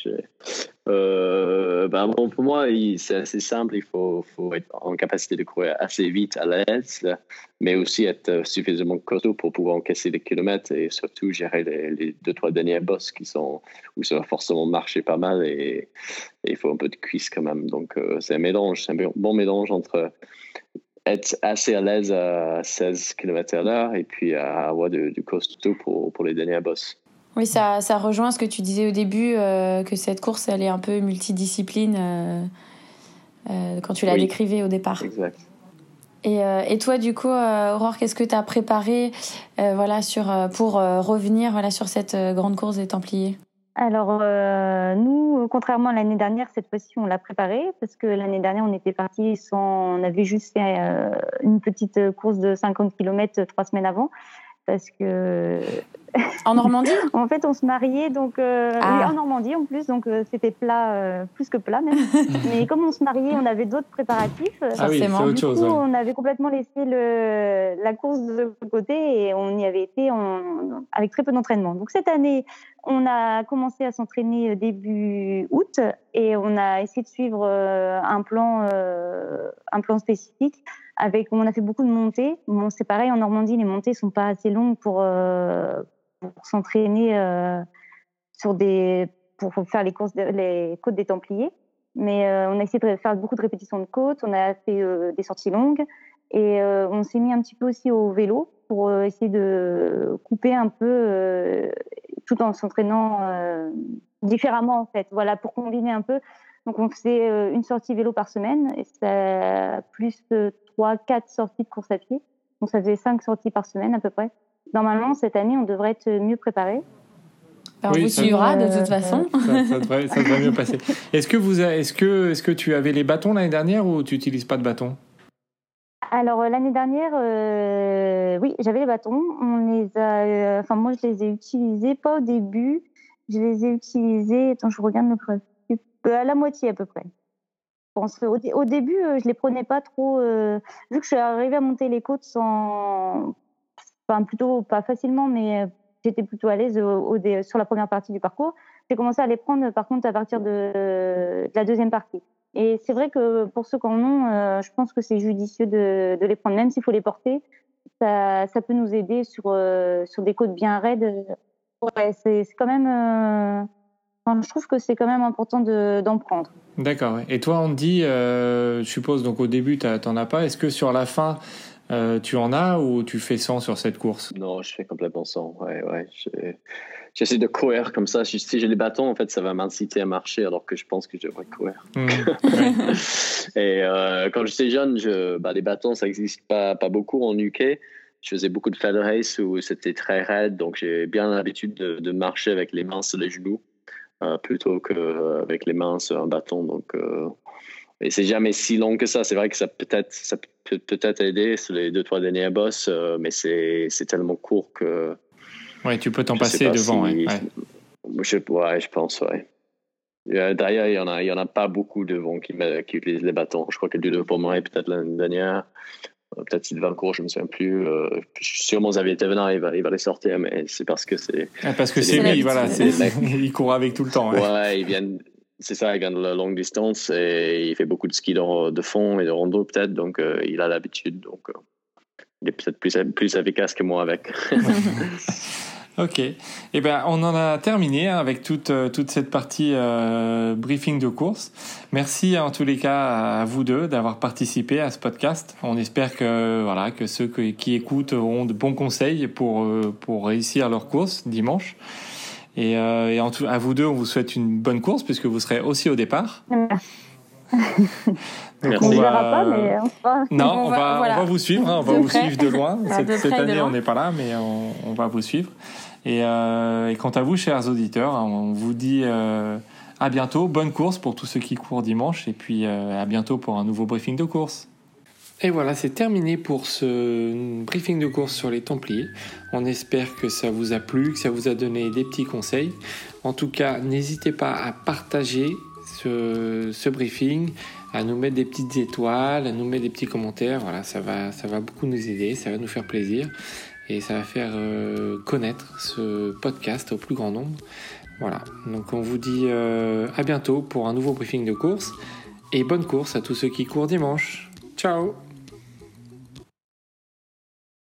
Euh, 0.89 1.88
ben, 1.88 2.08
bon, 2.08 2.28
pour 2.30 2.43
moi, 2.43 2.66
c'est 2.97 3.16
assez 3.16 3.39
simple. 3.39 3.76
Il 3.76 3.84
faut, 3.84 4.26
être 4.56 4.68
en 4.74 4.95
capacité 4.95 5.36
de 5.36 5.43
courir 5.43 5.76
assez 5.80 6.10
vite, 6.10 6.38
à 6.38 6.45
l'aise, 6.45 7.08
mais 7.62 7.76
aussi 7.76 8.06
être 8.06 8.45
suffisamment 8.47 8.97
costaud 8.97 9.36
pour 9.36 9.51
pouvoir 9.51 9.76
encaisser 9.76 10.10
des 10.10 10.20
kilomètres 10.20 10.72
et 10.72 10.89
surtout 10.89 11.32
gérer 11.32 11.64
les, 11.64 11.91
les 11.91 12.16
deux, 12.24 12.34
trois 12.34 12.49
dernières 12.49 12.82
bosses 12.82 13.12
qui 13.12 13.26
sont, 13.26 13.62
où 13.95 14.04
ça 14.04 14.16
va 14.16 14.24
forcément 14.24 14.66
marcher 14.66 15.04
pas 15.04 15.18
mal 15.18 15.45
et, 15.45 15.88
il 16.45 16.58
faut 16.58 16.72
un 16.72 16.78
peu 16.78 16.89
de 16.89 16.95
cuisse 16.95 17.30
quand 17.30 17.43
même. 17.43 17.70
Donc, 17.70 17.95
euh, 17.97 18.20
c'est 18.20 18.36
un 18.36 18.39
mélange, 18.39 18.84
c'est 18.84 18.91
un 18.91 19.12
bon- 19.16 19.34
mélange 19.34 19.72
entre 19.72 20.12
être 21.06 21.38
assez 21.41 21.76
à 21.76 21.82
l'aise 21.82 22.12
à 22.12 22.64
16 22.64 23.14
km 23.14 23.56
à 23.56 23.62
l'heure 23.62 23.95
et 23.95 24.04
puis 24.04 24.34
avoir 24.34 24.89
du, 24.89 25.12
du 25.12 25.24
costaud 25.24 25.76
pour, 25.76 26.12
pour 26.12 26.26
les 26.26 26.34
dernières 26.34 26.62
bosses. 26.62 27.03
Oui, 27.36 27.45
ça, 27.47 27.81
ça 27.81 27.97
rejoint 27.97 28.31
ce 28.31 28.38
que 28.38 28.45
tu 28.45 28.61
disais 28.61 28.88
au 28.88 28.91
début, 28.91 29.34
euh, 29.36 29.84
que 29.84 29.95
cette 29.95 30.21
course, 30.21 30.47
elle 30.49 30.61
est 30.61 30.67
un 30.67 30.77
peu 30.79 30.99
multidiscipline 30.99 31.95
euh, 31.97 32.45
euh, 33.49 33.79
quand 33.81 33.93
tu 33.93 34.05
la 34.05 34.13
Oui. 34.13 34.21
décrivais 34.21 34.61
au 34.61 34.67
départ. 34.67 35.01
Exact. 35.03 35.38
Et, 36.23 36.43
euh, 36.43 36.61
et 36.67 36.77
toi, 36.77 36.97
du 36.97 37.13
coup, 37.13 37.27
euh, 37.27 37.75
Aurore, 37.75 37.97
qu'est-ce 37.97 38.15
que 38.15 38.23
tu 38.23 38.36
as 38.36 38.43
préparé 38.43 39.11
euh, 39.59 39.73
voilà, 39.75 40.01
sur, 40.01 40.29
euh, 40.31 40.47
pour 40.47 40.77
euh, 40.79 41.01
revenir 41.01 41.51
voilà, 41.51 41.71
sur 41.71 41.88
cette 41.89 42.13
euh, 42.13 42.34
grande 42.34 42.55
course 42.55 42.77
des 42.77 42.88
Templiers? 42.88 43.38
Alors, 43.75 44.19
euh, 44.21 44.93
nous, 44.93 45.47
contrairement 45.49 45.89
à 45.89 45.93
l'année 45.93 46.15
dernière, 46.15 46.47
cette 46.53 46.69
fois-ci, 46.69 46.93
on 46.97 47.07
l'a 47.07 47.17
préparé 47.17 47.59
parce 47.79 47.95
que 47.95 48.05
l'année 48.05 48.39
dernière, 48.39 48.63
on 48.63 48.71
était 48.71 48.93
parti 48.93 49.36
sans. 49.36 49.97
On 49.97 50.03
avait 50.03 50.23
juste 50.23 50.53
fait 50.53 50.75
euh, 50.77 51.09
une 51.41 51.59
petite 51.59 52.11
course 52.11 52.38
de 52.38 52.53
50 52.53 52.95
km 52.95 53.43
trois 53.45 53.63
semaines 53.63 53.88
avant. 53.88 54.11
Parce 54.66 54.89
que 54.89 55.61
en 56.45 56.55
Normandie 56.55 56.91
En 57.14 57.28
fait, 57.28 57.45
on 57.45 57.53
se 57.53 57.66
mariait 57.66 58.09
donc 58.09 58.38
euh, 58.39 58.72
ah. 58.82 59.07
en 59.09 59.14
Normandie 59.14 59.55
en 59.55 59.66
plus, 59.66 59.88
donc 59.88 60.07
euh, 60.07 60.24
c'était 60.30 60.51
plat, 60.51 60.93
euh, 60.93 61.26
plus 61.34 61.49
que 61.49 61.57
plat 61.57 61.82
même. 61.82 61.97
Mais 62.49 62.66
comme 62.68 62.84
on 62.84 62.91
se 62.91 63.03
mariait, 63.03 63.34
on 63.34 63.45
avait 63.45 63.66
d'autres 63.66 63.88
préparatifs. 63.88 64.61
Ah 64.78 64.88
oui, 64.89 64.99
c'est 64.99 65.11
autre 65.11 65.32
du 65.34 65.41
chose. 65.41 65.59
Coup, 65.59 65.66
ouais. 65.66 65.72
On 65.72 65.93
avait 65.93 66.14
complètement 66.14 66.49
laissé 66.49 66.86
le, 66.86 67.82
la 67.84 67.93
course 67.93 68.20
de 68.20 68.53
côté 68.70 68.93
et 68.93 69.34
on 69.34 69.57
y 69.57 69.66
avait 69.66 69.84
été 69.84 70.11
en, 70.11 70.41
avec 70.91 71.11
très 71.11 71.24
peu 71.24 71.32
d'entraînement. 71.32 71.76
Donc 71.76 71.89
cette 71.89 72.07
année, 72.07 72.45
on 72.84 73.05
a 73.07 73.43
commencé 73.43 73.86
à 73.86 73.91
s'entraîner 73.91 74.55
début 74.55 75.47
août 75.51 75.80
et 76.14 76.36
on 76.36 76.57
a 76.57 76.82
essayé 76.82 77.01
de 77.01 77.07
suivre 77.07 77.47
un 77.47 78.22
plan, 78.22 78.68
un 79.72 79.82
plan 79.82 79.99
spécifique. 79.99 80.64
Avec, 80.95 81.27
on 81.31 81.45
a 81.47 81.51
fait 81.51 81.61
beaucoup 81.61 81.83
de 81.83 81.89
montées. 81.89 82.37
C'est 82.69 82.83
pareil 82.83 83.11
en 83.11 83.17
Normandie, 83.17 83.57
les 83.57 83.65
montées 83.65 83.93
sont 83.93 84.11
pas 84.11 84.27
assez 84.27 84.49
longues 84.49 84.77
pour 84.77 85.01
pour 86.31 86.45
s'entraîner 86.45 87.17
euh, 87.17 87.61
sur 88.31 88.53
des 88.53 89.07
pour 89.37 89.53
faire 89.67 89.83
les 89.83 89.91
courses 89.91 90.13
de, 90.15 90.75
côtes 90.75 90.95
des 90.95 91.05
Templiers. 91.05 91.51
Mais 91.95 92.27
euh, 92.27 92.49
on 92.49 92.59
a 92.59 92.63
essayé 92.63 92.79
de 92.79 92.95
faire 92.95 93.15
beaucoup 93.15 93.35
de 93.35 93.41
répétitions 93.41 93.79
de 93.79 93.85
côtes, 93.85 94.23
on 94.23 94.33
a 94.33 94.55
fait 94.55 94.81
euh, 94.81 95.11
des 95.11 95.23
sorties 95.23 95.51
longues 95.51 95.85
et 96.31 96.61
euh, 96.61 96.87
on 96.89 97.03
s'est 97.03 97.19
mis 97.19 97.31
un 97.31 97.41
petit 97.41 97.53
peu 97.53 97.69
aussi 97.69 97.91
au 97.91 98.11
vélo 98.11 98.51
pour 98.67 98.87
euh, 98.87 99.03
essayer 99.03 99.29
de 99.29 100.17
couper 100.23 100.55
un 100.55 100.69
peu 100.69 100.87
euh, 100.87 101.69
tout 102.25 102.41
en 102.41 102.53
s'entraînant 102.53 103.19
différemment 104.23 104.79
en 104.79 104.85
fait. 104.85 105.07
Voilà 105.11 105.35
pour 105.35 105.53
combiner 105.53 105.91
un 105.91 106.01
peu. 106.01 106.19
Donc 106.65 106.79
on 106.79 106.89
faisait 106.89 107.51
une 107.51 107.63
sortie 107.63 107.93
vélo 107.93 108.13
par 108.13 108.29
semaine 108.29 108.73
et 108.77 108.85
ça 108.85 109.81
plus 109.91 110.23
de 110.74 110.76
trois 110.76 110.97
quatre 110.97 111.30
sorties 111.30 111.63
de 111.63 111.69
course 111.69 111.91
à 111.91 111.97
pied. 111.97 112.21
Donc 112.61 112.69
ça 112.69 112.80
faisait 112.80 112.95
cinq 112.95 113.21
sorties 113.21 113.51
par 113.51 113.65
semaine 113.65 113.93
à 113.93 113.99
peu 113.99 114.09
près 114.09 114.32
normalement, 114.74 115.13
cette 115.13 115.36
année, 115.36 115.57
on 115.57 115.63
devrait 115.63 115.91
être 115.91 116.09
mieux 116.09 116.38
préparé. 116.38 116.82
Ben, 117.82 117.89
on 117.89 117.93
oui, 117.93 118.03
vous 118.03 118.09
suivra 118.09 118.55
de 118.55 118.65
toute 118.65 118.88
façon. 118.88 119.28
Ça, 119.34 119.65
ça, 119.65 119.80
devrait, 119.80 120.07
ça, 120.07 120.24
devrait, 120.24 120.39
mieux 120.39 120.53
passer. 120.53 120.78
Est-ce 121.11 121.28
que, 121.28 121.36
vous 121.36 121.59
est-ce, 121.59 121.91
que, 121.93 122.32
est-ce 122.32 122.41
que 122.41 122.51
tu 122.51 122.74
avais 122.74 122.93
les 122.93 123.03
bâtons 123.03 123.34
l'année 123.34 123.49
dernière 123.49 123.86
ou 123.86 124.03
tu 124.03 124.15
n'utilises 124.15 124.45
pas 124.45 124.55
de 124.55 124.63
bâtons? 124.63 124.95
Alors, 126.11 126.43
l'année 126.43 126.71
dernière, 126.71 127.11
euh, 127.13 128.39
oui, 128.39 128.55
j'avais 128.59 128.80
les 128.80 128.86
bâtons. 128.86 129.21
On 129.41 129.71
les 129.71 129.89
a, 129.97 130.24
euh, 130.24 130.59
enfin, 130.61 130.76
moi, 130.76 130.93
je 130.93 131.07
les 131.07 131.24
ai 131.24 131.30
utilisés, 131.30 131.95
pas 131.95 132.17
au 132.17 132.21
début. 132.21 132.84
Je 133.28 133.39
les 133.39 133.65
ai 133.65 133.69
utilisés, 133.69 134.51
attends, 134.51 134.69
je 134.69 134.82
regarde 134.82 135.09
le 135.09 135.15
principe, 135.17 135.82
euh, 136.07 136.21
à 136.21 136.24
la 136.24 136.36
moitié 136.36 136.69
à 136.69 136.74
peu 136.74 136.86
près. 136.86 137.03
Au, 137.95 138.65
début, 138.65 138.97
je 139.19 139.27
les 139.27 139.33
prenais 139.33 139.63
pas 139.63 139.81
trop. 139.81 140.19
vu 140.19 140.99
que 140.99 141.03
je 141.03 141.07
suis 141.07 141.15
arrivée 141.15 141.55
à 141.55 141.61
monter 141.61 141.89
les 141.89 142.01
côtes 142.01 142.23
sans 142.23 143.35
enfin 144.07 144.23
plutôt 144.23 144.61
pas 144.61 144.81
facilement, 144.81 145.27
mais 145.27 145.67
j'étais 146.03 146.23
plutôt 146.23 146.47
à 146.47 146.55
l'aise 146.55 146.73
sur 147.43 147.57
la 147.57 147.65
première 147.65 147.87
partie 147.87 148.11
du 148.11 148.19
parcours. 148.19 148.55
J'ai 148.89 148.95
commencé 148.95 149.21
à 149.21 149.27
les 149.27 149.37
prendre 149.37 149.71
par 149.71 149.87
contre 149.87 150.07
à 150.07 150.13
partir 150.13 150.41
de, 150.41 151.49
la 151.53 151.65
deuxième 151.65 151.91
partie. 151.91 152.21
Et 152.53 152.77
c'est 152.83 152.93
vrai 152.93 153.09
que 153.09 153.45
pour 153.45 153.65
ceux 153.65 153.79
qui 153.79 153.87
en 153.87 153.99
ont, 153.99 154.27
euh, 154.27 154.61
je 154.61 154.71
pense 154.73 154.93
que 154.93 155.01
c'est 155.01 155.19
judicieux 155.19 155.65
de, 155.65 156.17
les 156.21 156.35
prendre, 156.35 156.55
même 156.55 156.69
s'il 156.69 156.83
faut 156.83 156.91
les 156.91 157.01
porter. 157.01 157.41
Ça, 157.99 158.45
ça 158.47 158.61
peut 158.61 158.73
nous 158.73 158.93
aider 158.93 159.23
sur, 159.23 159.45
euh, 159.47 160.05
sur 160.05 160.23
des 160.23 160.35
côtes 160.35 160.53
bien 160.53 160.79
raides. 160.79 161.25
Ouais, 161.81 162.13
c'est 162.13 162.45
quand 162.57 162.67
même. 162.67 163.67
Euh, 164.28 164.32
enfin, 164.32 164.41
je 164.41 164.49
trouve 164.49 164.67
que 164.67 164.80
c'est 164.80 164.95
quand 164.95 165.07
même 165.07 165.21
important 165.21 165.59
d'en 165.59 166.17
prendre. 166.17 166.51
D'accord. 166.78 167.19
Et 167.30 167.39
toi, 167.39 167.59
on 167.59 167.69
te 167.69 167.76
dit, 167.76 168.01
je 168.01 168.84
suppose, 168.86 169.24
donc 169.24 169.39
au 169.39 169.47
début, 169.47 169.78
tu 169.78 169.88
n'en 169.88 170.17
as 170.17 170.26
pas. 170.26 170.45
Est-ce 170.45 170.57
que 170.57 170.69
sur 170.69 170.91
la 170.91 171.05
fin, 171.05 171.39
euh, 171.91 172.19
tu 172.19 172.38
en 172.38 172.53
as 172.53 172.80
ou 172.80 173.03
tu 173.03 173.19
fais 173.19 173.38
100 173.38 173.59
sur 173.59 173.78
cette 173.78 173.97
course? 173.97 174.34
Non, 174.36 174.61
je 174.61 174.74
fais 174.74 174.86
complètement 174.86 175.26
100. 175.26 175.57
Ouais, 175.59 175.84
ouais. 175.84 176.57
J'essaie 177.13 177.38
de 177.38 177.47
courir 177.47 177.91
comme 177.91 178.07
ça. 178.07 178.26
Si 178.26 178.39
j'ai 178.39 178.67
les 178.67 178.76
bâtons, 178.76 179.07
en 179.07 179.15
fait, 179.15 179.30
ça 179.30 179.41
va 179.41 179.53
m'inciter 179.53 180.01
à 180.01 180.05
marcher 180.05 180.45
alors 180.45 180.65
que 180.65 180.76
je 180.76 180.86
pense 180.86 181.05
que 181.07 181.17
je 181.21 181.28
devrais 181.28 181.45
courir. 181.45 181.86
Mmh. 181.95 182.07
Et 183.55 183.84
euh, 183.84 184.30
quand 184.34 184.45
j'étais 184.45 184.69
jeune, 184.69 184.97
je, 184.97 185.38
bah, 185.38 185.53
les 185.53 185.61
bâtons, 185.61 185.93
ça 185.93 186.05
n'existe 186.05 186.41
pas, 186.47 186.76
pas 186.76 186.89
beaucoup 186.89 187.24
en 187.24 187.38
UK. 187.38 187.80
Je 188.21 188.30
faisais 188.30 188.49
beaucoup 188.49 188.69
de 188.69 188.78
feather 188.78 189.03
race 189.03 189.38
où 189.38 189.59
c'était 189.59 189.93
très 189.93 190.24
raide, 190.24 190.55
donc 190.55 190.78
j'ai 190.78 191.05
bien 191.07 191.30
l'habitude 191.30 191.74
de, 191.74 191.99
de, 191.99 192.11
marcher 192.13 192.51
avec 192.51 192.71
les 192.71 192.86
mains 192.86 193.01
sur 193.01 193.19
les 193.19 193.30
genoux 193.30 193.59
euh, 193.59 193.72
plutôt 194.43 194.80
qu'avec 194.80 195.65
les 195.65 195.74
mains 195.74 195.99
sur 195.99 196.21
un 196.21 196.28
bâton. 196.28 196.63
Donc, 196.63 196.95
euh, 196.95 197.30
et 198.01 198.09
c'est 198.09 198.24
jamais 198.24 198.51
si 198.51 198.78
long 198.78 198.97
que 198.97 199.05
ça. 199.05 199.24
C'est 199.24 199.36
vrai 199.36 199.49
que 199.49 199.55
ça 199.55 199.67
peut-être 199.67 200.11
ça 200.11 200.38
peut 200.38 200.80
peut-être 200.80 201.21
aider 201.21 201.57
sur 201.57 201.74
les 201.76 201.91
deux 201.91 202.03
trois 202.03 202.19
dernières 202.19 202.51
bosses, 202.51 202.88
euh, 202.89 203.17
mais 203.19 203.32
c'est 203.32 204.05
tellement 204.07 204.36
court 204.36 204.71
que. 204.74 205.15
Ouais, 205.86 205.97
tu 205.97 206.11
peux 206.11 206.24
t'en 206.24 206.38
passer 206.38 206.69
devant. 206.69 207.05
Si, 207.05 207.15
ouais, 207.15 207.26
ouais. 207.28 208.24
Je, 208.24 208.38
ouais, 208.38 208.80
je 208.80 208.89
pense, 208.89 209.21
ouais. 209.21 209.47
D'ailleurs, 210.26 210.88
il 210.88 210.93
y 210.93 210.99
en 210.99 211.07
a, 211.07 211.21
il 211.21 211.26
y 211.26 211.32
en 211.32 211.38
a 211.38 211.45
pas 211.45 211.67
beaucoup 211.67 212.05
devant 212.05 212.39
qui, 212.39 212.53
qui 212.88 212.97
utilisent 212.97 213.24
les 213.24 213.34
bâtons. 213.34 213.65
Je 213.69 213.76
crois 213.76 213.89
que 213.89 213.97
Ludo 213.97 214.24
pour 214.24 214.39
moi 214.39 214.55
peut-être 214.61 214.88
l'année 214.88 215.17
dernière. 215.17 215.65
Peut-être 216.36 216.65
Sylvain 216.65 216.93
Court, 216.93 217.13
je 217.13 217.23
me 217.23 217.27
souviens 217.27 217.47
plus. 217.47 217.88
Euh, 217.88 218.09
sûrement 218.41 218.89
Xavier 218.89 219.17
Thévenard, 219.17 219.51
il 219.51 219.59
va, 219.59 219.75
il 219.75 219.84
va 219.84 219.89
les 219.89 219.97
sortir, 219.97 220.39
mais 220.39 220.65
c'est 220.67 220.86
parce 220.86 221.05
que 221.05 221.17
c'est. 221.17 221.49
Ah, 221.63 221.73
parce 221.73 221.91
que 221.91 222.01
c'est 222.01 222.19
lui, 222.19 222.41
voilà. 222.41 222.65
il 223.21 223.51
court 223.51 223.73
avec 223.73 223.93
tout 223.93 224.03
le 224.03 224.11
temps. 224.11 224.31
Ouais, 224.31 224.39
ouais 224.39 224.79
ils 224.79 224.86
viennent 224.86 225.19
c'est 225.63 225.75
ça, 225.75 225.95
il 225.95 225.99
gagne 225.99 226.19
la 226.19 226.34
longue 226.34 226.55
distance 226.55 227.09
et 227.09 227.67
il 227.69 227.75
fait 227.75 227.86
beaucoup 227.86 228.07
de 228.07 228.13
ski 228.13 228.34
de, 228.34 228.69
de 228.69 228.81
fond 228.81 229.19
et 229.19 229.25
de 229.25 229.31
rando 229.31 229.63
peut-être, 229.63 229.93
donc 229.93 230.19
euh, 230.19 230.41
il 230.45 230.61
a 230.61 230.67
l'habitude, 230.67 231.21
donc 231.21 231.49
euh, 231.49 231.53
il 232.41 232.49
est 232.49 232.51
peut-être 232.51 232.77
plus, 232.79 232.97
plus 233.15 233.36
efficace 233.36 233.73
que 233.73 233.84
moi 233.84 234.01
avec. 234.01 234.31
ok, 235.97 236.19
eh 236.19 236.81
ben 236.81 237.03
on 237.07 237.23
en 237.23 237.35
a 237.35 237.57
terminé 237.57 238.07
hein, 238.07 238.17
avec 238.17 238.43
toute, 238.43 238.71
toute 238.91 239.11
cette 239.11 239.29
partie 239.29 239.71
euh, 239.73 240.55
briefing 240.55 240.99
de 240.99 241.07
course. 241.07 241.51
Merci 241.91 242.37
en 242.37 242.51
tous 242.51 242.63
les 242.63 242.77
cas 242.77 243.41
à 243.41 243.45
vous 243.45 243.63
deux 243.63 243.87
d'avoir 243.87 244.17
participé 244.17 244.79
à 244.79 244.91
ce 244.91 244.99
podcast. 244.99 245.55
On 245.63 245.77
espère 245.77 246.15
que 246.15 246.63
voilà 246.63 246.91
que 246.91 247.07
ceux 247.07 247.27
qui 247.27 247.75
écoutent 247.75 248.13
auront 248.13 248.45
de 248.45 248.53
bons 248.53 248.73
conseils 248.73 249.27
pour, 249.27 249.65
pour 249.99 250.27
réussir 250.27 250.69
leur 250.69 250.87
course 250.87 251.27
dimanche. 251.27 251.75
Et, 252.55 252.77
euh, 252.77 253.09
et 253.09 253.19
en 253.19 253.31
tout, 253.31 253.45
à 253.47 253.57
vous 253.57 253.73
deux, 253.73 253.85
on 253.85 253.93
vous 253.93 254.05
souhaite 254.05 254.35
une 254.35 254.59
bonne 254.59 254.81
course 254.81 255.03
puisque 255.03 255.25
vous 255.25 255.39
serez 255.39 255.59
aussi 255.59 255.89
au 255.89 255.95
départ. 255.95 256.43
Donc 258.63 258.81
on, 258.81 258.85
on 258.85 258.89
verra 258.89 259.23
pas, 259.23 259.45
mais 259.45 259.77
on. 259.77 260.35
Non, 260.35 260.53
on, 260.53 260.65
on 260.65 260.69
va, 260.69 260.77
va, 260.77 260.97
voilà. 260.97 261.15
on 261.15 261.19
va 261.19 261.25
vous 261.25 261.37
suivre. 261.37 261.67
Hein, 261.67 261.77
on 261.79 261.81
va 261.81 261.93
vous 261.93 262.09
suivre 262.09 262.37
de 262.37 262.47
loin. 262.47 262.79
cette, 262.89 263.07
de 263.07 263.17
cette 263.17 263.33
année, 263.33 263.61
on 263.61 263.71
n'est 263.71 263.81
pas 263.81 263.93
là, 263.93 264.11
mais 264.15 264.35
on, 264.35 264.71
on, 264.87 264.93
va 264.93 265.07
vous 265.07 265.21
suivre. 265.21 265.49
Et, 266.06 266.24
euh, 266.24 266.89
et, 266.89 266.95
quant 266.95 267.12
à 267.12 267.22
vous, 267.22 267.38
chers 267.38 267.68
auditeurs, 267.68 268.14
on 268.14 268.54
vous 268.54 268.74
dit 268.74 269.01
euh, 269.04 269.58
à 269.99 270.10
bientôt. 270.10 270.47
Bonne 270.47 270.72
course 270.72 270.97
pour 270.97 271.16
tous 271.16 271.26
ceux 271.26 271.39
qui 271.39 271.56
courent 271.56 271.82
dimanche. 271.82 272.28
Et 272.28 272.34
puis 272.34 272.66
euh, 272.66 273.01
à 273.01 273.06
bientôt 273.06 273.38
pour 273.38 273.58
un 273.58 273.64
nouveau 273.64 273.86
briefing 273.86 274.16
de 274.16 274.26
course. 274.26 274.68
Et 275.41 275.49
voilà, 275.49 275.76
c'est 275.76 275.89
terminé 275.89 276.38
pour 276.38 276.68
ce 276.68 277.64
briefing 277.64 277.99
de 277.99 278.08
course 278.08 278.34
sur 278.34 278.49
les 278.49 278.62
Templiers. 278.62 279.08
On 279.51 279.66
espère 279.66 280.16
que 280.16 280.30
ça 280.30 280.51
vous 280.51 280.72
a 280.74 280.80
plu, 280.80 281.14
que 281.14 281.20
ça 281.20 281.30
vous 281.30 281.47
a 281.47 281.56
donné 281.56 281.89
des 281.89 282.04
petits 282.04 282.24
conseils. 282.24 282.72
En 283.24 283.34
tout 283.34 283.49
cas, 283.49 283.80
n'hésitez 283.80 284.32
pas 284.32 284.54
à 284.54 284.72
partager 284.72 285.47
ce, 286.01 286.70
ce, 286.72 286.89
briefing, 286.89 287.49
à 287.93 288.04
nous 288.04 288.16
mettre 288.16 288.36
des 288.36 288.45
petites 288.45 288.78
étoiles, 288.78 289.47
à 289.47 289.51
nous 289.51 289.66
mettre 289.66 289.84
des 289.84 289.89
petits 289.89 290.06
commentaires. 290.06 290.62
Voilà, 290.62 290.84
ça 290.84 291.01
va, 291.01 291.34
ça 291.34 291.47
va 291.47 291.60
beaucoup 291.60 291.88
nous 291.88 292.10
aider, 292.10 292.36
ça 292.36 292.51
va 292.51 292.58
nous 292.58 292.68
faire 292.68 292.88
plaisir 292.88 293.30
et 293.89 294.01
ça 294.01 294.15
va 294.15 294.23
faire 294.23 294.51
euh, 294.53 295.17
connaître 295.25 295.79
ce 295.79 296.31
podcast 296.31 296.91
au 296.91 296.97
plus 296.97 297.15
grand 297.15 297.31
nombre. 297.31 297.57
Voilà, 298.19 298.43
donc 298.67 298.93
on 298.93 299.01
vous 299.01 299.17
dit 299.17 299.45
euh, 299.45 300.07
à 300.15 300.23
bientôt 300.23 300.61
pour 300.61 300.88
un 300.88 300.93
nouveau 300.93 301.13
briefing 301.13 301.45
de 301.45 301.53
course 301.53 301.91
et 302.51 302.63
bonne 302.63 302.86
course 302.86 303.15
à 303.15 303.21
tous 303.21 303.36
ceux 303.36 303.49
qui 303.49 303.65
courent 303.65 303.88
dimanche. 303.88 304.49
Ciao 304.77 305.15